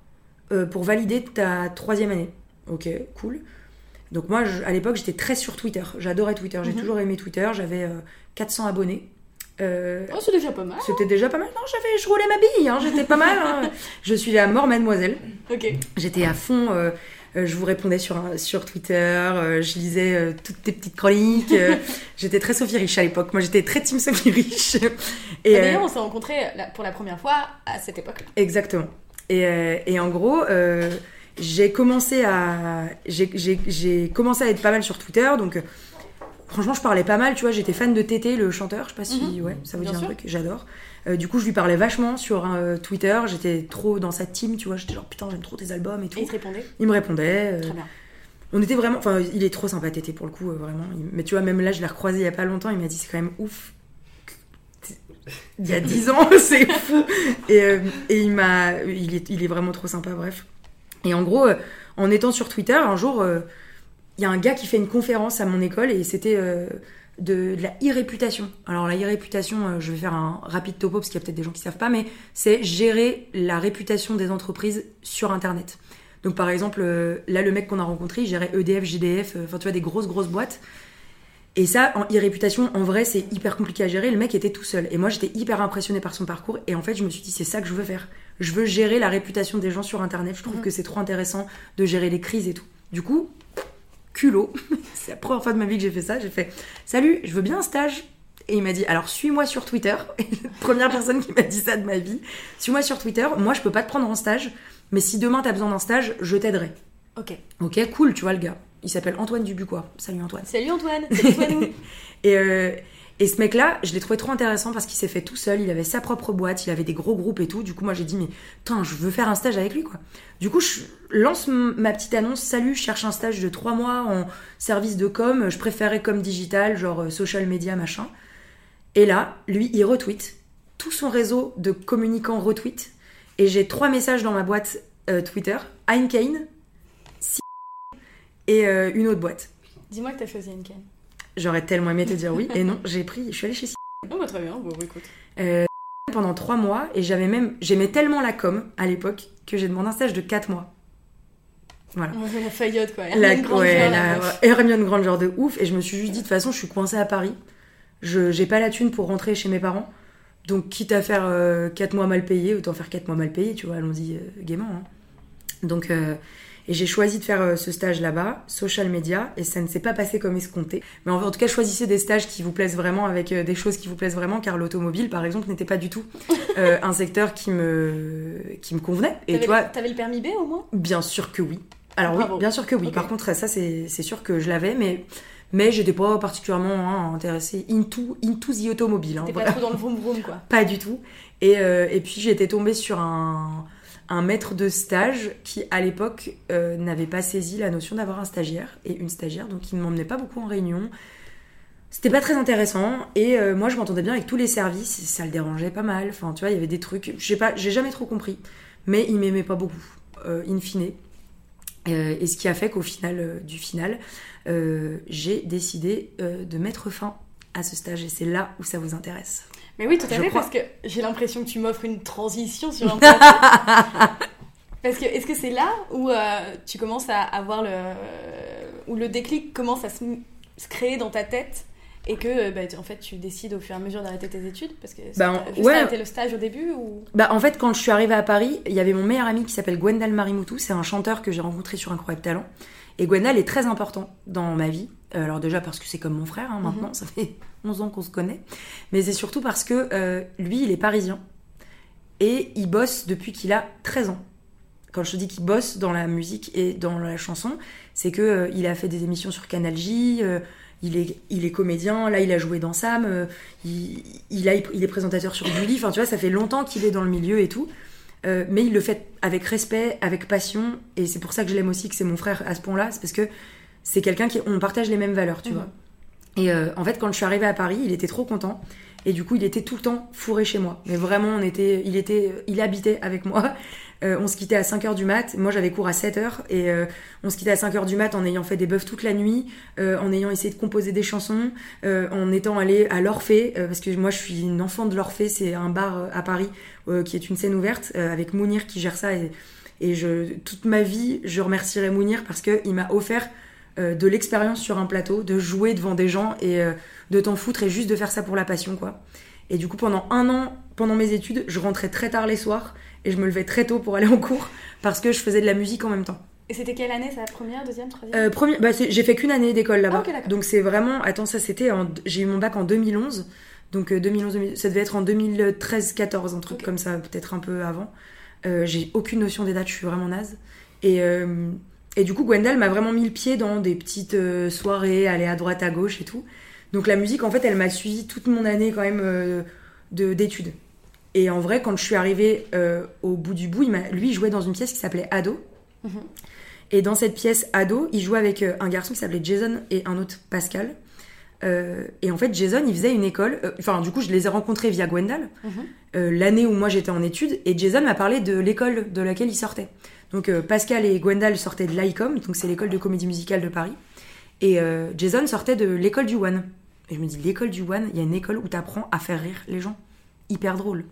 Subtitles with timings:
[0.53, 2.31] euh, pour valider ta troisième année.
[2.69, 3.41] Ok cool.
[4.13, 5.83] Donc moi je- à l'époque j'étais très sur Twitter.
[5.99, 6.61] J'adorais Twitter.
[6.65, 6.79] J'ai Mhm.
[6.79, 7.51] toujours aimé Twitter.
[7.53, 7.99] J'avais euh,
[8.37, 9.09] 400 abonnés.
[9.61, 10.79] Euh, Oh, c'est déjà pas mal.
[10.87, 11.49] c'était déjà pas mal.
[11.55, 13.39] Non, j'avais, je roulais ma bille, hein, j'étais pas mal.
[13.45, 13.71] hein.
[14.03, 15.17] Je suis à mort, mademoiselle.
[15.51, 15.67] Ok.
[15.97, 16.69] J'étais à fond.
[16.71, 16.91] euh,
[17.37, 18.95] euh, je vous répondais sur, un- sur Twitter.
[18.95, 21.53] euh, je lisais euh, toutes tes petites chroniques.
[21.53, 21.75] euh,
[22.17, 23.33] j'étais très Sophie Riche à l'époque.
[23.33, 24.77] Moi, j'étais très team Sophie Riche.
[25.45, 26.41] Et, Ah, euh, D'ailleurs, on s'est rencontrés
[26.75, 27.35] pour la première fois
[27.67, 28.27] à cette époque-là.
[28.37, 28.87] Exactement.
[29.29, 30.89] Et, euh, et en gros, euh,
[31.39, 35.61] j'ai commencé à j'ai- commencé à être pas mal sur Twitter, donc euh,
[36.49, 37.35] franchement, je parlais pas mal.
[37.35, 38.85] Tu vois, j'étais fan de Tété, le chanteur.
[38.85, 40.09] Je sais pas si ouais, ça vous Bien dit un sûr.
[40.09, 40.23] truc.
[40.25, 40.67] J'adore.
[41.07, 43.21] Euh, du coup, je lui parlais vachement sur euh, Twitter.
[43.27, 44.57] J'étais trop dans sa team.
[44.57, 46.19] Tu vois, j'étais genre putain, j'aime trop tes albums et tout.
[46.19, 46.65] Et il te répondait?
[46.81, 47.53] Il me répondait.
[47.55, 47.87] euh, Très bien.
[48.53, 48.99] on était vraiment.
[48.99, 50.85] Enfin, il est trop sympa, Tété, pour le coup, vraiment.
[50.97, 52.71] Il- Mais tu vois, même là, je l'ai recroisé il y a pas longtemps.
[52.71, 53.73] Il m'a dit, c'est quand même ouf.
[55.59, 57.05] Il y a 10 ans, c'est fou.
[57.49, 57.79] Et,
[58.09, 58.83] et il m'a.
[58.85, 60.47] Il est, il est vraiment trop sympa, bref.
[61.05, 61.47] Et en gros,
[61.97, 63.23] en étant sur Twitter, un jour,
[64.19, 66.37] il y a un gars qui fait une conférence à mon école et c'était.
[66.37, 66.69] euh,
[67.21, 68.49] de, de la e-réputation.
[68.67, 71.35] Alors la e-réputation, euh, je vais faire un rapide topo parce qu'il y a peut-être
[71.37, 75.79] des gens qui savent pas, mais c'est gérer la réputation des entreprises sur Internet.
[76.23, 79.47] Donc par exemple, euh, là le mec qu'on a rencontré, il gérait EDF, GDF, euh,
[79.47, 80.61] enfin tu vois des grosses grosses boîtes.
[81.57, 84.13] Et ça, en e-réputation, en vrai, c'est hyper compliqué à gérer.
[84.13, 84.87] Le mec était tout seul.
[84.93, 86.61] Et moi, j'étais hyper impressionnée par son parcours.
[86.69, 88.07] Et en fait, je me suis dit, c'est ça que je veux faire.
[88.39, 90.37] Je veux gérer la réputation des gens sur Internet.
[90.37, 90.63] Je trouve Mhm.
[90.63, 92.67] que c'est trop intéressant de gérer les crises et tout.
[92.93, 93.29] Du coup,
[94.13, 94.53] culot.
[94.95, 96.19] c'est la première fois de ma vie que j'ai fait ça.
[96.19, 96.53] J'ai fait,
[96.87, 98.05] salut, je veux bien un stage.
[98.49, 99.95] Et il m'a dit, alors suis-moi sur Twitter.
[100.61, 102.21] Première personne qui m'a dit ça de ma vie.
[102.59, 103.27] Suis-moi sur Twitter.
[103.37, 104.51] Moi, je peux pas te prendre en stage.
[104.91, 106.73] Mais si demain t'as besoin d'un stage, je t'aiderai.
[107.19, 107.33] Ok.
[107.61, 108.57] Ok, cool, tu vois le gars.
[108.83, 109.93] Il s'appelle Antoine Dubuquois.
[109.99, 110.45] Salut Antoine.
[110.47, 111.03] Salut Antoine.
[111.11, 111.69] Salut Antoine.
[112.25, 112.73] Et, euh,
[113.21, 115.71] et ce mec-là, je l'ai trouvé trop intéressant parce qu'il s'est fait tout seul, il
[115.71, 117.65] avait sa propre boîte, il avait des gros groupes et tout.
[117.65, 119.99] Du coup, moi, j'ai dit, mais putain, je veux faire un stage avec lui, quoi.
[120.41, 124.05] Du coup, je lance ma petite annonce, salut, je cherche un stage de trois mois
[124.07, 128.09] en service de com, je préférais com digital, genre euh, social media, machin.
[128.95, 130.37] Et là, lui, il retweet.
[130.77, 132.93] Tout son réseau de communicants retweet.
[133.39, 134.79] Et j'ai trois messages dans ma boîte
[135.11, 135.57] euh, Twitter.
[135.89, 136.47] Heinkane,
[137.19, 137.41] si
[138.47, 139.51] et euh, une autre boîte.
[139.91, 140.83] Dis-moi que t'as choisi canne.
[141.39, 142.49] J'aurais tellement aimé te dire oui.
[142.55, 143.69] Et non, j'ai pris, je suis allée chez
[144.11, 144.57] Oh, bah, très bien.
[144.59, 145.03] Bon, écoute.
[145.41, 145.65] euh,
[146.13, 149.89] pendant trois mois et j'avais même j'aimais tellement la com à l'époque que j'ai demandé
[149.89, 150.73] un stage de quatre mois.
[151.95, 152.13] Voilà.
[152.13, 153.05] Ouais, La faillotte, quoi.
[153.09, 154.19] La, Hermione Granger, ouais, la.
[154.43, 156.69] Hermione Granger de ouf et je me suis juste dit de toute façon je suis
[156.69, 157.35] coincée à Paris.
[158.03, 159.91] Je j'ai pas la thune pour rentrer chez mes parents.
[160.47, 163.55] Donc quitte à faire euh, quatre mois mal payés, autant faire quatre mois mal payés,
[163.55, 164.65] tu vois, allons-y euh, gaiement.
[164.71, 164.83] hein.
[165.63, 166.15] Donc euh,
[166.69, 169.81] et j'ai choisi de faire euh, ce stage là-bas, social media, et ça ne s'est
[169.81, 170.83] pas passé comme escompté.
[171.07, 173.79] Mais en, tout cas, choisissez des stages qui vous plaisent vraiment, avec euh, des choses
[173.79, 176.05] qui vous plaisent vraiment, car l'automobile, par exemple, n'était pas du tout
[176.59, 179.17] euh, un secteur qui me qui me convenait.
[179.27, 180.67] Et T'avais tu vois, t'avais le permis B au moins?
[180.75, 181.59] Bien sûr que oui.
[181.97, 182.35] Alors Bravo.
[182.35, 182.93] oui, bien sûr que oui.
[182.93, 185.05] Par contre, ça, c'est sûr que je l'avais, mais
[185.53, 189.19] Mais j'étais pas particulièrement hein, intéressée into, into the automobile.
[189.19, 189.53] Hein, T'es voilà.
[189.53, 190.35] pas trop dans le vroom vroom, quoi.
[190.51, 191.01] Pas du tout.
[191.41, 193.65] Et, euh, et puis j'étais tombée sur un,
[194.09, 198.25] un maître de stage qui, à l'époque, euh, n'avait pas saisi la notion d'avoir un
[198.25, 200.91] stagiaire et une stagiaire, donc il ne m'emmenait pas beaucoup en réunion.
[201.91, 205.25] C'était pas très intéressant et euh, moi je m'entendais bien avec tous les services, ça
[205.25, 206.09] le dérangeait pas mal.
[206.11, 208.39] Enfin, tu vois, il y avait des trucs, j'ai jamais trop compris,
[208.87, 209.83] mais il m'aimait pas beaucoup,
[210.25, 210.91] euh, in fine.
[211.87, 213.99] Et ce qui a fait qu'au final du final,
[214.45, 217.17] j'ai décidé de mettre fin
[217.55, 219.49] à ce stage et c'est là où ça vous intéresse.
[219.79, 220.41] Mais oui, tout à fait, crois.
[220.41, 223.19] parce que j'ai l'impression que tu m'offres une transition sur un plateau.
[224.83, 227.71] parce que est-ce que c'est là où euh, tu commences à avoir le.
[228.87, 230.05] où le déclic commence à se,
[230.57, 231.65] se créer dans ta tête
[232.07, 234.47] et que euh, bah, en fait tu décides au fur et à mesure d'arrêter tes
[234.47, 234.75] études?
[234.81, 235.75] Parce que Ben, t'as juste ouais.
[235.75, 237.05] arrêté le stage au début ou?
[237.15, 239.45] Bah en fait quand je suis arrivée à Paris, il y avait mon meilleur ami
[239.45, 242.45] qui s'appelle Gwendal Marimoutou, c'est un chanteur que j'ai rencontré sur Incroyable Talent.
[243.01, 244.89] Et Gwendal est très important dans ma vie.
[245.15, 247.35] Euh, Alors déjà parce que c'est comme mon frère hein, maintenant, ça fait
[247.69, 248.41] 11 ans qu'on se connaît.
[248.93, 251.19] Mais c'est surtout parce que euh, lui il est parisien.
[252.21, 254.19] Et il bosse depuis qu'il a 13 ans.
[254.93, 257.53] Quand je te dis qu'il bosse dans la musique et dans la chanson,
[257.95, 260.41] c'est que euh, il a fait des émissions sur Canal J, euh,
[260.83, 263.27] il, est, il est comédien, là il a joué dans Sam,
[263.65, 266.85] il, il, a, il est présentateur sur Gulli, enfin tu vois, ça fait longtemps qu'il
[266.85, 267.69] est dans le milieu et tout.
[268.27, 271.55] Euh, mais il le fait avec respect, avec passion, et c'est pour ça que je
[271.55, 273.29] l'aime aussi, que c'est mon frère à ce point-là, c'est parce que
[273.85, 275.55] c'est quelqu'un qui on partage les mêmes valeurs, tu Mhm.
[275.57, 275.69] vois.
[276.39, 278.61] Et euh, en fait, quand je suis arrivée à Paris, il était trop content.
[279.05, 280.83] Et du coup, il était tout le temps fourré chez moi.
[280.87, 283.55] Mais vraiment, on était, il était, il habitait avec moi.
[284.05, 285.35] Euh, on se quittait à 5h du mat.
[285.37, 286.31] Moi, j'avais cours à 7h.
[286.51, 286.87] Et euh,
[287.25, 289.47] on se quittait à 5h du mat en ayant fait des bœufs toute la nuit,
[289.77, 291.51] en ayant essayé de composer des chansons,
[291.85, 293.55] en étant allé à l'Orphée.
[293.57, 295.29] parce que moi, je suis une enfant de l'Orphée.
[295.29, 296.49] C'est un bar à Paris
[297.05, 299.15] qui est une scène ouverte avec Mounir qui gère ça.
[299.15, 299.33] Et,
[299.81, 303.29] et je, toute ma vie, je remercierai Mounir parce qu'il m'a offert
[303.79, 306.73] euh, de l'expérience sur un plateau, de jouer devant des gens et euh,
[307.11, 309.01] de t'en foutre et juste de faire ça pour la passion, quoi.
[309.51, 312.75] Et du coup, pendant un an, pendant mes études, je rentrais très tard les soirs
[313.05, 314.49] et je me levais très tôt pour aller en cours
[314.83, 316.19] parce que je faisais de la musique en même temps.
[316.51, 318.19] et c'était quelle année ça première deuxième troisième?
[318.21, 320.03] Euh, premier, bah, j'ai fait qu'une année d'école là-bas.
[320.07, 323.27] Ah, donc c'est vraiment, attends, ça c'était, en- j'ai eu mon bac en 2011.
[323.73, 327.39] Donc euh, 2011, 2000 ça devait être en 2013-14, un truc comme ça, peut-être un
[327.39, 327.91] peu avant.
[328.47, 330.37] Euh, j'ai aucune notion des dates, je suis vraiment naze.
[330.83, 331.51] Et, euh,
[332.01, 335.27] et du coup, Gwendal m'a vraiment mis le pied dans des petites euh, soirées, aller
[335.27, 336.25] à droite, à gauche et tout.
[336.73, 339.43] Donc la musique, en fait, elle m'a suivi toute mon année quand même euh,
[339.93, 340.53] de- d'études.
[341.15, 344.13] Et en vrai, quand je suis arrivée euh, au bout du bout, il lui, il
[344.15, 345.43] jouait dans une pièce qui s'appelait Ado.
[345.85, 345.91] Mhm.
[346.71, 349.97] Et dans cette pièce Ado, il jouait avec un garçon qui s'appelait Jason et un
[349.99, 350.75] autre Pascal.
[352.03, 353.41] Et en fait, Jason, il faisait une école.
[353.59, 356.11] Enfin, du coup, je les ai rencontrés via Gwendal, Mhm.
[356.11, 357.41] l'année où moi j'étais en études.
[357.47, 359.69] Et Jason m'a parlé de l'école de laquelle il sortait.
[360.13, 363.49] Donc, euh, Pascal et Gwendal sortaient de l'ICOM, donc c'est l'école de comédie musicale de
[363.49, 363.75] Paris.
[364.41, 366.45] Et euh, Jason sortait de l'école du One.
[366.91, 368.99] Et je me dis, l'école du One, il y a une école où t'apprends à
[368.99, 369.77] faire rire les gens.
[370.31, 370.85] Hyper drôle.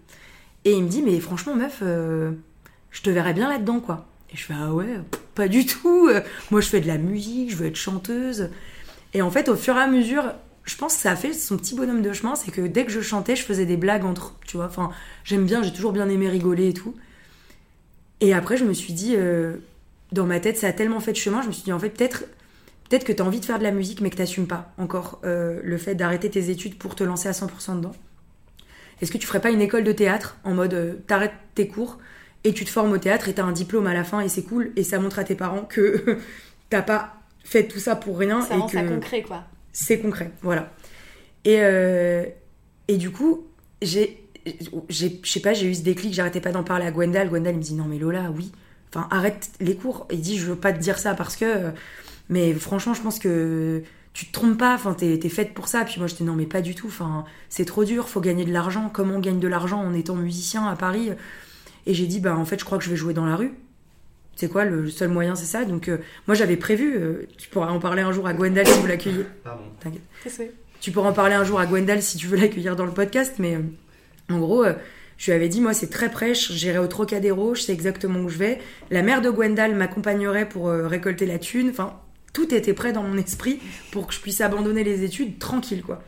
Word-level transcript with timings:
Et 0.65 0.73
il 0.73 0.83
me 0.83 0.89
dit, 0.89 1.03
mais 1.03 1.19
franchement, 1.21 1.55
meuf, 1.55 1.79
euh, 1.83 2.33
je 2.91 3.03
te 3.03 3.11
verrais 3.11 3.35
bien 3.35 3.49
là-dedans, 3.49 3.81
quoi. 3.81 4.07
Et 4.33 4.37
je 4.37 4.45
fais, 4.45 4.55
ah 4.57 4.75
ouais, 4.75 4.99
pas 5.35 5.49
du 5.49 5.65
tout. 5.65 6.11
Moi, 6.51 6.61
je 6.61 6.69
fais 6.69 6.81
de 6.81 6.87
la 6.87 6.99
musique, 6.99 7.51
je 7.51 7.57
veux 7.57 7.67
être 7.67 7.77
chanteuse. 7.77 8.51
Et 9.15 9.23
en 9.23 9.31
fait, 9.31 9.49
au 9.49 9.57
fur 9.57 9.77
et 9.77 9.81
à 9.81 9.87
mesure, 9.87 10.33
je 10.65 10.77
pense 10.77 10.97
que 10.97 11.03
ça 11.03 11.13
a 11.13 11.17
fait 11.17 11.33
son 11.33 11.57
petit 11.57 11.75
bonhomme 11.75 12.03
de 12.03 12.13
chemin. 12.13 12.35
C'est 12.35 12.51
que 12.51 12.63
dès 12.63 12.85
que 12.85 12.91
je 12.91 13.01
chantais, 13.01 13.37
je 13.37 13.45
faisais 13.45 13.65
des 13.65 13.77
blagues 13.77 14.05
entre, 14.05 14.35
tu 14.47 14.57
vois. 14.57 14.67
Enfin, 14.67 14.91
j'aime 15.25 15.47
bien, 15.47 15.63
j'ai 15.63 15.73
toujours 15.73 15.93
bien 15.93 16.09
aimé 16.09 16.29
rigoler 16.29 16.69
et 16.69 16.75
tout. 16.75 16.95
Et 18.21 18.33
après, 18.35 18.57
je 18.57 18.65
me 18.65 18.73
suis 18.73 18.93
dit, 18.93 19.15
euh, 19.17 19.57
dans 20.13 20.27
ma 20.27 20.41
tête, 20.41 20.57
ça 20.57 20.69
a 20.69 20.73
tellement 20.73 21.01
fait 21.01 21.13
de 21.13 21.17
chemin, 21.19 21.43
je 21.43 21.49
me 21.49 21.53
suis 21.53 21.65
dit, 21.65 21.73
en 21.73 21.79
fait, 21.79 21.91
peut-être 21.91 22.25
peut-être 22.89 23.05
que 23.05 23.13
tu 23.13 23.21
as 23.21 23.25
envie 23.25 23.41
de 23.41 23.45
faire 23.45 23.59
de 23.59 23.65
la 23.65 23.73
musique, 23.73 24.01
mais 24.01 24.11
que 24.11 24.17
t'assumes 24.17 24.47
pas 24.47 24.73
encore 24.79 25.21
euh, 25.25 25.61
le 25.65 25.77
fait 25.77 25.95
d'arrêter 25.97 26.31
tes 26.31 26.51
études 26.51 26.79
pour 26.79 26.95
te 26.95 27.03
lancer 27.03 27.29
à 27.29 27.33
100% 27.33 27.77
dedans. 27.77 27.93
Est-ce 29.03 29.11
que 29.11 29.19
tu 29.19 29.27
ferais 29.27 29.41
pas 29.41 29.51
une 29.51 29.61
école 29.61 29.83
de 29.85 29.93
théâtre 29.93 30.39
en 30.45 30.55
mode 30.55 30.73
euh, 30.75 30.95
t'arrêtes 31.07 31.35
tes 31.55 31.67
cours 31.69 31.99
et 32.45 32.53
tu 32.53 32.65
te 32.65 32.71
formes 32.71 32.93
au 32.93 32.99
théâtre 32.99 33.29
et 33.29 33.35
t'as 33.35 33.43
un 33.43 33.53
diplôme 33.53 33.89
à 33.89 33.93
la 33.93 34.05
fin 34.05 34.21
et 34.21 34.29
c'est 34.29 34.45
cool 34.45 34.71
et 34.77 34.85
ça 34.85 35.01
montre 35.01 35.19
à 35.19 35.25
tes 35.25 35.35
parents 35.35 35.63
que 35.65 36.19
t'as 36.71 36.83
pas 36.83 37.17
fait 37.43 37.67
tout 37.67 37.81
ça 37.81 37.97
pour 37.97 38.19
rien 38.19 38.41
ça 38.41 38.55
et 38.55 38.59
rend 38.59 38.67
que 38.67 38.73
ça 38.73 38.83
concret 38.85 39.23
quoi 39.23 39.45
c'est 39.73 39.99
concret, 39.99 40.31
voilà. 40.41 40.73
Et, 41.45 41.59
euh, 41.61 42.25
et 42.89 42.97
du 42.97 43.11
coup, 43.11 43.47
j'ai, 43.83 43.91
j'ai- 43.93 44.26
je 44.89 45.09
sais 45.25 45.41
pas, 45.41 45.53
j'ai 45.53 45.67
eu 45.67 45.75
ce 45.75 45.83
déclic, 45.83 46.15
j'arrêtais 46.15 46.41
pas 46.41 46.53
d'en 46.53 46.63
parler 46.63 46.87
à 46.87 46.91
Gwendal. 46.91 47.29
Gwendal 47.29 47.55
il 47.55 47.59
me 47.59 47.63
dit 47.63 47.75
non 47.75 47.85
mais 47.85 47.99
Lola, 47.99 48.31
oui, 48.35 48.53
enfin 48.93 49.09
arrête 49.11 49.51
les 49.61 49.77
cours. 49.77 50.07
Il 50.11 50.21
dit 50.21 50.39
je 50.39 50.47
veux 50.47 50.57
pas 50.57 50.73
te 50.73 50.79
dire 50.79 50.99
ça 50.99 51.15
parce 51.15 51.37
que, 51.37 51.71
mais 52.29 52.53
franchement 52.55 52.95
je 52.95 53.03
pense 53.03 53.19
que 53.19 53.83
tu 54.13 54.27
te 54.27 54.33
trompes 54.33 54.59
pas, 54.59 54.75
enfin 54.75 54.95
t'es, 54.95 55.19
t'es 55.19 55.29
faite 55.29 55.55
pour 55.55 55.69
ça. 55.69 55.85
Puis 55.85 55.97
moi 55.99 56.07
j'étais 56.07 56.25
non 56.25 56.35
mais 56.35 56.47
pas 56.47 56.61
du 56.61 56.75
tout, 56.75 56.87
enfin 56.87 57.25
c'est 57.49 57.65
trop 57.65 57.85
dur, 57.85 58.09
faut 58.09 58.21
gagner 58.21 58.45
de 58.45 58.53
l'argent. 58.53 58.91
Comment 58.93 59.17
on 59.17 59.21
gagne 59.21 59.41
de 59.41 59.49
l'argent 59.49 59.81
en 59.81 59.95
étant 59.95 60.15
musicien 60.15 60.67
à 60.67 60.77
Paris? 60.77 61.11
Et 61.87 61.95
j'ai 61.95 62.07
dit 62.07 62.21
bah 62.21 62.37
en 62.37 62.45
fait 62.45 62.59
je 62.59 62.65
crois 62.65 62.79
que 62.79 62.85
je 62.85 62.91
vais 62.91 62.97
jouer 62.97 63.15
dans 63.15 63.27
la 63.27 63.37
rue. 63.37 63.53
C'est 64.37 64.51
quoi 64.51 64.67
le 64.67 64.91
seul 64.91 65.09
moyen, 65.09 65.35
c'est 65.35 65.47
ça? 65.47 65.65
Donc 65.65 65.89
euh, 65.89 65.99
moi 66.27 66.35
j'avais 66.35 66.59
prévu, 66.59 66.95
euh, 66.97 67.27
tu 67.39 67.49
pourras 67.49 67.71
en 67.71 67.81
parler 67.81 68.03
un 68.03 68.13
jour 68.13 68.27
à 68.27 68.35
Gwendal 68.35 68.67
si 68.67 68.79
vous 68.81 68.87
l'accueillez. 68.87 69.25
Pardon. 69.43 69.63
T'inquiète. 69.81 70.03
Tu 70.81 70.93
pourras 70.93 71.09
en 71.09 71.15
parler 71.15 71.35
un 71.35 71.43
jour 71.43 71.59
à 71.59 71.67
Gwendal 71.67 72.03
si 72.03 72.19
tu 72.19 72.27
veux 72.27 72.37
l'accueillir 72.41 72.77
dans 72.77 72.85
le 72.85 72.93
podcast, 72.93 73.37
mais 73.39 73.55
euh, 73.57 73.61
en 74.31 74.39
gros, 74.39 74.65
euh, 74.65 74.75
je 75.19 75.31
lui 75.31 75.37
avais 75.37 75.49
dit, 75.49 75.61
moi, 75.61 75.73
c'est 75.73 75.89
très 75.89 76.11
prêche, 76.11 76.53
j'irai 76.53 76.79
au 76.79 76.87
Trocadéro, 76.87 77.55
je 77.55 77.63
sais 77.63 77.73
exactement 77.73 78.21
où 78.21 78.29
je 78.29 78.39
vais. 78.39 78.61
La 78.91 79.03
mère 79.03 79.23
de 79.23 79.31
Gwendal 79.31 79.75
m'accompagnerait 79.75 80.49
pour 80.49 80.69
euh, 80.69 80.87
récolter 80.87 81.27
la 81.27 81.39
thune. 81.39 81.71
Enfin, 81.71 81.95
tout 82.33 82.55
était 82.55 82.75
prêt 82.75 82.93
dans 82.93 83.03
mon 83.03 83.17
esprit 83.17 83.61
pour 83.93 84.07
que 84.07 84.15
je 84.15 84.21
puisse 84.21 84.41
abandonner 84.41 84.85
les 84.85 85.05
études 85.05 85.39
tranquille, 85.39 85.83
quoi. 85.83 86.03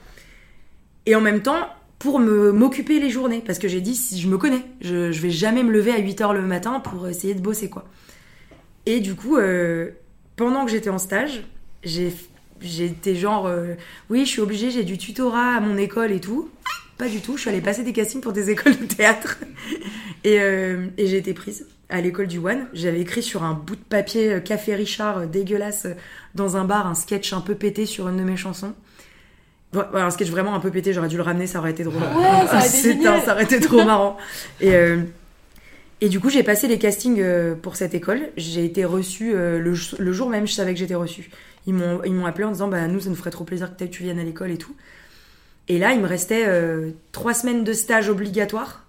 Et 1.06 1.14
en 1.14 1.22
même 1.22 1.40
temps, 1.40 1.68
pour 1.98 2.18
me 2.18 2.52
m'occuper 2.52 3.00
les 3.00 3.08
journées, 3.08 3.42
parce 3.44 3.58
que 3.58 3.66
j'ai 3.66 3.80
dit, 3.80 3.94
si 3.94 4.20
je 4.20 4.28
me 4.28 4.36
connais, 4.36 4.62
je, 4.82 5.10
vais 5.10 5.30
jamais 5.30 5.62
me 5.62 5.72
lever 5.72 5.92
à 5.92 6.00
8h 6.00 6.34
le 6.34 6.42
matin 6.42 6.80
pour 6.80 7.08
essayer 7.08 7.34
de 7.34 7.40
bosser, 7.40 7.70
quoi. 7.70 7.86
Et 8.84 9.00
du 9.00 9.14
coup, 9.14 9.38
euh, 9.38 9.90
pendant 10.36 10.66
que 10.66 10.70
j'étais 10.70 10.90
en 10.90 10.98
stage, 10.98 11.44
j'ai 11.82 12.12
j'étais 12.60 13.14
genre 13.14 13.48
oui 14.10 14.26
je 14.26 14.30
suis 14.30 14.40
obligée 14.40 14.72
j'ai 14.72 14.82
du 14.82 14.98
tutorat 14.98 15.54
à 15.54 15.60
mon 15.60 15.76
école 15.76 16.10
et 16.10 16.18
tout 16.18 16.50
pas 16.99 17.09
du 17.09 17.20
tout 17.20 17.36
je 17.36 17.42
suis 17.42 17.51
allée 17.51 17.61
passer 17.61 17.82
des 17.84 17.92
castings 17.92 18.20
pour 18.20 18.32
des 18.32 18.51
écoles 18.55 18.76
de 18.78 18.84
théâtre 18.84 19.38
et, 20.24 20.40
euh, 20.40 20.86
et 20.99 21.07
j'ai 21.07 21.16
été 21.18 21.32
prise 21.32 21.66
à 21.90 22.01
l'école 22.03 22.26
du 22.26 22.38
One. 22.38 22.66
J'avais 22.74 23.01
écrit 23.01 23.22
sur 23.22 23.44
un 23.44 23.55
bout 23.55 23.76
de 23.76 23.80
papier 23.80 24.32
euh, 24.34 24.40
Café 24.40 24.74
Richard 24.74 25.18
euh, 25.18 25.26
dégueulasse 25.26 25.86
dans 26.34 26.57
un 26.59 26.64
bar 26.64 26.86
un 26.86 26.94
sketch 26.94 27.32
un 27.32 27.40
peu 27.40 27.55
pété 27.55 27.86
sur 27.86 28.09
une 28.09 28.18
de 28.18 28.22
mes 28.24 28.36
chansons. 28.36 28.74
Bon, 29.72 29.84
voilà, 29.90 30.07
un 30.07 30.11
sketch 30.11 30.28
vraiment 30.30 30.55
un 30.55 30.61
peu 30.61 30.70
pété, 30.70 30.92
j'aurais 30.92 31.09
dû 31.09 31.16
le 31.16 31.22
ramener, 31.22 31.46
ça 31.46 31.61
aurait 31.61 31.70
été 31.70 31.84
drôle. 31.84 32.03
Ouais, 32.03 32.46
ça 32.46 32.57
aurait 32.57 32.59
été 32.61 32.68
C'est 32.68 32.92
génial. 32.92 33.14
un- 33.14 33.20
ça 33.22 33.32
aurait 33.34 33.44
été 33.44 33.61
trop 33.61 33.84
marrant. 33.84 34.16
Et, 34.61 34.74
euh, 34.74 35.03
et 36.01 36.09
du 36.09 36.20
coup, 36.20 36.30
j'ai 36.30 36.42
passé 36.42 36.68
les 36.68 36.78
castings 36.78 37.22
pour 37.62 37.76
cette 37.76 37.92
école. 37.94 38.20
J'ai 38.36 38.64
été 38.64 38.84
reçue 38.84 39.32
le, 39.34 39.74
jo- 39.74 39.96
le 39.99 40.12
jour 40.12 40.28
même, 40.30 40.46
je 40.46 40.53
savais 40.55 40.72
que 40.72 40.78
j'étais 40.80 40.94
reçue. 40.94 41.30
Ils 41.66 41.74
m'ont 41.74 42.01
ils 42.05 42.14
m'ont 42.14 42.24
appelé 42.24 42.44
en 42.44 42.51
disant 42.53 42.68
bah 42.68 42.86
nous 42.86 43.01
ça 43.01 43.11
nous 43.11 43.16
ferait 43.16 43.30
trop 43.30 43.44
plaisir 43.44 43.76
que 43.76 43.84
tu 43.84 44.03
viennes 44.05 44.18
à 44.18 44.24
l'école 44.24 44.51
et 44.51 44.57
tout. 44.59 44.74
Et 45.68 45.78
là, 45.78 45.92
il 45.92 46.00
me 46.00 46.06
restait 46.06 46.44
euh, 46.46 46.90
trois 47.12 47.34
semaines 47.34 47.64
de 47.64 47.72
stage 47.72 48.08
obligatoire 48.08 48.84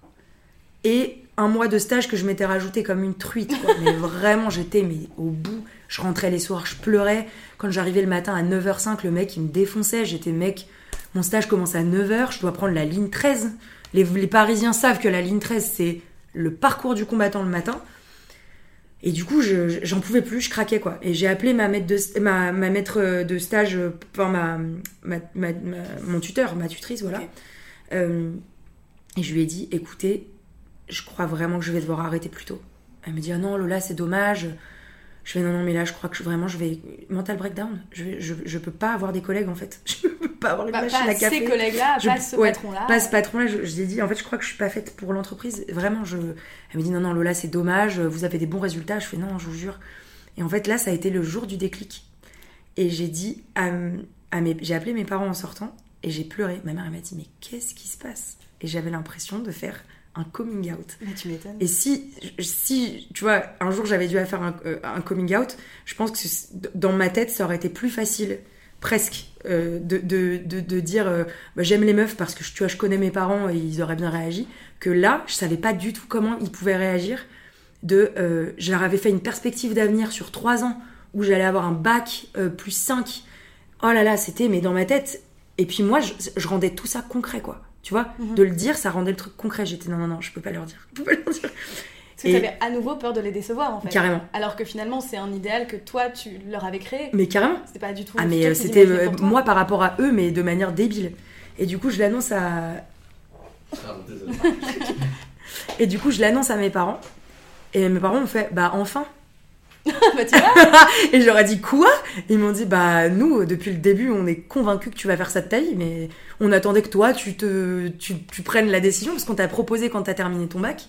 et 0.84 1.24
un 1.36 1.48
mois 1.48 1.68
de 1.68 1.78
stage 1.78 2.08
que 2.08 2.18
je 2.18 2.26
m'étais 2.26 2.46
rajouté 2.46 2.84
comme 2.84 3.04
une 3.04 3.16
truite. 3.16 3.54
quoi. 3.62 3.74
Mais 3.82 3.94
vraiment, 3.94 4.50
j'étais 4.50 4.84
mais 4.84 5.08
au 5.18 5.30
bout. 5.30 5.64
Je 5.88 6.02
rentrais 6.02 6.30
les 6.30 6.40
soirs, 6.40 6.66
je 6.66 6.76
pleurais. 6.76 7.28
Quand 7.58 7.72
j'arrivais 7.72 8.02
le 8.02 8.08
matin 8.08 8.36
à 8.36 8.44
9h05, 8.44 9.00
le 9.04 9.12
mec 9.12 9.36
il 9.38 9.44
me 9.44 9.48
défonçait. 9.50 10.06
J'étais 10.06 10.32
mec, 10.32 10.68
mon 11.16 11.24
stage 11.24 11.48
commence 11.48 11.76
à 11.76 11.82
9h, 11.82 12.34
je 12.34 12.42
dois 12.42 12.54
prendre 12.54 12.74
la 12.74 12.86
ligne 12.86 13.10
13. 13.10 13.52
Les, 13.94 14.04
les 14.04 14.28
Parisiens 14.28 14.74
savent 14.74 15.00
que 15.00 15.08
la 15.08 15.22
ligne 15.22 15.40
13 15.40 15.72
c'est 15.74 16.02
le 16.34 16.54
parcours 16.54 16.94
du 16.94 17.06
combattant 17.06 17.42
le 17.42 17.50
matin. 17.50 17.82
Et 19.02 19.12
du 19.12 19.24
coup, 19.24 19.42
je- 19.42 19.70
je- 19.70 19.80
j'en 19.84 20.02
pouvais 20.02 20.22
plus, 20.22 20.42
je 20.42 20.50
craquais 20.50 20.80
quoi. 20.80 20.98
Et 21.02 21.14
j'ai 21.14 21.28
appelé 21.28 21.54
ma 21.54 21.68
maître 21.70 21.88
de, 21.88 22.20
ma, 22.20 22.52
ma 22.52 22.70
maître 22.70 23.24
de 23.24 23.38
stage, 23.38 23.76
euh, 23.76 23.92
enfin 24.14 24.30
ma, 24.30 24.60
ma, 25.04 25.20
ma- 25.36 25.54
mon 26.06 26.20
tuteur, 26.20 26.56
ma 26.56 26.68
tutrice, 26.68 27.02
voilà. 27.02 27.22
Euh, 27.94 28.32
et 29.18 29.24
je 29.24 29.34
lui 29.34 29.42
ai 29.42 29.46
dit, 29.46 29.70
écoutez, 29.72 30.28
je 30.90 31.02
crois 31.04 31.26
vraiment 31.26 31.60
que 31.60 31.66
je 31.66 31.72
vais 31.72 31.80
devoir 31.80 32.02
arrêter 32.02 32.28
plus 32.30 32.46
tôt. 32.46 32.62
Elle 33.06 33.14
me 33.14 33.20
dit, 33.22 33.32
ah 33.32 33.38
non, 33.38 33.56
Lola, 33.58 33.80
c'est 33.80 33.94
dommage. 33.94 34.48
Je 35.30 35.34
fais, 35.34 35.42
non, 35.42 35.54
non, 35.54 35.64
mais 35.64 35.74
là, 35.74 35.86
je 35.86 35.94
crois 35.94 36.10
que 36.10 36.24
vraiment, 36.24 36.48
je 36.48 36.58
vais. 36.58 36.80
Mental 37.12 37.38
breakdown. 37.38 37.80
Je, 37.92 38.04
vais, 38.04 38.20
je, 38.20 38.34
je 38.44 38.58
peux 38.58 38.72
pas 38.72 38.94
avoir 38.94 39.14
des 39.14 39.22
collègues, 39.22 39.48
en 39.48 39.54
fait. 39.54 39.80
Je 39.86 40.08
peux 40.08 40.28
pas 40.32 40.54
avoir 40.54 40.72
Pas, 40.72 40.82
machine 40.82 41.06
pas 41.06 41.12
à 41.12 41.14
café. 41.14 41.40
ces 41.40 41.46
collègues-là, 41.46 41.98
pas 42.04 42.20
ce 42.20 42.36
ouais, 42.36 42.52
patron-là. 42.52 42.86
Pas 42.88 43.00
ce 43.00 43.10
patron-là, 43.12 43.46
je, 43.46 43.64
je 43.64 43.76
lui 43.76 43.84
ai 43.84 43.86
dit, 43.86 44.02
en 44.02 44.08
fait, 44.08 44.16
je 44.18 44.24
crois 44.24 44.40
que 44.40 44.44
je 44.44 44.50
suis 44.50 44.58
pas 44.58 44.70
faite 44.70 44.96
pour 44.96 45.14
l'entreprise. 45.14 45.66
Vraiment, 45.70 46.04
je. 46.04 46.18
Elle 46.18 46.80
me 46.80 46.82
dit, 46.82 46.90
non, 46.90 47.00
non, 47.02 47.14
Lola, 47.14 47.36
c'est 47.36 47.48
dommage, 47.48 48.00
vous 48.00 48.24
avez 48.24 48.40
des 48.40 48.48
bons 48.48 48.60
résultats. 48.60 48.98
Je 48.98 49.06
fais, 49.06 49.18
non, 49.18 49.38
je 49.38 49.46
vous 49.46 49.54
jure. 49.56 49.80
Et 50.36 50.42
en 50.42 50.50
fait, 50.50 50.66
là, 50.66 50.80
ça 50.80 50.90
a 50.90 50.96
été 50.96 51.12
le 51.12 51.22
jour 51.22 51.46
du 51.46 51.58
déclic. 51.58 52.06
Et 52.76 52.90
j'ai 52.90 53.08
dit, 53.08 53.44
à, 53.54 53.70
à 54.32 54.42
mes, 54.42 54.58
j'ai 54.62 54.74
appelé 54.74 54.94
mes 54.94 55.06
parents 55.06 55.28
en 55.28 55.36
sortant 55.36 55.78
et 56.02 56.10
j'ai 56.10 56.24
pleuré. 56.24 56.60
Ma 56.64 56.74
mère, 56.74 56.86
elle 56.88 56.92
m'a 56.92 57.02
dit, 57.02 57.14
mais 57.16 57.28
qu'est-ce 57.40 57.76
qui 57.76 57.88
se 57.88 57.98
passe? 58.00 58.38
Et 58.62 58.68
j'avais 58.68 58.90
l'impression 58.90 59.38
de 59.38 59.52
faire 59.52 59.84
un 60.20 60.24
coming 60.24 60.72
out. 60.72 60.98
Mais 61.02 61.14
tu 61.14 61.30
m'étonnes. 61.30 61.56
Et 61.60 61.68
si, 61.68 62.14
si, 62.40 63.08
tu 63.14 63.24
vois, 63.24 63.44
un 63.60 63.72
jour 63.72 63.86
j'avais 63.86 64.08
dû 64.08 64.16
faire 64.26 64.42
un, 64.42 64.56
euh, 64.66 64.80
un 64.84 65.02
coming 65.02 65.36
out, 65.36 65.58
je 65.86 65.96
pense 65.96 66.12
que 66.12 66.68
dans 66.76 66.94
ma 66.94 67.10
tête, 67.10 67.32
ça 67.32 67.46
aurait 67.46 67.56
été 67.56 67.70
plus 67.70 67.90
facile, 67.90 68.40
presque, 68.80 69.30
euh, 69.46 69.80
de, 69.80 69.98
de, 69.98 70.38
de, 70.44 70.60
de 70.60 70.80
dire 70.80 71.08
euh, 71.08 71.24
bah, 71.56 71.64
j'aime 71.64 71.84
les 71.84 71.94
meufs 71.94 72.16
parce 72.16 72.36
que 72.36 72.44
tu 72.44 72.58
vois, 72.60 72.68
je 72.68 72.78
connais 72.78 72.98
mes 72.98 73.12
parents 73.12 73.50
et 73.50 73.56
ils 73.56 73.82
auraient 73.82 73.96
bien 73.96 74.10
réagi, 74.10 74.48
que 74.80 74.90
là, 74.90 75.24
je 75.28 75.34
savais 75.34 75.58
pas 75.58 75.74
du 75.74 75.94
tout 75.94 76.06
comment 76.08 76.38
ils 76.40 76.52
pouvaient 76.52 76.78
réagir. 76.78 77.26
De, 77.82 78.12
euh, 78.18 78.52
je 78.58 78.72
leur 78.72 78.84
avais 78.84 78.98
fait 78.98 79.10
une 79.10 79.22
perspective 79.22 79.74
d'avenir 79.74 80.12
sur 80.12 80.32
trois 80.32 80.66
ans 80.66 80.82
où 81.14 81.24
j'allais 81.24 81.46
avoir 81.46 81.66
un 81.66 81.72
bac 81.72 82.28
plus 82.58 82.72
5. 82.72 83.24
Oh 83.82 83.88
là 83.88 84.04
là, 84.04 84.18
c'était, 84.18 84.50
mais 84.50 84.62
dans 84.62 84.74
ma 84.74 84.86
tête. 84.86 85.24
Et 85.58 85.66
puis 85.66 85.82
moi, 85.82 86.02
je, 86.02 86.14
je 86.36 86.48
rendais 86.48 86.72
tout 86.72 86.88
ça 86.88 87.02
concret, 87.02 87.42
quoi. 87.42 87.62
Tu 87.82 87.94
vois, 87.94 88.08
Mhm. 88.20 88.36
de 88.36 88.44
le 88.44 88.50
dire, 88.52 88.78
ça 88.78 88.92
rendait 88.92 89.12
le 89.12 89.18
truc 89.18 89.36
concret. 89.38 89.66
J'étais 89.66 89.90
non, 89.90 89.98
non, 89.98 90.08
non, 90.08 90.22
je 90.22 90.32
peux 90.32 90.42
pas 90.42 90.52
leur 90.52 90.66
dire. 90.66 90.78
Je 90.94 91.02
peux 91.02 91.04
pas 91.06 91.12
leur 91.14 91.34
dire. 91.34 91.42
Parce 91.42 92.24
que 92.24 92.28
et- 92.28 92.34
t'avais 92.34 92.58
à 92.60 92.70
nouveau 92.70 92.96
peur 92.98 93.14
de 93.14 93.22
les 93.22 93.32
décevoir 93.32 93.74
en 93.76 93.80
fait. 93.82 93.88
Carrément. 93.90 94.20
Alors 94.34 94.56
que 94.58 94.66
finalement, 94.66 95.00
c'est 95.00 95.16
un 95.18 95.32
idéal 95.32 95.68
que 95.68 95.78
toi, 95.78 96.10
tu 96.10 96.32
leur 96.50 96.66
avais 96.66 96.80
créé. 96.80 97.10
Mais 97.14 97.28
carrément. 97.28 97.56
C'était 97.66 97.80
pas 97.80 97.94
du 97.94 98.04
tout. 98.04 98.18
Ah, 98.20 98.24
le 98.24 98.30
mais 98.30 98.46
euh, 98.46 98.54
c'était 98.54 98.86
euh, 98.86 99.10
moi 99.22 99.44
par 99.44 99.56
rapport 99.56 99.82
à 99.84 99.96
eux, 100.00 100.12
mais 100.12 100.32
de 100.32 100.42
manière 100.42 100.74
débile. 100.74 101.14
Et 101.58 101.66
du 101.66 101.78
coup, 101.80 101.90
je 101.90 102.00
l'annonce 102.00 102.32
à. 102.34 102.74
Pardon, 103.72 104.02
désolé. 104.08 104.34
Et 105.80 105.88
du 105.88 105.98
coup, 106.00 106.12
je 106.12 106.20
l'annonce 106.20 106.50
à 106.50 106.58
mes 106.58 106.70
parents. 106.70 107.00
Et 107.74 107.88
mes 107.88 108.00
parents 108.00 108.18
ont 108.18 108.28
fait, 108.28 108.50
bah 108.52 108.72
enfin. 108.74 109.06
bah, 109.86 110.26
tu 110.26 110.38
vois, 110.38 110.88
Et 111.14 111.22
j'aurais 111.22 111.44
dit 111.46 111.60
quoi? 111.62 111.90
Ils 112.30 112.38
m'ont 112.38 112.52
dit, 112.52 112.66
bah 112.66 113.10
nous, 113.10 113.46
depuis 113.46 113.72
le 113.72 113.78
début, 113.78 114.10
on 114.12 114.28
est 114.28 114.36
convaincus 114.36 114.92
que 114.92 114.98
tu 114.98 115.08
vas 115.08 115.18
faire 115.18 115.30
ça 115.30 115.42
de 115.42 115.48
ta 115.48 115.60
vie, 115.60 115.74
mais 115.76 116.10
on 116.40 116.52
attendait 116.52 116.82
que 116.82 116.90
toi, 116.90 117.14
tu 117.14 117.36
te, 117.36 117.88
tu, 117.90 118.16
tu 118.32 118.42
prennes 118.42 118.70
la 118.70 118.80
décision 118.80 119.14
parce 119.14 119.24
qu'on 119.26 119.36
t'a 119.36 119.48
proposé 119.48 119.90
quand 119.90 120.04
t'as 120.04 120.14
terminé 120.14 120.48
ton 120.48 120.60
bac. 120.60 120.84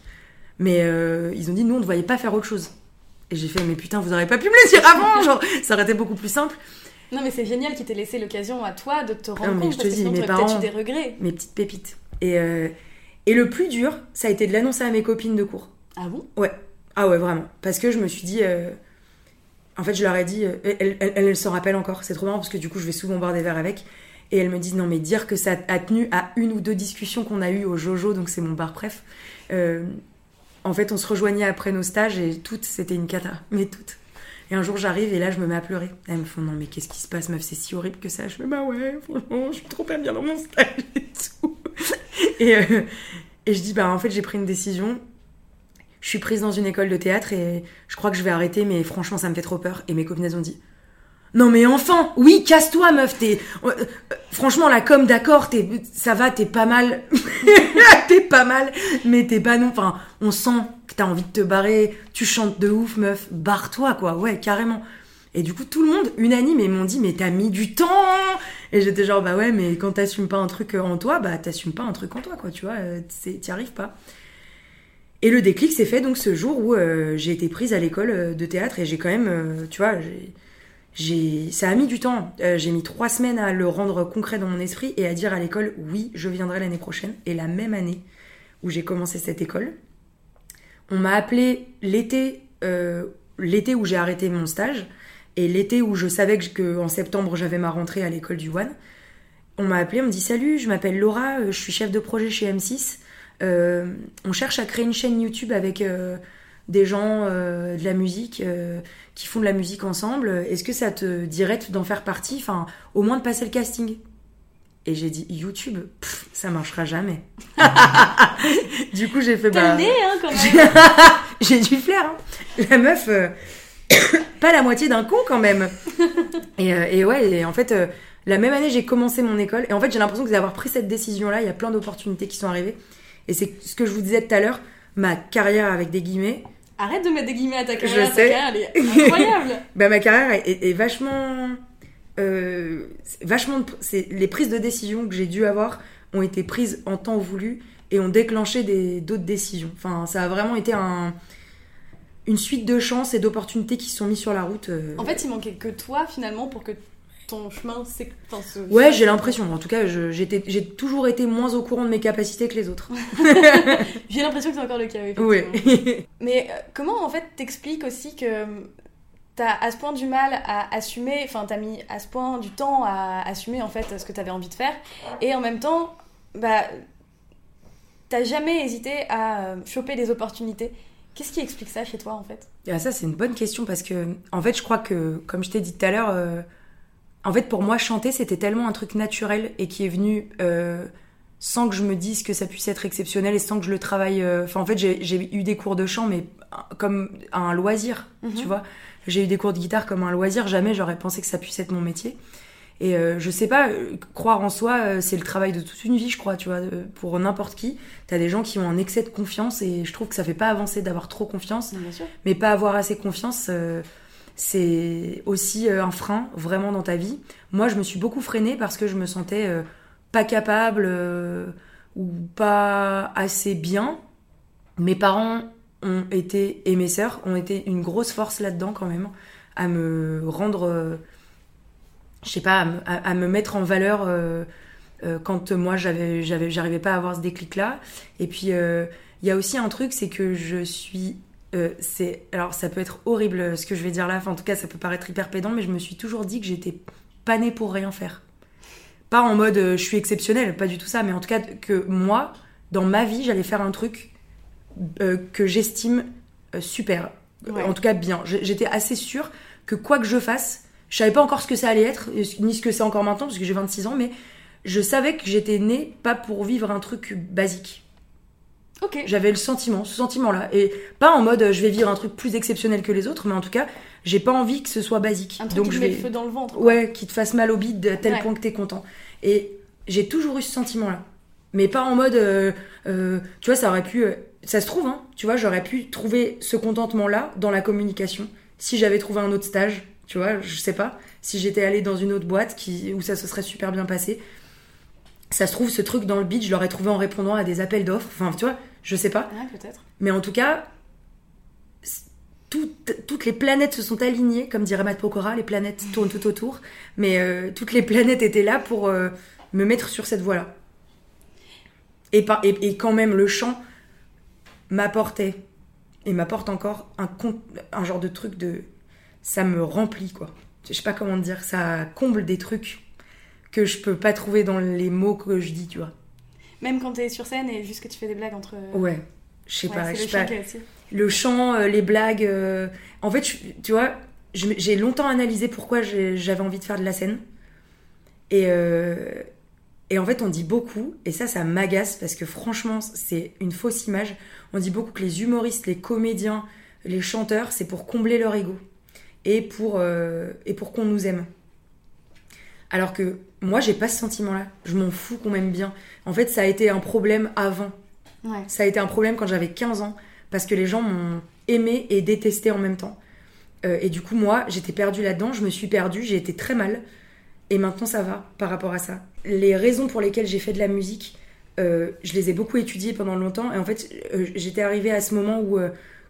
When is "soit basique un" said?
274.82-275.46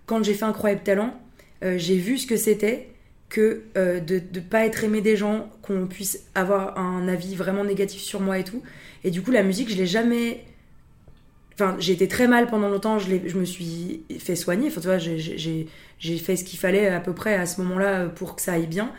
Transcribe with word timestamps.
quand 0.06 0.22
j'ai 0.22 0.34
fait 0.34 0.44
Incroyable 0.44 0.82
Talent, 0.82 1.14
j'ai 1.62 1.96
vu 1.96 2.18
ce 2.18 2.26
que 2.26 2.36
c'était 2.36 2.88
que 3.30 3.62
euh, 3.78 4.00
de 4.00 4.16
ne 4.34 4.40
pas 4.40 4.66
être 4.66 4.84
aimé 4.84 5.02
des 5.02 5.16
gens, 5.16 5.50
qu'on 5.62 5.86
puisse 5.88 6.26
avoir 6.34 6.78
un 6.78 7.08
avis 7.08 7.36
vraiment 7.36 7.64
négatif 7.64 8.02
sur 8.02 8.20
moi 8.20 8.38
et 8.38 8.44
tout. 8.44 8.62
Et 9.04 9.10
du 9.12 9.22
coup, 9.22 9.32
la 9.32 9.44
musique, 9.44 9.70
je 9.70 9.76
l'ai 9.76 9.86
jamais 9.86 10.44
Enfin, 11.54 11.76
j'ai 11.78 11.92
été 11.92 12.08
très 12.08 12.26
mal 12.26 12.46
pendant 12.46 12.68
longtemps, 12.68 12.98
je, 12.98 13.08
je 13.26 13.36
me 13.38 13.44
suis 13.44 14.02
fait 14.18 14.36
soigner. 14.36 14.68
Enfin, 14.68 14.80
tu 14.80 14.86
vois, 14.86 14.98
j'ai- 14.98 15.66
fait 16.18 16.36
ce 16.36 16.44
qu'il 16.44 16.58
fallait 16.58 16.88
à 16.88 17.00
peu 17.00 17.12
près 17.12 17.34
à 17.34 17.44
ce 17.46 17.60
moment-là 17.60 18.06
pour 18.08 18.36
que 18.36 18.42
ça 18.42 18.54
aille 18.54 18.66
bien. 18.66 18.92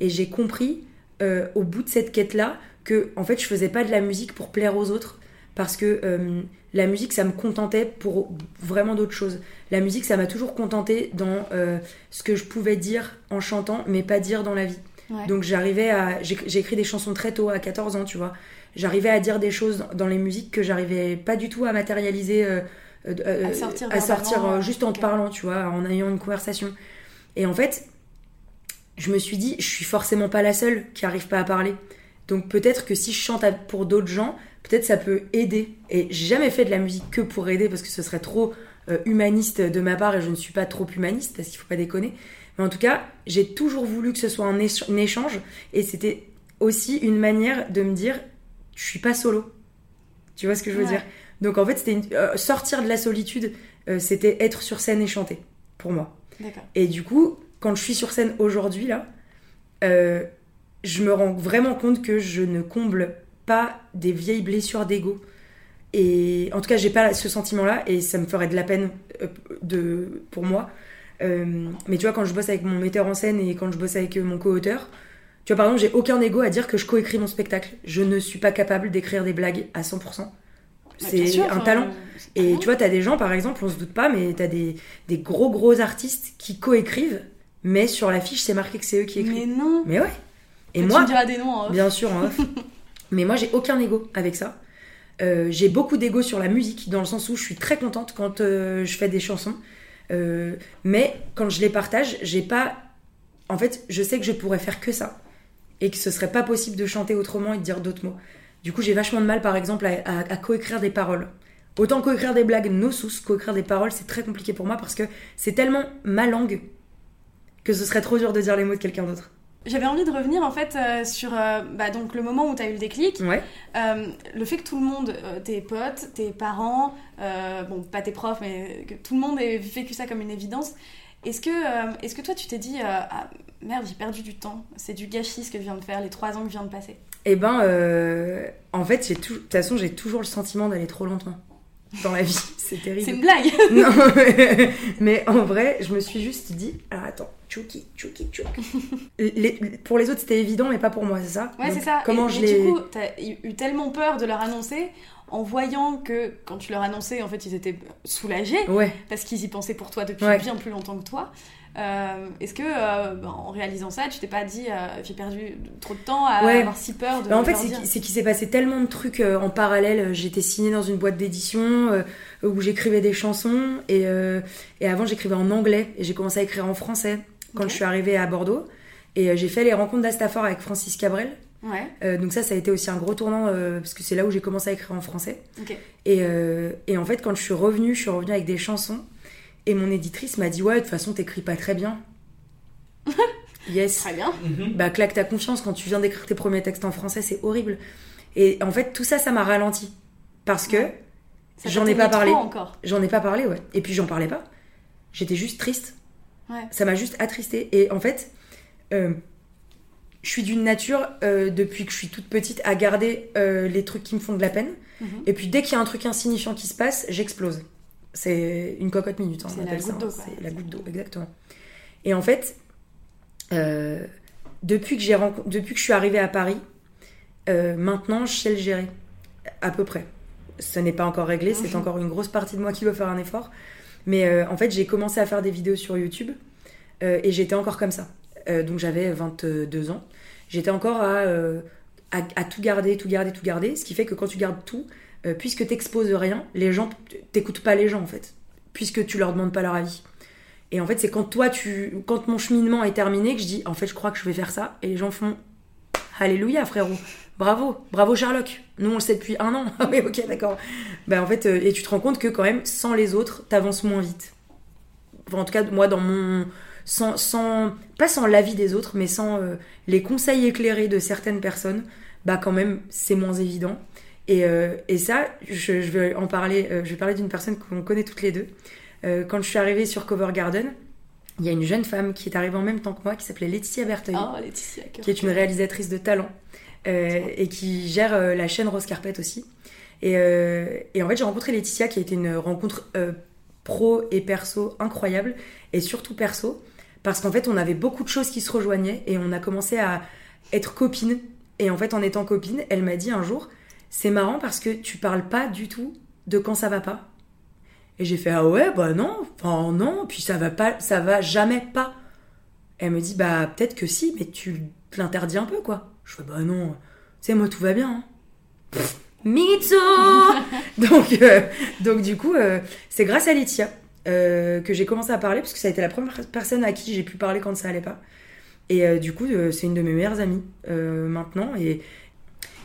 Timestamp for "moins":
263.84-264.00, 273.16-273.34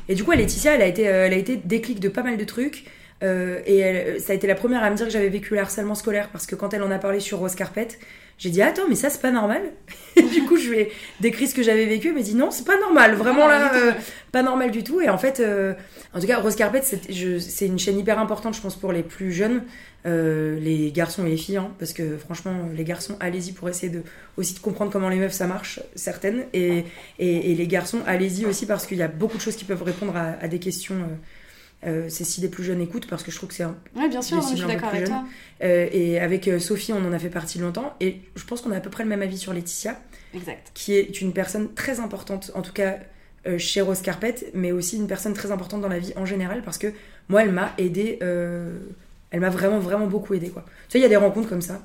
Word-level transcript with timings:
et 0.10 0.16
du 0.16 0.24
coup, 0.24 0.32
Laetitia, 0.32 0.74
elle 0.76 0.82
a 0.82 0.88
été, 0.88 1.08
euh, 1.08 1.26
elle 1.28 1.34
a 1.34 1.38
été 1.38 1.58
déclic 1.58 1.99
de 1.99 2.10
pas 2.10 2.24
mal 2.24 2.38
de 2.38 2.43
trucs. 2.43 2.86
Euh, 3.24 3.60
et 3.68 3.78
elle- 3.78 4.20
ça 4.20 4.34
a 4.34 4.36
été 4.36 4.47
la 4.47 4.56
première 4.56 4.84
à 4.84 4.89
me 4.89 4.95
dire 4.95 5.06
que 5.06 5.12
j'avais 5.12 5.30
vécu 5.30 5.54
le 5.54 5.60
harcèlement 5.60 5.93
scolaire 5.93 6.30
parce 6.32 6.47
que 6.47 6.56
quand 6.56 6.74
elle 6.74 6.82
en 6.82 6.89
a 6.89 6.97
parlé 6.97 7.20
sur 7.20 7.38
Rose 7.38 7.54
Carpet, 7.54 7.88
j'ai 8.39 8.49
dit 8.49 8.64
attends 8.64 8.88
mais 8.89 8.95
ça 8.95 9.12
c'est 9.12 9.22
pas 9.22 9.30
normal. 9.30 9.62
Et 10.16 10.24
du 10.24 10.41
coup 10.45 10.58
je 10.58 10.70
lui 10.72 10.80
ai 10.80 10.91
décrit 11.20 11.45
ce 11.47 11.54
que 11.54 11.62
j'avais 11.62 11.86
vécu, 11.86 12.08
elle 12.08 12.16
m'a 12.16 12.22
dit 12.22 12.34
non 12.34 12.49
c'est 12.49 12.66
pas 12.66 12.80
normal, 12.80 13.14
vraiment 13.14 13.45
Ah, 13.45 13.60
là 13.60 13.76
euh, 13.76 13.91
pas 14.32 14.41
normal 14.41 14.72
du 14.72 14.84
tout. 14.84 15.02
Et 15.02 15.10
en 15.10 15.20
fait, 15.20 15.39
euh, 15.39 15.76
en 16.16 16.20
tout 16.20 16.26
cas 16.26 16.39
Rose 16.39 16.56
Carpet 16.56 16.82
c'est 16.82 17.66
une 17.68 17.78
chaîne 17.78 17.99
hyper 17.99 18.18
importante 18.18 18.56
je 18.56 18.62
pense 18.62 18.76
pour 18.76 18.91
les 18.91 19.04
plus 19.04 19.32
jeunes, 19.32 19.62
euh, 20.06 20.60
les 20.60 20.91
garçons 20.91 21.26
et 21.26 21.30
les 21.30 21.38
filles, 21.38 21.58
hein, 21.58 21.72
parce 21.80 21.93
que 21.93 22.18
franchement 22.18 22.68
les 22.76 22.84
garçons 22.84 23.16
allez-y 23.20 23.52
pour 23.52 23.70
essayer 23.70 23.91
de 23.91 24.02
aussi 24.38 24.54
de 24.56 24.60
comprendre 24.60 24.91
comment 24.91 25.10
les 25.10 25.18
meufs 25.18 25.34
ça 25.34 25.47
marche 25.47 25.80
certaines 25.95 26.45
et 26.54 26.86
et, 27.20 27.52
et 27.52 27.56
les 27.56 27.68
garçons 27.68 27.99
allez-y 28.08 28.45
aussi 28.45 28.66
parce 28.66 28.86
qu'il 28.88 28.97
y 28.97 29.04
a 29.04 29.08
beaucoup 29.08 29.38
de 29.38 29.41
choses 29.41 29.56
qui 29.56 29.66
peuvent 29.66 29.84
répondre 29.84 30.16
à, 30.16 30.32
à 30.41 30.47
des 30.47 30.60
questions. 30.60 30.95
euh, 30.95 31.16
euh, 31.84 32.06
c'est 32.10 32.24
si 32.26 32.41
les 32.41 32.47
plus 32.47 32.64
jeunes 32.64 32.80
écoutent 32.82 33.08
parce 33.08 33.24
que 33.24 33.32
je 33.32 33.38
trouve 33.38 33.49
que 33.49 33.56
c'est 33.56 33.64
un 33.64 33.76
Ouais, 33.95 34.08
bien 34.08 34.22
sûr, 34.22 34.38
Des 34.39 34.52
je 34.52 34.56
suis 34.56 34.68
d'accord 34.68 34.89
avec 34.89 35.06
toi. 35.06 35.24
euh, 35.64 35.88
et 35.91 36.20
avec 36.20 36.47
Sophie, 36.60 36.93
on 36.93 37.04
en 37.04 37.12
a 37.12 37.18
fait 37.18 37.30
partie 37.32 37.58
longtemps. 37.58 37.95
Et 37.99 38.20
je 38.36 38.43
pense 38.45 38.62
qu'on 38.62 38.72
a 38.72 38.78
à 38.78 38.82
peu 38.82 38.91
près 38.91 39.02
le 39.04 39.10
même 39.10 39.24
avis 39.24 39.38
sur 39.39 39.52
Laetitia, 39.52 39.99
Exact. 40.36 40.70
qui 40.76 40.93
est 40.93 41.22
une 41.22 41.34
personne 41.34 41.74
très 41.74 41.99
importante, 41.99 42.52
en 42.54 42.62
tout 42.62 42.72
cas 42.72 42.99
euh, 43.47 43.58
chez 43.58 43.82
Rose 43.82 44.04
Carpet, 44.04 44.36
mais 44.54 44.72
aussi 44.72 44.97
une 44.97 45.08
personne 45.08 45.34
très 45.34 45.52
importante 45.52 45.82
dans 45.82 45.88
la 45.89 45.97
vie 45.97 46.14
en 46.16 46.26
général, 46.26 46.62
parce 46.64 46.78
que 46.78 46.93
moi, 47.30 47.41
elle 47.41 47.52
m'a 47.52 47.74
aidé. 47.80 48.20
Elle 49.32 49.40
m'a 49.40 49.50
vraiment, 49.50 49.80
vraiment 49.80 50.08
beaucoup 50.08 50.34
aidé. 50.34 50.50
Quoi. 50.50 50.64
Tu 50.64 50.72
sais, 50.94 51.00
il 51.00 51.02
y 51.02 51.06
a 51.06 51.10
des 51.10 51.16
rencontres 51.18 51.50
comme 51.50 51.62
ça. 51.62 51.80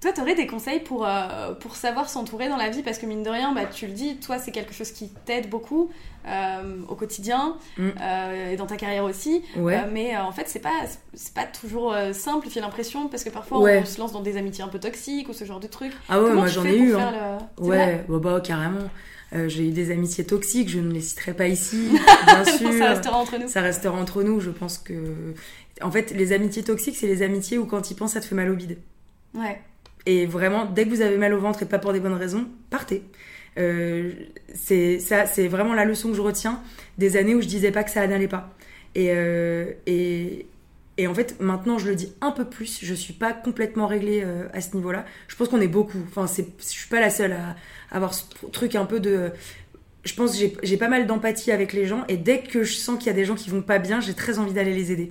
Toi, 0.00 0.12
t'aurais 0.12 0.34
des 0.34 0.46
conseils 0.46 0.80
pour, 0.80 1.06
euh, 1.06 1.52
pour 1.60 1.76
savoir 1.76 2.08
s'entourer 2.08 2.48
dans 2.48 2.56
la 2.56 2.70
vie? 2.70 2.82
Parce 2.82 2.96
que 2.98 3.04
mine 3.04 3.22
de 3.22 3.28
rien, 3.28 3.52
bah, 3.52 3.66
tu 3.66 3.86
le 3.86 3.92
dis, 3.92 4.16
toi, 4.16 4.38
c'est 4.38 4.50
quelque 4.50 4.72
chose 4.72 4.92
qui 4.92 5.10
t'aide 5.26 5.50
beaucoup 5.50 5.90
euh, 6.26 6.76
au 6.88 6.94
quotidien 6.94 7.56
Mm. 7.76 7.88
euh, 8.00 8.50
et 8.52 8.56
dans 8.56 8.64
ta 8.66 8.76
carrière 8.76 9.04
aussi. 9.04 9.42
Ouais. 9.58 9.78
Mais 9.92 10.16
en 10.16 10.32
fait, 10.32 10.44
c'est 10.48 10.58
pas, 10.60 10.72
c'est 11.12 11.34
pas 11.34 11.44
toujours 11.44 11.94
simple, 12.12 12.48
j'ai 12.50 12.60
l'impression, 12.60 13.08
parce 13.08 13.24
que 13.24 13.30
parfois 13.30 13.58
Ouais. 13.60 13.80
on 13.82 13.84
se 13.86 13.98
lance 14.00 14.12
dans 14.12 14.22
des 14.22 14.38
amitiés 14.38 14.64
un 14.64 14.68
peu 14.68 14.78
toxiques 14.80 15.28
ou 15.28 15.34
ce 15.34 15.44
genre 15.44 15.60
de 15.60 15.66
trucs. 15.66 15.92
ah 16.08 16.18
ouais, 16.18 16.28
Comment 16.28 16.40
moi 16.42 16.48
j'en 16.48 16.64
ai 16.64 16.76
eu. 16.78 16.94
hein. 16.94 17.38
le- 17.58 17.66
Ouais, 17.66 18.04
bah, 18.08 18.18
bah, 18.22 18.40
carrément. 18.42 18.88
Euh, 19.32 19.48
J'ai 19.48 19.68
eu 19.68 19.70
des 19.70 19.92
amitiés 19.92 20.24
toxiques, 20.24 20.68
je 20.68 20.80
ne 20.80 20.92
les 20.92 21.00
citerai 21.00 21.34
pas 21.34 21.46
ici, 21.46 21.88
bien 22.26 22.44
sûr. 22.44 22.72
Ça 22.72 22.88
restera 22.90 23.16
entre 23.16 23.38
nous. 23.38 23.48
Ça 23.48 23.60
restera 23.60 23.96
entre 23.96 24.22
nous, 24.22 24.40
je 24.40 24.50
pense 24.50 24.78
que. 24.78 25.34
En 25.82 25.90
fait, 25.90 26.10
les 26.10 26.32
amitiés 26.32 26.62
toxiques, 26.62 26.96
c'est 26.96 27.06
les 27.06 27.22
amitiés 27.22 27.56
où 27.58 27.64
quand 27.64 27.90
ils 27.90 27.94
pensent, 27.94 28.14
ça 28.14 28.20
te 28.20 28.26
fait 28.26 28.34
mal 28.34 28.50
au 28.50 28.54
bide. 28.56 28.78
Ouais. 29.34 29.60
Et 30.06 30.26
vraiment, 30.26 30.66
dès 30.66 30.84
que 30.84 30.90
vous 30.90 31.00
avez 31.00 31.16
mal 31.16 31.32
au 31.32 31.40
ventre 31.40 31.62
et 31.62 31.66
pas 31.66 31.78
pour 31.78 31.92
des 31.92 32.00
bonnes 32.00 32.14
raisons, 32.14 32.48
partez. 32.70 33.02
Euh, 33.58 34.12
c'est 34.54 34.98
ça, 34.98 35.26
c'est 35.26 35.48
vraiment 35.48 35.74
la 35.74 35.84
leçon 35.84 36.10
que 36.10 36.16
je 36.16 36.20
retiens 36.20 36.60
des 36.98 37.16
années 37.16 37.34
où 37.34 37.40
je 37.40 37.48
disais 37.48 37.70
pas 37.70 37.84
que 37.84 37.90
ça 37.90 38.06
n'allait 38.06 38.28
pas. 38.28 38.54
Et, 38.94 39.08
euh, 39.10 39.72
et, 39.86 40.46
et 41.00 41.06
en 41.06 41.14
fait, 41.14 41.40
maintenant, 41.40 41.78
je 41.78 41.88
le 41.88 41.94
dis 41.94 42.12
un 42.20 42.30
peu 42.30 42.44
plus. 42.44 42.80
Je 42.82 42.92
suis 42.92 43.14
pas 43.14 43.32
complètement 43.32 43.86
réglée 43.86 44.20
euh, 44.22 44.48
à 44.52 44.60
ce 44.60 44.76
niveau-là. 44.76 45.06
Je 45.28 45.36
pense 45.36 45.48
qu'on 45.48 45.62
est 45.62 45.66
beaucoup. 45.66 45.96
Enfin, 46.06 46.26
c'est, 46.26 46.46
je 46.58 46.64
suis 46.64 46.90
pas 46.90 47.00
la 47.00 47.08
seule 47.08 47.32
à 47.32 47.56
avoir 47.90 48.12
ce 48.12 48.24
truc 48.52 48.74
un 48.74 48.84
peu 48.84 49.00
de. 49.00 49.32
Je 50.04 50.12
pense 50.12 50.32
que 50.32 50.36
j'ai, 50.36 50.54
j'ai 50.62 50.76
pas 50.76 50.88
mal 50.88 51.06
d'empathie 51.06 51.52
avec 51.52 51.72
les 51.72 51.86
gens. 51.86 52.04
Et 52.08 52.18
dès 52.18 52.42
que 52.42 52.64
je 52.64 52.74
sens 52.74 52.98
qu'il 52.98 53.06
y 53.06 53.10
a 53.10 53.14
des 53.14 53.24
gens 53.24 53.34
qui 53.34 53.48
vont 53.48 53.62
pas 53.62 53.78
bien, 53.78 54.00
j'ai 54.00 54.12
très 54.12 54.38
envie 54.38 54.52
d'aller 54.52 54.74
les 54.74 54.92
aider. 54.92 55.10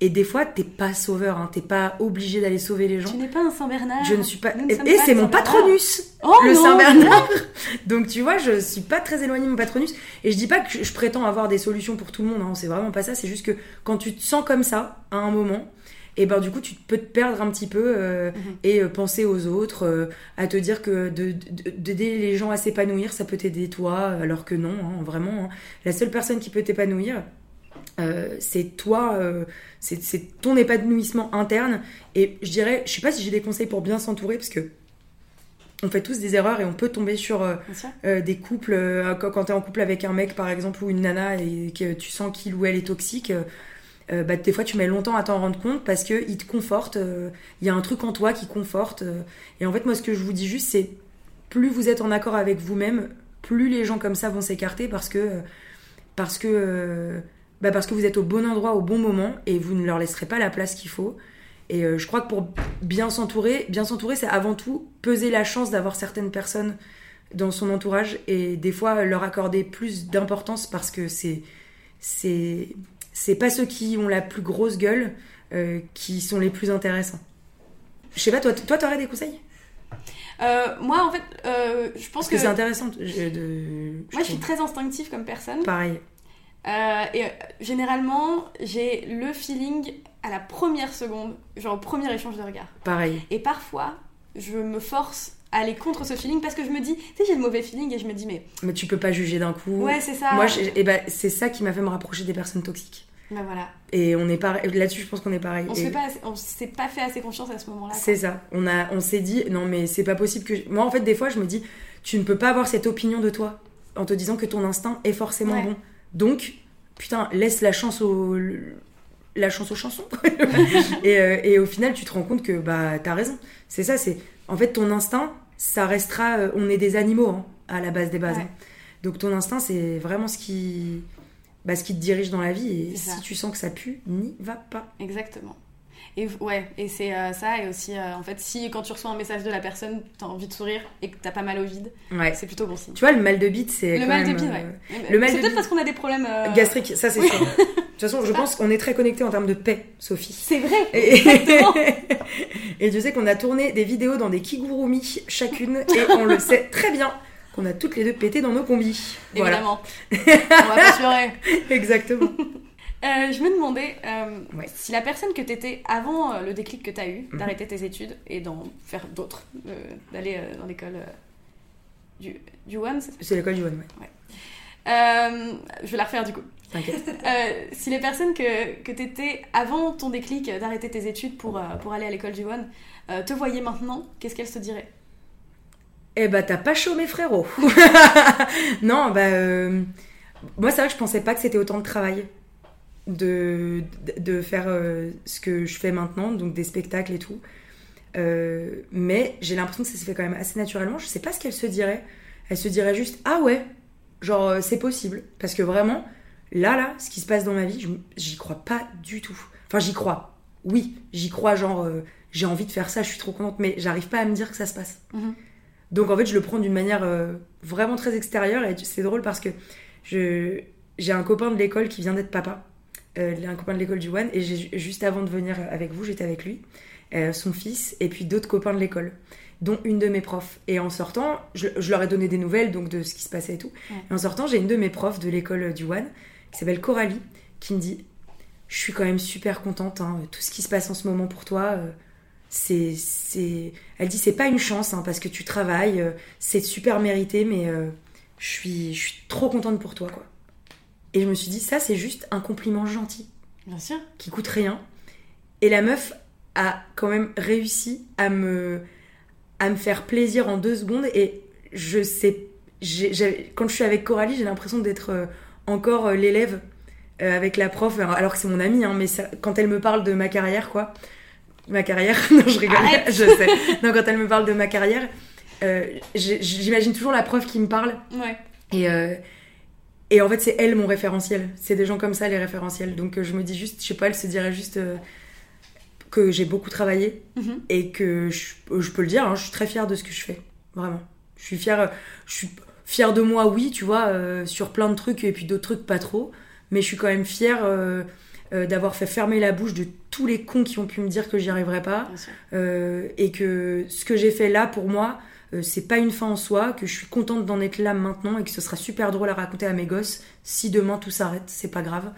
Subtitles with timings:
[0.00, 1.38] Et des fois, t'es pas sauveur.
[1.38, 3.10] Hein, t'es pas obligé d'aller sauver les gens.
[3.10, 4.04] Tu n'es pas un Saint-Bernard.
[4.04, 4.52] Je ne suis pas.
[4.54, 7.28] Nous Et, c'est mon patronus, Oh le non, Saint-Bernard.
[7.86, 9.94] Donc tu vois, je suis pas très éloignée de mon patronus.
[10.24, 12.42] Et je dis pas que je, prétends avoir des solutions pour tout le monde.
[12.42, 13.14] Hein, c'est vraiment pas ça.
[13.14, 13.52] C'est juste que
[13.84, 15.70] quand tu te sens comme ça à un moment,
[16.16, 18.38] et ben du coup tu peux te perdre un petit peu euh, Mhm.
[18.62, 22.50] et euh, penser aux autres, euh, à te dire que de- de- d'aider les gens
[22.50, 25.44] à s'épanouir, ça peut t'aider toi, alors que non, hein, vraiment.
[25.44, 25.48] hein.
[25.84, 27.22] La seule personne qui peut t'épanouir,
[28.00, 29.44] euh, c'est toi, euh,
[29.80, 31.80] c'est ton épanouissement interne.
[32.14, 34.68] Et je dirais, je sais pas si j'ai des conseils pour bien s'entourer, parce que
[35.82, 39.52] on fait tous des erreurs et on peut tomber sur euh, des couples, quand, t'es
[39.52, 42.54] en couple avec un mec par exemple ou une nana et que tu sens qu'il
[42.54, 43.32] ou elle est toxique,
[44.08, 46.96] bah, des fois tu mets longtemps à t'en rendre compte parce que il te conforte,
[47.60, 49.04] il y a un truc en toi qui conforte.
[49.60, 50.90] et en fait, moi ce que je vous dis juste, c'est
[51.50, 53.10] plus vous êtes en accord avec vous-même,
[53.42, 55.42] plus les gens comme ça vont s'écarter parce que
[56.16, 57.20] parce que
[57.60, 59.98] bah, parce que vous êtes au bon endroit au bon moment et vous ne leur
[59.98, 61.16] laisserez pas la place qu'il faut.
[61.70, 62.48] Et euh, je crois que pour
[62.82, 66.76] bien s'entourer, bien s'entourer, c'est avant tout peser la chance d'avoir certaines personnes
[67.34, 71.42] dans son entourage et des fois leur accorder plus d'importance parce que c'est
[72.00, 72.68] c'est
[73.12, 75.12] c'est pas ceux qui ont la plus grosse gueule
[75.52, 77.18] euh, qui sont les plus intéressants.
[78.14, 79.40] Je sais pas, toi, toi, t'aurais des conseils?
[80.42, 82.34] Euh, moi, en fait, euh, je pense Parce que.
[82.34, 82.90] que c'est intéressant.
[83.00, 85.62] je- de, Moi, je suis très instinctive comme personne.
[85.64, 86.00] pareil.
[86.66, 87.28] Euh, et euh,
[87.60, 89.92] généralement, j'ai le feeling
[90.22, 92.66] à la première seconde, genre au premier échange de regard.
[92.84, 93.20] Pareil.
[93.30, 93.94] Et parfois,
[94.36, 97.24] je me force à aller contre ce feeling parce que je me dis, tu sais,
[97.26, 99.52] j'ai le mauvais feeling et je me dis, mais Mais tu peux pas juger d'un
[99.52, 99.82] coup.
[99.84, 100.32] ouais, c'est ça.
[100.34, 103.06] Moi, j'ai- eh ben, c'est ça qui m'a fait me rapprocher des personnes toxiques.
[103.30, 103.68] Bah voilà.
[103.92, 104.70] Et on est pareil.
[104.72, 105.66] Là-dessus, je pense qu'on est pareil.
[105.68, 107.94] On se Et fait pas, s'est pas fait assez confiance à ce moment-là.
[107.94, 108.42] C'est ça.
[108.52, 110.54] On a, on s'est dit, non mais c'est pas possible que.
[110.56, 111.62] je- Moi, en fait, des fois, je me dis,
[112.02, 113.60] tu ne peux pas avoir cette opinion de toi
[113.96, 115.62] en te disant que ton instinct est forcément Ouais.
[115.62, 115.76] bon.
[116.14, 116.54] Donc,
[116.98, 118.36] putain, laisse la chance au,
[119.36, 120.04] la chance aux chansons.
[121.04, 123.36] et, euh, et au final, tu te rends compte que bah t'as raison.
[123.68, 123.98] C'est ça.
[123.98, 126.38] C'est en fait ton instinct, ça restera.
[126.38, 128.36] euh, on est des animaux hein, à la base des bases.
[128.36, 128.42] Ouais.
[128.42, 128.48] hein.
[129.02, 131.02] Donc ton instinct, c'est vraiment ce qui,
[131.64, 132.92] bah, ce qui te dirige dans la vie.
[132.92, 133.16] Et si ça.
[133.22, 134.86] tu sens que ça pue, n'y va pas.
[135.00, 135.56] Exactement.
[136.16, 139.10] Et ouais, et c'est euh, ça, et aussi, euh, en fait, si quand tu reçois
[139.10, 141.64] un message de la personne, t'as envie de sourire et que t'as pas mal au
[141.64, 142.32] vide, Ouais.
[142.36, 142.94] c'est plutôt bon signe.
[142.94, 145.10] Tu vois, le mal de bite, c'est Le mal de même, bide, euh, ouais.
[145.10, 146.24] le mal c'est peut-être parce qu'on a des problèmes.
[146.30, 147.40] euh, Gastrique, ça c'est sûr.
[147.40, 150.32] De toute façon, je pense qu'on est très connectés en termes de paix, Sophie.
[150.32, 151.74] C'est vrai Et, Exactement.
[152.80, 156.38] et tu sais qu'on a tourné des vidéos dans des kigurumi chacune et on le
[156.38, 157.12] sait très bien
[157.56, 159.16] qu'on a toutes les deux pété dans nos combis.
[159.34, 159.80] Voilà, Évidemment.
[160.12, 162.30] On va pas se exactement.
[163.04, 164.64] Euh, je me demandais euh, Ouais.
[164.66, 167.38] si la personne que t'étais avant euh, le déclic que t'as eu, Mhm.
[167.38, 169.44] d'arrêter tes études et d'en faire d'autres,
[170.12, 170.96] d'aller dans l'école
[172.18, 172.36] du,
[172.66, 174.10] du One, c'est- l'école du One, ouais.
[174.86, 176.42] Je vais la refaire du coup.
[176.72, 177.10] T'inquiète.
[177.72, 182.06] Si les personnes que, que t'étais avant ton déclic d'arrêter tes études pour, pour aller
[182.06, 182.68] à l'école du One
[183.26, 184.88] te voyaient maintenant, qu'est-ce qu'elles se diraient?
[186.16, 187.46] Eh bah t'as pas chômé frérot.
[188.82, 189.68] non, bah
[190.56, 192.24] moi c'est vrai que je pensais pas que c'était autant de travail.
[193.06, 193.82] De,
[194.18, 197.40] de faire euh, ce que je fais maintenant, donc des spectacles et tout.
[198.16, 200.98] Euh, mais j'ai l'impression que ça s'est fait quand même assez naturellement.
[200.98, 202.04] Je sais pas ce qu'elle se dirait.
[202.48, 203.64] Elle se dirait juste Ah ouais,
[204.20, 205.22] genre euh, c'est possible.
[205.38, 206.04] Parce que vraiment,
[206.52, 207.86] là, là, ce qui se passe dans ma vie,
[208.16, 209.38] j'y crois pas du tout.
[209.66, 210.38] Enfin, j'y crois.
[210.64, 211.86] Oui, j'y crois, genre
[212.30, 214.50] j'ai envie de faire ça, je suis trop contente, mais j'arrive pas à me dire
[214.50, 215.02] que ça se passe.
[215.12, 215.34] Mhm.
[215.92, 217.06] Donc en fait, je le prends d'une manière
[217.62, 219.50] vraiment très extérieure et c'est drôle parce que
[220.04, 220.60] je
[220.98, 222.64] j'ai un copain de l'école qui vient d'être papa.
[223.18, 226.24] Euh, un copain de l'école du One et juste avant de venir avec vous, j'étais
[226.24, 226.62] avec lui,
[227.14, 229.12] euh, son fils et puis d'autres copains de l'école,
[229.60, 230.58] dont une de mes profs.
[230.66, 233.28] Et en sortant, je, je leur ai donné des nouvelles donc de ce qui se
[233.28, 233.70] passait et tout.
[233.90, 233.96] Ouais.
[234.10, 236.06] Et en sortant, j'ai une de mes profs de l'école du One
[236.50, 237.20] qui s'appelle Coralie
[237.60, 238.04] qui me dit
[238.68, 240.00] je suis quand même super contente.
[240.00, 241.90] hein, Tout ce qui se passe en ce moment pour toi, euh,
[242.48, 243.72] c'est, c'est.
[243.98, 246.10] Elle dit c'est pas une chance hein, parce que tu travailles, euh,
[246.40, 247.90] c'est super mérité, mais euh,
[248.38, 250.24] je suis, je suis trop contente pour toi, quoi.
[251.14, 253.26] Et je me suis dit ça, c'est juste un compliment gentil
[253.66, 253.96] Bien sûr.
[254.18, 254.80] qui coûte rien.
[255.60, 256.12] Et la meuf
[256.54, 258.80] a quand même réussi à me,
[259.60, 261.06] à me faire plaisir en deux secondes.
[261.14, 261.40] Et
[261.72, 262.46] je sais,
[263.54, 265.26] quand je suis avec Coralie, j'ai l'impression d'être euh,
[265.66, 266.60] encore euh, l'élève
[267.22, 269.80] euh, avec la prof, alors que c'est mon amie, hein, mais ça- quand elle me
[269.80, 270.92] parle de ma carrière, quoi.
[271.68, 273.04] Ma carrière, non, je rigole, Arrête.
[273.06, 273.46] je sais.
[273.82, 275.08] Non, quand elle me parle de ma carrière,
[275.62, 277.94] euh, j'imagine toujours la prof qui me parle.
[278.12, 278.36] Ouais.
[278.72, 279.14] Et, euh,
[280.10, 281.48] et en fait, c'est elle mon référentiel.
[281.56, 282.94] C'est des gens comme ça les référentiels.
[282.94, 284.96] Donc euh, je me dis juste, je sais pas, elle se dirait juste euh,
[286.10, 287.60] que j'ai beaucoup travaillé Mhm.
[287.68, 290.12] et que je, je peux le dire, hein, je suis très fière de ce que
[290.12, 290.40] je fais.
[290.74, 291.00] Vraiment.
[291.36, 291.90] Je suis fière,
[292.26, 292.50] je suis
[292.84, 295.86] fière de moi, oui, tu vois, euh, sur plein de trucs et puis d'autres trucs
[295.86, 296.32] pas trop.
[296.70, 298.02] Mais je suis quand même fière euh,
[298.52, 301.28] euh, d'avoir fait fermer la bouche de tous les cons qui ont pu me dire
[301.28, 302.08] que j'y arriverais pas.
[302.52, 305.20] Euh, et que ce que j'ai fait là pour moi, euh,
[305.62, 308.44] c'est pas une fin en soi, que je suis contente d'en être là maintenant et
[308.44, 311.70] que ce sera super drôle à raconter à mes gosses si demain tout s'arrête, c'est
[311.70, 312.10] pas grave.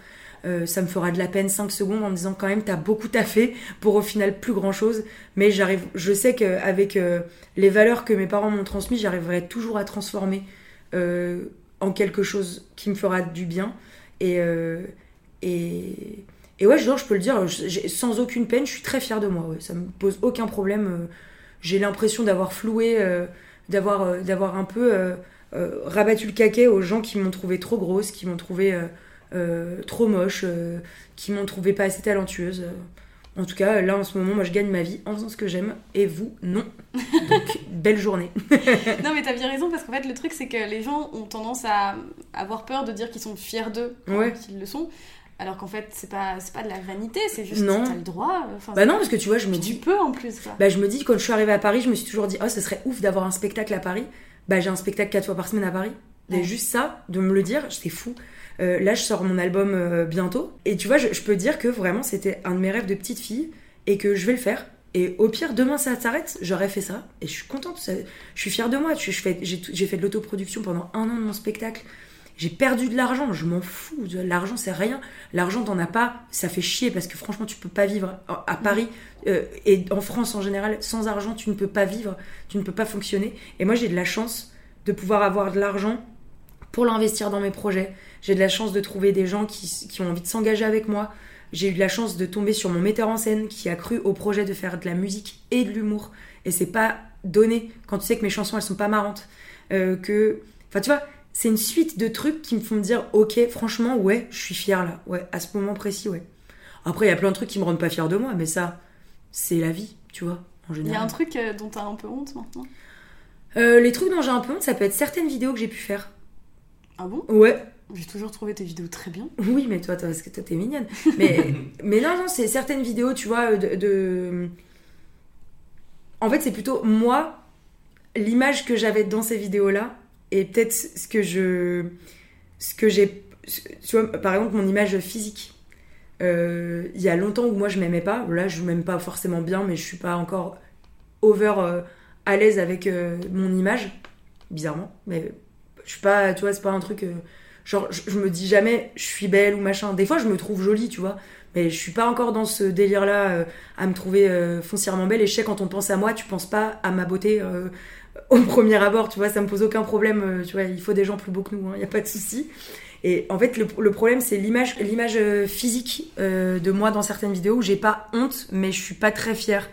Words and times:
Euh, 0.45 0.65
ça 0.65 0.81
me 0.81 0.87
fera 0.87 1.11
de 1.11 1.17
la 1.17 1.27
peine 1.27 1.49
5 1.49 1.71
secondes 1.71 2.03
en 2.03 2.09
me 2.09 2.15
disant 2.15 2.35
quand 2.37 2.47
même 2.47 2.61
t'as 2.61 2.75
beaucoup 2.75 3.07
taffé 3.07 3.55
pour 3.79 3.95
au 3.95 4.03
final 4.03 4.39
plus 4.39 4.53
grand 4.53 4.71
chose 4.71 5.03
mais 5.35 5.49
j'arrive 5.49 5.81
je 5.95 6.13
sais 6.13 6.35
qu'avec 6.35 6.95
euh, 6.95 7.21
les 7.55 7.69
valeurs 7.69 8.05
que 8.05 8.13
mes 8.13 8.27
parents 8.27 8.51
m'ont 8.51 8.63
transmises 8.63 9.01
j'arriverai 9.01 9.47
toujours 9.47 9.79
à 9.79 9.83
transformer 9.83 10.43
euh, 10.93 11.45
en 11.79 11.91
quelque 11.91 12.23
chose 12.23 12.67
qui 12.75 12.89
me 12.89 12.95
fera 12.95 13.21
du 13.21 13.45
bien 13.45 13.73
et 14.19 14.39
euh, 14.39 14.83
et 15.41 16.23
et 16.59 16.67
ouais 16.67 16.77
genre 16.77 16.97
je 16.97 17.05
peux 17.05 17.15
le 17.15 17.19
dire 17.19 17.45
sans 17.87 18.19
aucune 18.19 18.47
peine 18.47 18.65
je 18.65 18.71
suis 18.71 18.81
très 18.81 18.99
fière 18.99 19.19
de 19.19 19.27
moi 19.27 19.43
ouais. 19.47 19.57
ça 19.59 19.73
me 19.73 19.85
pose 19.99 20.19
aucun 20.21 20.47
problème 20.47 20.87
euh, 20.87 21.05
j'ai 21.61 21.79
l'impression 21.79 22.23
d'avoir 22.23 22.53
floué 22.53 22.97
euh, 22.99 23.25
d'avoir 23.69 24.01
euh, 24.03 24.21
d'avoir 24.21 24.55
un 24.57 24.63
peu 24.63 24.93
euh, 24.93 25.15
rabattu 25.85 26.27
le 26.27 26.33
caquet 26.33 26.67
aux 26.67 26.81
gens 26.81 27.01
qui 27.01 27.17
m'ont 27.17 27.31
trouvé 27.31 27.59
trop 27.59 27.77
grosse 27.77 28.11
qui 28.11 28.25
m'ont 28.25 28.37
trouvé 28.37 28.77
trop 29.87 30.07
moche 30.07 30.45
qui 31.15 31.31
m'ont 31.31 31.45
trouvé 31.45 31.73
pas 31.73 31.85
assez 31.85 32.01
talentueuse 32.01 32.65
en 33.37 33.45
tout 33.45 33.55
cas 33.55 33.81
là 33.81 33.97
en 33.97 34.03
ce 34.03 34.17
moment 34.17 34.35
moi 34.35 34.43
je 34.43 34.51
gagne 34.51 34.69
ma 34.69 34.83
vie 34.83 34.99
en 35.05 35.13
faisant 35.13 35.29
ce 35.29 35.37
que 35.37 35.47
j'aime 35.47 35.75
et 35.93 36.05
vous 36.05 36.35
non 36.41 36.65
donc 37.29 37.59
belle 37.69 37.97
journée 37.97 38.31
Non, 39.03 39.13
mais 39.13 39.21
t'as 39.21 39.33
bien 39.33 39.49
raison 39.49 39.69
parce 39.69 39.83
qu'en 39.83 39.93
fait, 39.93 40.07
le 40.07 40.13
truc, 40.13 40.33
c'est 40.33 40.47
que 40.47 40.57
les 40.69 40.81
gens 40.81 41.09
ont 41.13 41.23
tendance 41.23 41.63
à 41.65 41.95
avoir 42.33 42.65
peur 42.65 42.83
de 42.83 42.91
dire 42.91 43.11
qu'ils 43.11 43.21
sont 43.21 43.35
fiers 43.35 43.69
d'eux 43.73 43.95
Ouais. 44.07 44.33
ils 44.49 44.59
le 44.59 44.65
sont. 44.65 44.89
Alors 45.39 45.57
qu'en 45.57 45.67
fait, 45.67 45.87
c'est 45.91 46.09
pas, 46.09 46.35
c'est 46.39 46.51
pas 46.53 46.63
de 46.63 46.69
la 46.69 46.79
vanité, 46.79 47.19
c'est 47.29 47.45
juste 47.45 47.61
Non. 47.63 47.83
t'as 47.85 47.93
le 47.93 48.01
droit. 48.01 48.47
Enfin, 48.55 48.73
bah 48.73 48.85
non 48.87 48.95
parce 48.95 49.07
que 49.07 49.15
tu 49.15 49.29
vois 49.29 49.37
je 49.37 49.47
me 49.47 49.53
tu 49.53 49.59
dis 49.59 49.73
peux 49.75 49.97
en 49.97 50.11
plus, 50.11 50.39
quoi. 50.39 50.55
Bah, 50.59 50.67
je 50.69 50.79
me 50.79 50.87
dis, 50.87 51.03
quand 51.03 51.13
je 51.13 51.19
suis 51.23 51.31
arrivée 51.33 51.51
à 51.53 51.59
Paris, 51.59 51.81
je 51.81 51.89
me 51.89 51.95
suis 51.95 52.05
toujours 52.07 52.25
dit, 52.27 52.37
oh, 52.43 52.49
ce 52.49 52.59
serait 52.59 52.81
ouf 52.85 53.01
d'avoir 53.01 53.25
un 53.25 53.31
spectacle 53.31 53.73
à 53.73 53.79
Paris. 53.79 54.05
Bah, 54.47 54.59
j'ai 54.59 54.69
un 54.69 54.75
spectacle 54.75 55.11
quatre 55.11 55.25
fois 55.25 55.35
par 55.35 55.47
semaine 55.47 55.65
à 55.65 55.71
Paris. 55.71 55.91
Et 56.31 56.37
Ouais. 56.37 56.43
juste 56.43 56.67
ça, 56.69 57.03
de 57.09 57.19
me 57.19 57.33
le 57.33 57.43
dire, 57.43 57.63
c'est 57.69 57.89
fou. 57.89 58.15
Euh, 58.59 58.79
là, 58.79 58.95
je 58.95 59.01
sors 59.03 59.23
mon 59.23 59.37
album 59.37 59.73
euh, 59.75 60.05
bientôt. 60.05 60.51
Et 60.65 60.75
tu 60.75 60.87
vois, 60.87 60.97
je, 60.97 61.13
je 61.13 61.21
peux 61.21 61.35
dire 61.35 61.59
que 61.59 61.67
vraiment, 61.67 62.01
c'était 62.03 62.39
un 62.43 62.51
de 62.55 62.59
mes 62.59 62.71
rêves 62.71 62.87
de 62.87 62.95
petite 62.95 63.19
fille 63.19 63.51
et 63.85 63.97
que 63.99 64.15
je 64.15 64.25
vais 64.25 64.31
le 64.33 64.37
faire. 64.39 64.65
Et 64.95 65.15
au 65.19 65.29
pire, 65.29 65.53
demain, 65.53 65.77
ça 65.77 65.95
s'arrête, 65.99 66.39
j'aurais 66.41 66.67
fait 66.69 66.81
ça. 66.81 67.07
Et 67.21 67.27
je 67.27 67.31
suis 67.31 67.45
contente. 67.47 67.77
ça- 67.77 67.91
je 68.33 68.41
suis 68.41 68.49
fière 68.49 68.69
de 68.69 68.77
moi. 68.77 68.93
J'ai 68.95 69.11
fait 69.13 69.97
de 69.97 70.01
l'autoproduction 70.01 70.63
pendant 70.63 70.89
un 70.95 71.01
an 71.09 71.15
de 71.15 71.21
mon 71.21 71.33
spectacle. 71.33 71.83
J'ai 72.37 72.49
perdu 72.49 72.87
de 72.87 72.95
l'argent, 72.95 73.33
je 73.33 73.45
m'en 73.45 73.61
fous. 73.61 74.05
L'argent, 74.13 74.57
c'est 74.57 74.71
rien. 74.71 75.01
L'argent, 75.33 75.63
t'en 75.63 75.79
as 75.79 75.87
pas, 75.87 76.21
ça 76.29 76.49
fait 76.49 76.61
chier 76.61 76.91
parce 76.91 77.07
que 77.07 77.17
franchement, 77.17 77.47
tu 77.47 77.55
peux 77.55 77.69
pas 77.69 77.87
vivre 77.87 78.19
à 78.27 78.45
à 78.47 78.55
Paris 78.55 78.87
euh, 79.25 79.43
et 79.65 79.85
en 79.91 80.01
France 80.01 80.35
en 80.35 80.41
général. 80.41 80.77
Sans 80.79 81.07
argent, 81.07 81.33
tu 81.33 81.49
ne 81.49 81.55
peux 81.55 81.67
pas 81.67 81.85
vivre, 81.85 82.15
tu 82.47 82.57
ne 82.57 82.63
peux 82.63 82.71
pas 82.71 82.85
fonctionner. 82.85 83.33
Et 83.59 83.65
moi, 83.65 83.73
j'ai 83.73 83.89
de 83.89 83.95
la 83.95 84.05
chance 84.05 84.53
de 84.85 84.91
pouvoir 84.91 85.23
avoir 85.23 85.51
de 85.51 85.59
l'argent 85.59 85.99
pour 86.71 86.85
l'investir 86.85 87.31
dans 87.31 87.39
mes 87.39 87.49
projets. 87.49 87.93
J'ai 88.21 88.35
de 88.35 88.39
la 88.39 88.49
chance 88.49 88.71
de 88.71 88.79
trouver 88.81 89.11
des 89.11 89.25
gens 89.25 89.45
qui, 89.47 89.67
qui 89.89 90.01
ont 90.01 90.09
envie 90.09 90.21
de 90.21 90.27
s'engager 90.27 90.63
avec 90.63 90.87
moi. 90.87 91.11
J'ai 91.53 91.69
eu 91.69 91.73
de 91.73 91.79
la 91.79 91.87
chance 91.87 92.17
de 92.17 92.25
tomber 92.27 92.53
sur 92.53 92.69
mon 92.69 92.79
metteur 92.79 93.09
en 93.09 93.17
scène 93.17 93.47
qui 93.47 93.67
a 93.69 93.75
cru 93.75 93.97
au 93.99 94.13
projet 94.13 94.45
de 94.45 94.53
faire 94.53 94.79
de 94.79 94.85
la 94.85 94.93
musique 94.93 95.41
et 95.49 95.63
de 95.63 95.71
l'humour. 95.71 96.11
Et 96.45 96.51
c'est 96.51 96.67
pas 96.67 96.97
donné 97.23 97.71
quand 97.87 97.97
tu 97.97 98.05
sais 98.05 98.17
que 98.17 98.23
mes 98.23 98.29
chansons 98.29 98.57
elles 98.57 98.63
sont 98.63 98.75
pas 98.75 98.87
marrantes. 98.87 99.27
Euh, 99.73 99.95
que. 99.95 100.41
Enfin, 100.69 100.81
tu 100.81 100.89
vois, 100.89 101.01
c'est 101.39 101.49
une 101.49 101.57
suite 101.57 101.99
de 101.99 102.07
trucs 102.07 102.41
qui 102.41 102.55
me 102.55 102.61
font 102.61 102.75
me 102.75 102.81
dire 102.81 103.05
ok, 103.13 103.39
franchement, 103.49 103.95
ouais, 103.97 104.27
je 104.31 104.39
suis 104.41 104.55
fière 104.55 104.83
là. 104.85 105.01
Ouais, 105.05 105.27
à 105.31 105.39
ce 105.39 105.55
moment 105.57 105.73
précis, 105.75 106.09
ouais. 106.09 106.23
Après, 106.85 107.05
il 107.07 107.09
y 107.09 107.11
a 107.11 107.15
plein 107.17 107.29
de 107.29 107.35
trucs 107.35 107.49
qui 107.49 107.59
me 107.59 107.63
rendent 107.65 107.79
pas 107.79 107.89
fière 107.89 108.09
de 108.09 108.17
moi, 108.17 108.33
mais 108.35 108.45
ça, 108.47 108.79
c'est 109.31 109.57
la 109.59 109.71
vie, 109.71 109.95
tu 110.13 110.25
vois, 110.25 110.43
en 110.69 110.73
Il 110.83 110.91
y 110.91 110.95
a 110.95 110.99
général. 110.99 111.03
un 111.03 111.07
truc 111.07 111.35
euh, 111.35 111.53
dont 111.53 111.69
t'as 111.69 111.83
un 111.83 111.95
peu 111.95 112.07
honte 112.07 112.33
maintenant. 112.35 112.65
Euh, 113.55 113.79
les 113.79 113.91
trucs 113.91 114.09
dont 114.09 114.21
j'ai 114.21 114.29
un 114.29 114.39
peu 114.39 114.53
honte, 114.53 114.61
ça 114.63 114.73
peut 114.73 114.85
être 114.85 114.93
certaines 114.93 115.27
vidéos 115.27 115.53
que 115.53 115.59
j'ai 115.59 115.67
pu 115.67 115.77
faire. 115.77 116.11
Ah 116.97 117.07
bon? 117.07 117.25
Ouais, 117.29 117.63
J'ai 117.93 118.05
toujours 118.05 118.31
trouvé 118.31 118.53
tes 118.53 118.63
vidéos 118.63 118.87
très 118.87 119.11
bien. 119.11 119.29
Oui, 119.39 119.65
mais 119.69 119.79
toi, 119.81 119.95
toi, 119.95 120.09
parce 120.09 120.21
que 120.21 120.29
toi, 120.29 120.43
t'es 120.43 120.55
mignonne. 120.55 120.85
Mais, 121.17 121.53
mais 121.83 122.01
non, 122.01 122.17
non, 122.17 122.27
c'est 122.27 122.47
certaines 122.47 122.81
vidéos, 122.83 123.13
tu 123.13 123.27
vois, 123.27 123.55
de. 123.55 123.75
de- 123.75 124.49
En 126.21 126.29
fait, 126.29 126.41
c'est 126.41 126.51
plutôt 126.51 126.83
moi, 126.83 127.39
l'image 128.15 128.65
que 128.65 128.75
j'avais 128.75 129.05
dans 129.05 129.23
ces 129.23 129.37
vidéos-là, 129.37 129.96
et 130.31 130.45
peut-être 130.45 130.73
ce 130.73 131.07
que 131.07 131.21
je. 131.21 131.85
Ce 132.59 132.73
que 132.75 132.89
j'ai. 132.89 133.23
Tu 133.45 133.97
vois, 133.97 134.11
par 134.11 134.35
exemple, 134.35 134.55
mon 134.55 134.67
image 134.67 134.97
physique. 134.99 135.53
Euh, 136.21 136.87
Il 136.95 137.01
y 137.01 137.09
a 137.09 137.15
longtemps 137.15 137.45
où 137.45 137.53
moi, 137.53 137.69
je 137.69 137.79
m'aimais 137.79 138.01
pas. 138.01 138.25
Là, 138.29 138.47
je 138.47 138.61
m'aime 138.63 138.83
pas 138.83 138.99
forcément 138.99 139.41
bien, 139.41 139.63
mais 139.63 139.75
je 139.75 139.83
suis 139.83 139.97
pas 139.97 140.15
encore 140.15 140.57
over 141.21 141.53
euh, 141.59 141.81
à 142.25 142.37
l'aise 142.37 142.59
avec 142.59 142.87
euh, 142.87 143.17
mon 143.31 143.55
image. 143.55 143.91
Bizarrement. 144.51 144.91
Mais 145.07 145.31
je 145.85 145.91
suis 145.91 146.01
pas. 146.01 146.33
Tu 146.33 146.41
vois, 146.41 146.53
c'est 146.53 146.61
pas 146.61 146.71
un 146.71 146.79
truc. 146.79 147.05
Genre, 147.65 147.87
je, 147.91 148.01
je 148.07 148.19
me 148.19 148.29
dis 148.29 148.47
jamais 148.47 148.91
je 148.95 149.03
suis 149.03 149.27
belle 149.27 149.55
ou 149.55 149.59
machin. 149.59 149.93
Des 149.93 150.05
fois, 150.05 150.17
je 150.17 150.27
me 150.27 150.37
trouve 150.37 150.61
jolie, 150.61 150.89
tu 150.89 150.99
vois. 151.01 151.17
Mais 151.55 151.69
je 151.69 151.77
suis 151.77 151.91
pas 151.91 152.07
encore 152.09 152.33
dans 152.33 152.45
ce 152.45 152.63
délire-là 152.63 153.29
euh, 153.31 153.45
à 153.77 153.87
me 153.87 153.93
trouver 153.93 154.29
foncièrement 154.61 155.07
belle. 155.07 155.21
Et 155.21 155.27
je 155.27 155.33
sais, 155.33 155.43
quand 155.43 155.61
on 155.61 155.67
pense 155.67 155.89
à 155.89 155.97
moi, 155.97 156.13
tu 156.13 156.25
penses 156.25 156.49
pas 156.49 156.79
à 156.83 156.91
ma 156.91 157.05
beauté 157.05 157.41
au 158.29 158.39
premier 158.41 158.75
abord, 158.75 159.09
tu 159.09 159.19
vois. 159.19 159.29
Ça 159.29 159.41
me 159.41 159.47
pose 159.47 159.61
aucun 159.63 159.83
problème, 159.83 160.21
euh, 160.23 160.43
tu 160.43 160.53
vois. 160.53 160.63
Il 160.63 160.81
faut 160.81 160.93
des 160.93 161.05
gens 161.05 161.17
plus 161.17 161.31
beaux 161.31 161.43
que 161.43 161.55
nous, 161.55 161.73
il 161.75 161.81
y 161.81 161.83
a 161.83 161.87
pas 161.87 162.01
de 162.01 162.07
souci. 162.07 162.47
Et 163.03 163.25
en 163.29 163.37
fait, 163.37 163.57
le, 163.57 163.67
le 163.77 163.91
problème, 163.91 164.21
c'est 164.21 164.37
l'image, 164.37 164.75
l'image 164.79 165.13
euh, 165.17 165.45
physique 165.47 166.11
euh, 166.19 166.59
de 166.59 166.71
moi 166.71 166.91
dans 166.91 167.03
certaines 167.03 167.33
vidéos 167.33 167.55
où 167.55 167.61
j'ai 167.61 167.75
pas 167.75 168.07
honte, 168.13 168.47
mais 168.51 168.71
je 168.71 168.81
suis 168.81 168.95
pas 168.95 169.11
très 169.11 169.35
fière 169.35 169.69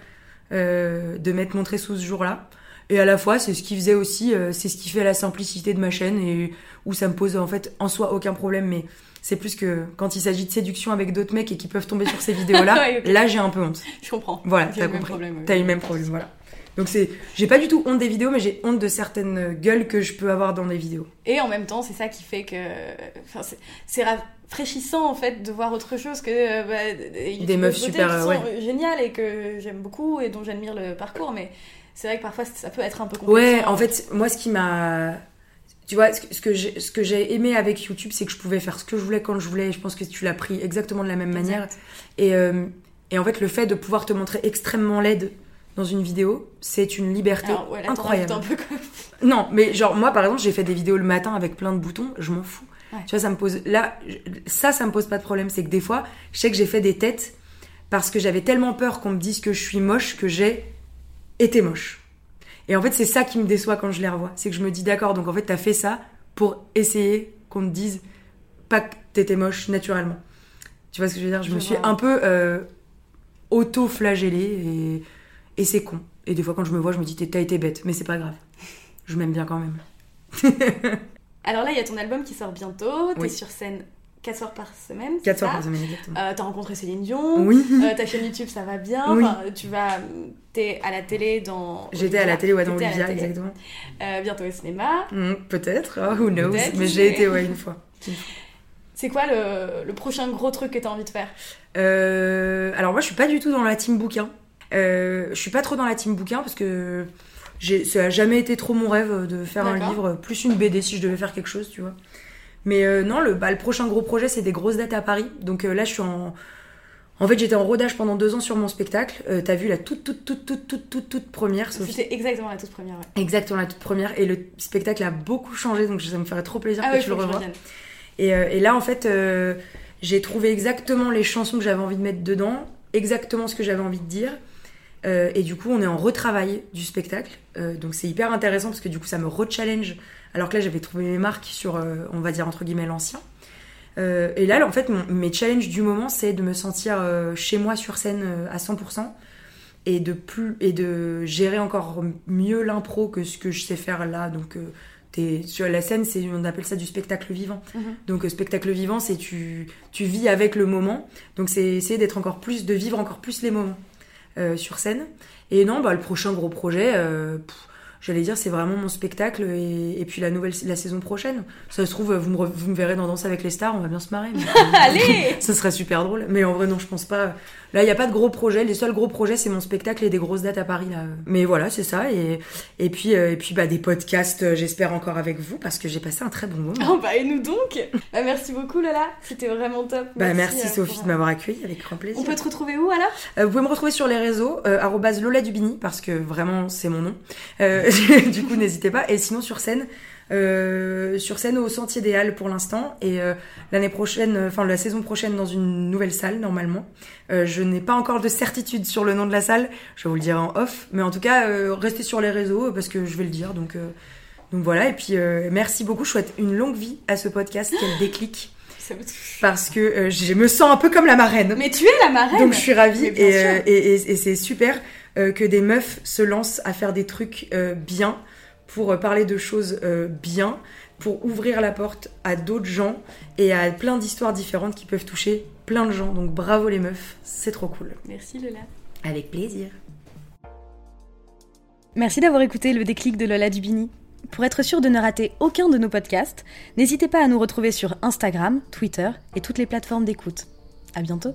euh, 0.52 1.16
de 1.16 1.32
m'être 1.32 1.54
montrée 1.54 1.78
sous 1.78 1.96
ce 1.96 2.04
jour-là. 2.04 2.48
Et 2.90 3.00
à 3.00 3.06
la 3.06 3.16
fois, 3.16 3.38
c'est 3.38 3.54
ce 3.54 3.62
qui 3.62 3.76
faisait 3.76 3.94
aussi, 3.94 4.34
euh, 4.34 4.52
c'est 4.52 4.68
ce 4.68 4.76
qui 4.76 4.90
fait 4.90 5.04
la 5.04 5.14
simplicité 5.14 5.72
de 5.72 5.80
ma 5.80 5.90
chaîne 5.90 6.18
et 6.20 6.52
où 6.84 6.92
ça 6.92 7.08
me 7.08 7.14
pose 7.14 7.36
en 7.38 7.46
fait 7.46 7.74
en 7.78 7.88
soi 7.88 8.12
aucun 8.12 8.34
problème. 8.34 8.66
Mais 8.66 8.84
c'est 9.22 9.36
plus 9.36 9.56
que 9.56 9.84
quand 9.96 10.16
il 10.16 10.20
s'agit 10.20 10.44
de 10.44 10.52
séduction 10.52 10.92
avec 10.92 11.14
d'autres 11.14 11.32
mecs 11.32 11.50
et 11.50 11.56
qui 11.56 11.66
peuvent 11.66 11.86
tomber 11.86 12.04
sur 12.04 12.20
ces 12.20 12.32
vidéos-là, 12.34 12.74
Ouais, 12.74 13.02
là 13.10 13.26
j'ai 13.26 13.38
un 13.38 13.48
peu 13.48 13.62
honte. 13.62 13.80
Je 14.02 14.10
comprends. 14.10 14.42
Voilà, 14.44 14.66
t'as 14.66 14.86
compris. 14.86 15.14
T'as 15.46 15.56
eu 15.56 15.60
le 15.60 15.64
même 15.64 15.80
problème, 15.80 16.04
voilà. 16.04 16.28
Donc 16.76 16.88
c'est, 16.88 17.08
j'ai 17.36 17.46
pas 17.46 17.58
du 17.58 17.68
tout 17.68 17.82
honte 17.86 17.98
des 17.98 18.08
vidéos, 18.08 18.30
mais 18.30 18.40
j'ai 18.40 18.60
honte 18.64 18.78
de 18.80 18.88
certaines 18.88 19.54
gueules 19.54 19.86
que 19.86 20.00
je 20.00 20.14
peux 20.14 20.30
avoir 20.30 20.54
dans 20.54 20.64
les 20.64 20.76
vidéos. 20.76 21.06
Et 21.24 21.40
en 21.40 21.46
même 21.48 21.66
temps, 21.66 21.82
c'est 21.82 21.92
ça 21.94 22.08
qui 22.08 22.22
fait 22.24 22.42
que. 22.44 22.56
Enfin, 23.24 23.42
c'est- 23.42 23.58
c'est 23.86 24.02
rafraîchissant 24.04 25.08
en 25.08 25.14
fait 25.14 25.42
de 25.42 25.52
voir 25.52 25.72
autre 25.72 25.96
chose 25.96 26.20
que 26.20 26.30
euh, 26.30 26.62
bah, 26.64 26.92
des 27.12 27.44
Des 27.46 27.56
meufs 27.56 27.76
super, 27.76 28.08
qui 28.08 28.14
euh, 28.14 28.22
sont 28.24 28.60
géniales 28.60 29.00
et 29.00 29.10
que 29.12 29.58
j'aime 29.60 29.78
beaucoup 29.78 30.20
et 30.20 30.28
dont 30.30 30.42
j'admire 30.44 30.74
le 30.74 30.94
parcours, 30.94 31.32
mais 31.32 31.50
c'est 31.94 32.08
vrai 32.08 32.16
que 32.18 32.22
parfois 32.22 32.44
ça 32.44 32.70
peut 32.70 32.82
être 32.82 33.00
un 33.00 33.06
peu 33.06 33.16
Ouais, 33.30 33.62
complexant. 33.62 33.72
en 33.72 33.76
fait, 33.76 34.08
moi 34.12 34.28
ce 34.28 34.36
qui 34.36 34.50
m'a, 34.50 35.14
tu 35.86 35.94
vois, 35.94 36.12
ce 36.12 36.40
que, 36.40 36.52
j'ai, 36.52 36.80
ce 36.80 36.90
que 36.90 37.02
j'ai 37.04 37.34
aimé 37.34 37.54
avec 37.56 37.84
YouTube, 37.84 38.10
c'est 38.12 38.24
que 38.26 38.32
je 38.32 38.36
pouvais 38.38 38.58
faire 38.58 38.80
ce 38.80 38.84
que 38.84 38.96
je 38.96 39.02
voulais 39.02 39.22
quand 39.22 39.38
je 39.38 39.48
voulais. 39.48 39.70
Je 39.70 39.78
pense 39.78 39.94
que 39.94 40.02
tu 40.04 40.24
l'as 40.24 40.34
pris 40.34 40.60
exactement 40.60 41.04
de 41.04 41.08
la 41.08 41.16
même 41.16 41.32
manière. 41.32 41.68
Et, 42.18 42.34
euh, 42.34 42.64
et 43.12 43.18
en 43.18 43.24
fait, 43.24 43.40
le 43.40 43.46
fait 43.48 43.66
de 43.66 43.74
pouvoir 43.76 44.06
te 44.06 44.12
montrer 44.12 44.40
extrêmement 44.42 45.00
laide 45.00 45.30
dans 45.76 45.84
une 45.84 46.02
vidéo, 46.02 46.50
c'est 46.60 46.98
une 46.98 47.12
liberté 47.12 47.52
Alors, 47.52 47.70
ouais, 47.70 47.82
là, 47.82 47.90
incroyable. 47.90 48.32
un 48.32 48.40
peu 48.40 48.56
comme. 48.56 49.28
Non, 49.28 49.48
mais 49.52 49.74
genre 49.74 49.94
moi 49.94 50.12
par 50.12 50.24
exemple, 50.24 50.40
j'ai 50.42 50.52
fait 50.52 50.64
des 50.64 50.74
vidéos 50.74 50.96
le 50.96 51.04
matin 51.04 51.34
avec 51.34 51.56
plein 51.56 51.72
de 51.72 51.78
boutons, 51.78 52.14
je 52.18 52.32
m'en 52.32 52.42
fous. 52.42 52.64
Ouais. 52.92 53.00
Tu 53.06 53.10
vois, 53.10 53.18
ça 53.18 53.30
me 53.30 53.36
pose 53.36 53.60
là 53.64 53.98
ça 54.46 54.72
ça 54.72 54.86
me 54.86 54.92
pose 54.92 55.06
pas 55.06 55.18
de 55.18 55.22
problème, 55.22 55.50
c'est 55.50 55.64
que 55.64 55.68
des 55.68 55.80
fois, 55.80 56.04
je 56.32 56.38
sais 56.38 56.50
que 56.50 56.56
j'ai 56.56 56.66
fait 56.66 56.80
des 56.80 56.96
têtes 56.96 57.34
parce 57.90 58.10
que 58.10 58.18
j'avais 58.18 58.40
tellement 58.40 58.72
peur 58.72 59.00
qu'on 59.00 59.10
me 59.10 59.18
dise 59.18 59.40
que 59.40 59.52
je 59.52 59.62
suis 59.62 59.80
moche 59.80 60.16
que 60.16 60.28
j'ai 60.28 60.64
été 61.38 61.62
moche. 61.62 62.00
Et 62.68 62.76
en 62.76 62.82
fait, 62.82 62.92
c'est 62.92 63.04
ça 63.04 63.24
qui 63.24 63.38
me 63.38 63.44
déçoit 63.44 63.76
quand 63.76 63.90
je 63.90 64.00
les 64.00 64.08
revois, 64.08 64.32
c'est 64.36 64.50
que 64.50 64.56
je 64.56 64.62
me 64.62 64.70
dis 64.70 64.82
d'accord, 64.82 65.14
donc 65.14 65.28
en 65.28 65.32
fait, 65.32 65.42
t'as 65.42 65.56
fait 65.56 65.74
ça 65.74 66.00
pour 66.34 66.64
essayer 66.74 67.34
qu'on 67.50 67.60
te 67.62 67.74
dise 67.74 68.00
pas 68.68 68.80
que 68.80 68.94
t'étais 69.12 69.36
moche 69.36 69.68
naturellement. 69.68 70.16
Tu 70.92 71.00
vois 71.00 71.08
ce 71.08 71.14
que 71.14 71.20
je 71.20 71.24
veux 71.26 71.30
dire? 71.30 71.42
Je, 71.42 71.50
Je 71.50 71.54
me 71.54 71.60
suis 71.60 71.76
un 71.82 71.94
peu 71.94 72.20
euh, 72.22 72.60
auto-flagellée 73.50 74.38
et, 74.38 75.02
et 75.56 75.64
c'est 75.64 75.82
con. 75.82 76.00
Et 76.26 76.34
des 76.34 76.42
fois, 76.42 76.54
quand 76.54 76.64
je 76.64 76.72
me 76.72 76.78
vois, 76.78 76.92
je 76.92 76.98
me 76.98 77.04
dis 77.04 77.14
t'as 77.16 77.40
été 77.40 77.58
bête, 77.58 77.84
mais 77.84 77.92
c'est 77.92 78.04
pas 78.04 78.16
grave. 78.18 78.34
Je 79.06 79.16
m'aime 79.16 79.32
bien 79.32 79.44
quand 79.44 79.58
même. 79.58 79.76
Alors 81.44 81.62
là, 81.64 81.70
il 81.72 81.76
y 81.76 81.80
a 81.80 81.84
ton 81.84 81.96
album 81.96 82.24
qui 82.24 82.34
sort 82.34 82.52
bientôt. 82.52 83.12
T'es 83.14 83.20
Oui. 83.20 83.30
sur 83.30 83.48
scène 83.48 83.84
4 84.22 84.36
soirs 84.38 84.54
par 84.54 84.68
semaine. 84.74 85.12
c'est 85.18 85.24
4 85.26 85.38
soirs 85.40 85.52
par 85.52 85.62
semaine, 85.62 85.82
exactement. 85.82 86.18
Euh, 86.18 86.32
T'as 86.34 86.42
rencontré 86.42 86.74
Céline 86.74 87.02
Dion. 87.02 87.44
Oui. 87.46 87.62
Euh, 87.82 87.94
ta 87.94 88.06
chaîne 88.06 88.24
YouTube, 88.24 88.48
ça 88.48 88.62
va 88.62 88.78
bien. 88.78 89.14
Oui. 89.14 89.22
Enfin, 89.24 89.40
tu 89.54 89.68
vas, 89.68 89.98
t'es 90.54 90.80
à 90.82 90.90
la 90.90 91.02
télé 91.02 91.42
dans. 91.42 91.90
J'étais 91.92 92.16
à 92.18 92.24
la 92.24 92.38
télé, 92.38 92.54
ouais, 92.54 92.64
dans 92.64 92.74
Olivia, 92.76 93.10
exactement. 93.10 93.52
Euh, 94.02 94.22
bientôt 94.22 94.44
au 94.44 94.50
cinéma. 94.50 95.06
Hmm, 95.12 95.34
Peut-être, 95.50 95.98
oh, 96.00 96.14
who 96.18 96.30
knows. 96.30 96.52
Mais 96.76 96.86
j'ai 96.86 97.08
été, 97.08 97.28
ouais, 97.28 97.44
une 97.44 97.54
fois. 97.56 97.76
C'est 98.94 99.10
quoi 99.10 99.26
le, 99.26 99.84
le 99.84 99.92
prochain 99.92 100.28
gros 100.28 100.50
truc 100.50 100.70
que 100.70 100.78
t'as 100.78 100.88
envie 100.88 101.04
de 101.04 101.10
faire? 101.10 101.28
Euh, 101.76 102.72
alors 102.76 102.92
moi, 102.92 103.02
je 103.02 103.06
suis 103.06 103.14
pas 103.14 103.26
du 103.26 103.40
tout 103.40 103.50
dans 103.50 103.64
la 103.64 103.76
team 103.76 103.98
bouquin. 103.98 104.30
Euh, 104.72 105.28
je 105.30 105.40
suis 105.40 105.50
pas 105.50 105.62
trop 105.62 105.76
dans 105.76 105.84
la 105.84 105.94
team 105.94 106.14
bouquin 106.16 106.38
parce 106.38 106.54
que 106.54 107.04
ça 107.84 108.04
a 108.04 108.10
jamais 108.10 108.38
été 108.38 108.56
trop 108.56 108.74
mon 108.74 108.88
rêve 108.88 109.26
de 109.26 109.44
faire 109.44 109.66
un 109.66 109.78
livre, 109.90 110.18
plus 110.20 110.44
une 110.44 110.54
BD 110.54 110.82
si 110.82 110.96
je 110.96 111.02
devais 111.02 111.16
faire 111.16 111.32
quelque 111.32 111.48
chose, 111.48 111.70
tu 111.70 111.80
vois. 111.80 111.94
Mais 112.64 112.84
euh, 112.84 113.02
non, 113.02 113.20
le, 113.20 113.34
bah, 113.34 113.50
le 113.50 113.58
prochain 113.58 113.86
gros 113.86 114.02
projet, 114.02 114.28
c'est 114.28 114.42
des 114.42 114.52
grosses 114.52 114.76
dates 114.76 114.94
à 114.94 115.02
Paris. 115.02 115.26
Donc 115.40 115.64
euh, 115.64 115.74
là, 115.74 115.84
je 115.84 115.92
suis 115.92 116.02
en... 116.02 116.34
En 117.20 117.28
fait, 117.28 117.38
j'étais 117.38 117.54
en 117.54 117.62
rodage 117.62 117.96
pendant 117.96 118.16
deux 118.16 118.34
ans 118.34 118.40
sur 118.40 118.56
mon 118.56 118.66
spectacle. 118.66 119.22
Euh, 119.28 119.40
T'as 119.40 119.54
vu 119.54 119.68
la 119.68 119.78
toute, 119.78 120.02
toute, 120.02 120.24
toute, 120.24 120.44
toute, 120.46 120.66
toute, 120.66 120.90
toute, 120.90 121.08
toute 121.08 121.30
première, 121.30 121.72
Sophie 121.72 121.92
C'était 121.92 122.12
exactement 122.12 122.48
la 122.48 122.56
toute 122.56 122.72
première. 122.72 122.96
Ouais. 122.96 123.22
Exactement, 123.22 123.60
la 123.60 123.66
toute 123.66 123.78
première. 123.78 124.18
Et 124.18 124.26
le 124.26 124.36
spectacle 124.58 125.04
a 125.04 125.12
beaucoup 125.12 125.54
changé, 125.54 125.86
donc 125.86 126.02
ça 126.02 126.18
me 126.18 126.24
ferait 126.24 126.42
trop 126.42 126.58
plaisir 126.58 126.82
Ah 126.84 126.90
que 126.90 126.96
oui, 126.96 127.02
tu 127.04 127.10
le 127.10 127.14
revienne. 127.14 127.52
Et, 128.18 128.34
euh, 128.34 128.48
et 128.50 128.58
là, 128.58 128.74
en 128.74 128.80
fait, 128.80 129.06
euh, 129.06 129.54
j'ai 130.02 130.20
trouvé 130.22 130.50
exactement 130.50 131.10
les 131.12 131.22
chansons 131.22 131.58
que 131.58 131.64
j'avais 131.64 131.80
envie 131.80 131.96
de 131.96 132.02
mettre 132.02 132.24
dedans, 132.24 132.66
exactement 132.94 133.46
ce 133.46 133.54
que 133.54 133.62
j'avais 133.62 133.82
envie 133.82 134.00
de 134.00 134.06
dire. 134.08 134.32
Euh, 135.04 135.30
et 135.34 135.42
du 135.42 135.54
coup, 135.56 135.70
on 135.70 135.82
est 135.82 135.86
en 135.86 135.96
retravail 135.96 136.62
du 136.72 136.82
spectacle. 136.82 137.30
Euh, 137.58 137.74
donc 137.76 137.94
c'est 137.94 138.08
hyper 138.08 138.32
intéressant 138.32 138.68
parce 138.70 138.80
que 138.80 138.88
du 138.88 138.98
coup, 138.98 139.06
ça 139.06 139.18
me 139.18 139.26
re-challenge. 139.26 139.96
Alors 140.32 140.48
que 140.48 140.54
là, 140.56 140.60
j'avais 140.60 140.80
trouvé 140.80 141.04
mes 141.04 141.18
marques 141.18 141.44
sur, 141.44 141.76
euh, 141.76 142.06
on 142.12 142.20
va 142.20 142.32
dire, 142.32 142.48
entre 142.48 142.64
guillemets, 142.64 142.86
l'ancien. 142.86 143.20
Et 143.96 144.46
là, 144.46 144.66
en 144.66 144.72
fait, 144.72 144.88
mon- 144.88 145.04
mes 145.08 145.32
challenges 145.32 145.68
du 145.68 145.80
moment, 145.80 146.08
c'est 146.08 146.32
de 146.32 146.42
me 146.42 146.52
sentir 146.52 147.00
chez 147.36 147.58
moi 147.58 147.76
sur 147.76 147.96
scène 147.96 148.24
à 148.50 148.58
100% 148.58 149.14
et 149.86 150.00
de 150.00 150.12
plus 150.12 150.56
et 150.58 150.72
de 150.72 151.24
gérer 151.26 151.60
encore 151.60 152.02
mieux 152.26 152.62
l'impro 152.64 153.06
que 153.06 153.22
ce 153.22 153.38
que 153.38 153.52
je 153.52 153.62
sais 153.62 153.76
faire 153.76 154.04
là. 154.04 154.30
Donc, 154.30 154.56
sur 155.46 155.68
la 155.68 155.80
scène, 155.80 156.04
c'est 156.04 156.24
on 156.32 156.44
appelle 156.44 156.64
ça 156.64 156.74
du 156.74 156.86
spectacle 156.86 157.32
vivant. 157.32 157.62
Mhm. 157.72 157.82
Donc, 158.08 158.24
spectacle 158.28 158.72
vivant, 158.72 158.98
c'est 158.98 159.14
tu 159.16 159.68
tu 159.92 160.02
vis 160.06 160.28
avec 160.28 160.56
le 160.56 160.66
moment. 160.66 161.08
Donc, 161.36 161.48
c'est 161.48 161.64
essayer 161.76 161.96
d'être 161.96 162.18
encore 162.18 162.40
plus, 162.40 162.64
de 162.66 162.74
vivre 162.74 162.98
encore 162.98 163.18
plus 163.20 163.42
les 163.42 163.52
moments 163.52 163.78
sur 164.56 164.78
scène. 164.78 165.06
Et 165.50 165.64
non, 165.64 165.80
bah 165.80 165.92
le 165.92 166.00
prochain 166.00 166.32
gros 166.32 166.48
projet. 166.48 166.92
euh, 166.96 167.38
J'allais 168.06 168.20
dire, 168.20 168.36
c'est 168.36 168.50
vraiment 168.50 168.76
mon 168.76 168.88
spectacle 168.88 169.44
et, 169.44 169.96
et 169.98 170.04
puis 170.04 170.20
la 170.20 170.30
nouvelle, 170.30 170.52
la 170.66 170.76
saison 170.76 171.00
prochaine. 171.00 171.42
Ça 171.70 171.86
se 171.86 171.90
trouve, 171.90 172.14
vous 172.14 172.28
me, 172.28 172.36
vous 172.46 172.70
me 172.70 172.74
verrez 172.76 172.96
dans 172.96 173.06
Danse 173.06 173.24
avec 173.24 173.42
les 173.42 173.48
stars, 173.48 173.74
on 173.74 173.80
va 173.80 173.88
bien 173.88 173.98
se 173.98 174.08
marrer. 174.10 174.28
mais- 174.34 174.42
Allez 174.78 175.36
Ce 175.40 175.54
serait 175.54 175.70
super 175.70 176.04
drôle. 176.04 176.26
Mais 176.28 176.44
en 176.44 176.52
vrai, 176.52 176.66
non, 176.66 176.78
je 176.78 176.86
pense 176.86 177.06
pas. 177.06 177.32
Là, 177.72 177.82
il 177.82 177.86
n'y 177.86 177.90
a 177.90 177.94
pas 177.96 178.06
de 178.06 178.12
gros 178.12 178.28
projets. 178.28 178.62
Les 178.62 178.74
seuls 178.74 178.92
gros 178.92 179.08
projets, 179.08 179.36
c'est 179.38 179.48
mon 179.48 179.60
spectacle 179.60 180.04
et 180.04 180.10
des 180.10 180.18
grosses 180.18 180.42
dates 180.42 180.58
à 180.58 180.64
Paris. 180.64 180.86
Là. 180.90 181.04
Mais 181.26 181.44
voilà, 181.46 181.70
c'est 181.70 181.82
ça. 181.82 182.12
Et, 182.12 182.38
et 182.78 182.90
puis, 182.90 183.16
euh, 183.16 183.32
et 183.32 183.36
puis 183.36 183.54
bah, 183.54 183.66
des 183.66 183.78
podcasts, 183.78 184.42
euh, 184.42 184.54
j'espère 184.54 184.92
encore 184.92 185.16
avec 185.18 185.40
vous, 185.40 185.56
parce 185.58 185.78
que 185.78 185.88
j'ai 185.88 185.98
passé 185.98 186.22
un 186.24 186.28
très 186.28 186.46
bon 186.46 186.58
moment. 186.58 186.74
Oh, 186.88 187.00
bah, 187.02 187.16
et 187.16 187.24
nous 187.24 187.40
donc? 187.42 187.88
Bah, 188.12 188.20
Merci 188.22 188.52
beaucoup, 188.52 188.80
Lola. 188.80 189.06
C'était 189.22 189.48
vraiment 189.48 189.82
top. 189.84 190.06
Bah, 190.14 190.34
merci 190.34 190.60
euh, 190.66 190.68
Sophie 190.68 190.94
pour- 190.94 191.02
de 191.04 191.08
m'avoir 191.08 191.28
accueilli 191.28 191.64
avec 191.64 191.82
grand 191.82 191.96
plaisir. 191.96 192.20
On 192.20 192.24
peut 192.24 192.34
te 192.36 192.44
retrouver 192.44 192.76
où 192.76 192.90
alors? 192.90 193.10
Euh, 193.38 193.44
vous 193.46 193.50
pouvez 193.50 193.62
me 193.64 193.68
retrouver 193.68 193.90
sur 193.90 194.06
les 194.06 194.18
réseaux, 194.18 194.60
Lola 195.22 195.40
Dubini, 195.40 195.76
parce 195.80 196.00
que 196.02 196.12
vraiment 196.12 196.68
c'est 196.68 196.88
mon 196.90 197.00
nom. 197.02 197.14
Du 198.30 198.42
coup, 198.44 198.56
n'hésitez 198.56 198.90
pas. 198.90 199.08
Et 199.10 199.18
sinon, 199.18 199.40
sur 199.40 199.60
scène, 199.60 199.86
euh, 200.30 201.18
sur 201.18 201.38
scène 201.38 201.58
au 201.58 201.68
Sentier 201.68 202.00
des 202.00 202.14
Halles 202.14 202.34
pour 202.34 202.48
l'instant. 202.48 202.96
Et 203.00 203.20
euh, 203.20 203.34
l'année 203.72 203.88
prochaine, 203.88 204.36
euh, 204.36 204.48
enfin 204.48 204.64
la 204.64 204.76
saison 204.76 205.02
prochaine, 205.02 205.36
dans 205.36 205.46
une 205.46 205.90
nouvelle 205.90 206.12
salle, 206.12 206.38
normalement. 206.40 206.86
Euh, 207.30 207.46
je 207.46 207.62
n'ai 207.62 207.80
pas 207.80 207.94
encore 207.94 208.20
de 208.20 208.28
certitude 208.28 208.86
sur 208.86 209.04
le 209.04 209.14
nom 209.14 209.26
de 209.26 209.32
la 209.32 209.40
salle. 209.40 209.68
Je 209.96 210.04
vais 210.04 210.08
vous 210.10 210.14
le 210.16 210.20
dire 210.20 210.38
en 210.40 210.52
off. 210.56 210.86
Mais 210.92 211.02
en 211.02 211.10
tout 211.10 211.20
cas, 211.20 211.48
euh, 211.48 211.74
restez 211.74 212.02
sur 212.02 212.20
les 212.20 212.30
réseaux, 212.30 212.72
parce 212.72 212.88
que 212.88 213.04
je 213.04 213.16
vais 213.16 213.24
le 213.24 213.30
dire. 213.30 213.54
Donc, 213.54 213.76
euh, 213.76 213.88
donc 214.52 214.62
voilà. 214.62 214.88
Et 214.88 214.92
puis, 214.92 215.16
euh, 215.16 215.48
merci 215.52 215.84
beaucoup. 215.84 216.04
Je 216.04 216.10
souhaite 216.10 216.32
une 216.38 216.54
longue 216.56 216.76
vie 216.76 216.98
à 217.08 217.16
ce 217.16 217.28
podcast, 217.28 217.72
qu'elle 217.80 217.98
déclique. 217.98 218.50
Ça 218.78 218.94
me 218.94 219.00
touche. 219.00 219.38
Parce 219.40 219.70
que 219.70 220.10
je 220.10 220.34
me 220.34 220.46
sens 220.46 220.70
un 220.70 220.76
peu 220.76 220.90
comme 220.90 221.06
la 221.06 221.16
marraine. 221.16 221.54
Mais 221.56 221.70
tu 221.70 221.84
es 221.86 221.90
la 222.02 222.10
marraine 222.10 222.38
Donc 222.38 222.52
je 222.52 222.58
suis 222.58 222.74
ravie 222.74 223.08
euh, 223.18 223.60
et- 223.64 223.94
et 224.12 224.16
c'est 224.16 224.36
super 224.36 224.78
euh, 225.18 225.32
que 225.32 225.44
des 225.44 225.60
meufs 225.60 226.00
se 226.04 226.22
lancent 226.22 226.60
à 226.64 226.72
faire 226.72 226.92
des 226.92 227.06
trucs 227.06 227.48
euh, 227.52 227.74
bien 227.74 228.18
pour 228.66 228.92
euh, 228.92 228.96
parler 228.96 229.24
de 229.24 229.36
choses 229.36 229.78
euh, 229.82 230.08
bien, 230.08 230.58
pour 230.98 231.24
ouvrir 231.24 231.60
la 231.60 231.72
porte 231.72 232.08
à 232.24 232.36
d'autres 232.36 232.66
gens 232.66 232.96
et 233.38 233.52
à 233.52 233.70
plein 233.70 233.98
d'histoires 233.98 234.32
différentes 234.32 234.74
qui 234.74 234.86
peuvent 234.86 235.04
toucher 235.04 235.46
plein 235.66 235.86
de 235.86 235.92
gens. 235.92 236.12
Donc 236.12 236.30
bravo 236.30 236.68
les 236.68 236.78
meufs, 236.78 237.16
c'est 237.22 237.52
trop 237.52 237.68
cool. 237.68 237.94
Merci, 238.06 238.38
Lola. 238.38 238.60
Avec 239.02 239.30
plaisir. 239.30 239.68
Merci 241.94 242.20
d'avoir 242.20 242.42
écouté 242.42 242.72
le 242.72 242.84
déclic 242.84 243.16
de 243.16 243.26
Lola 243.26 243.50
Dubini. 243.50 243.90
Pour 244.30 244.44
être 244.44 244.62
sûr 244.62 244.80
de 244.80 244.88
ne 244.88 244.98
rater 244.98 245.32
aucun 245.38 245.68
de 245.68 245.78
nos 245.78 245.88
podcasts, 245.88 246.44
n'hésitez 246.76 247.08
pas 247.08 247.22
à 247.22 247.28
nous 247.28 247.38
retrouver 247.38 247.70
sur 247.70 247.96
Instagram, 248.02 248.62
Twitter 248.70 249.10
et 249.36 249.40
toutes 249.40 249.58
les 249.58 249.66
plateformes 249.66 250.04
d'écoute. 250.04 250.46
À 250.94 251.02
bientôt! 251.02 251.34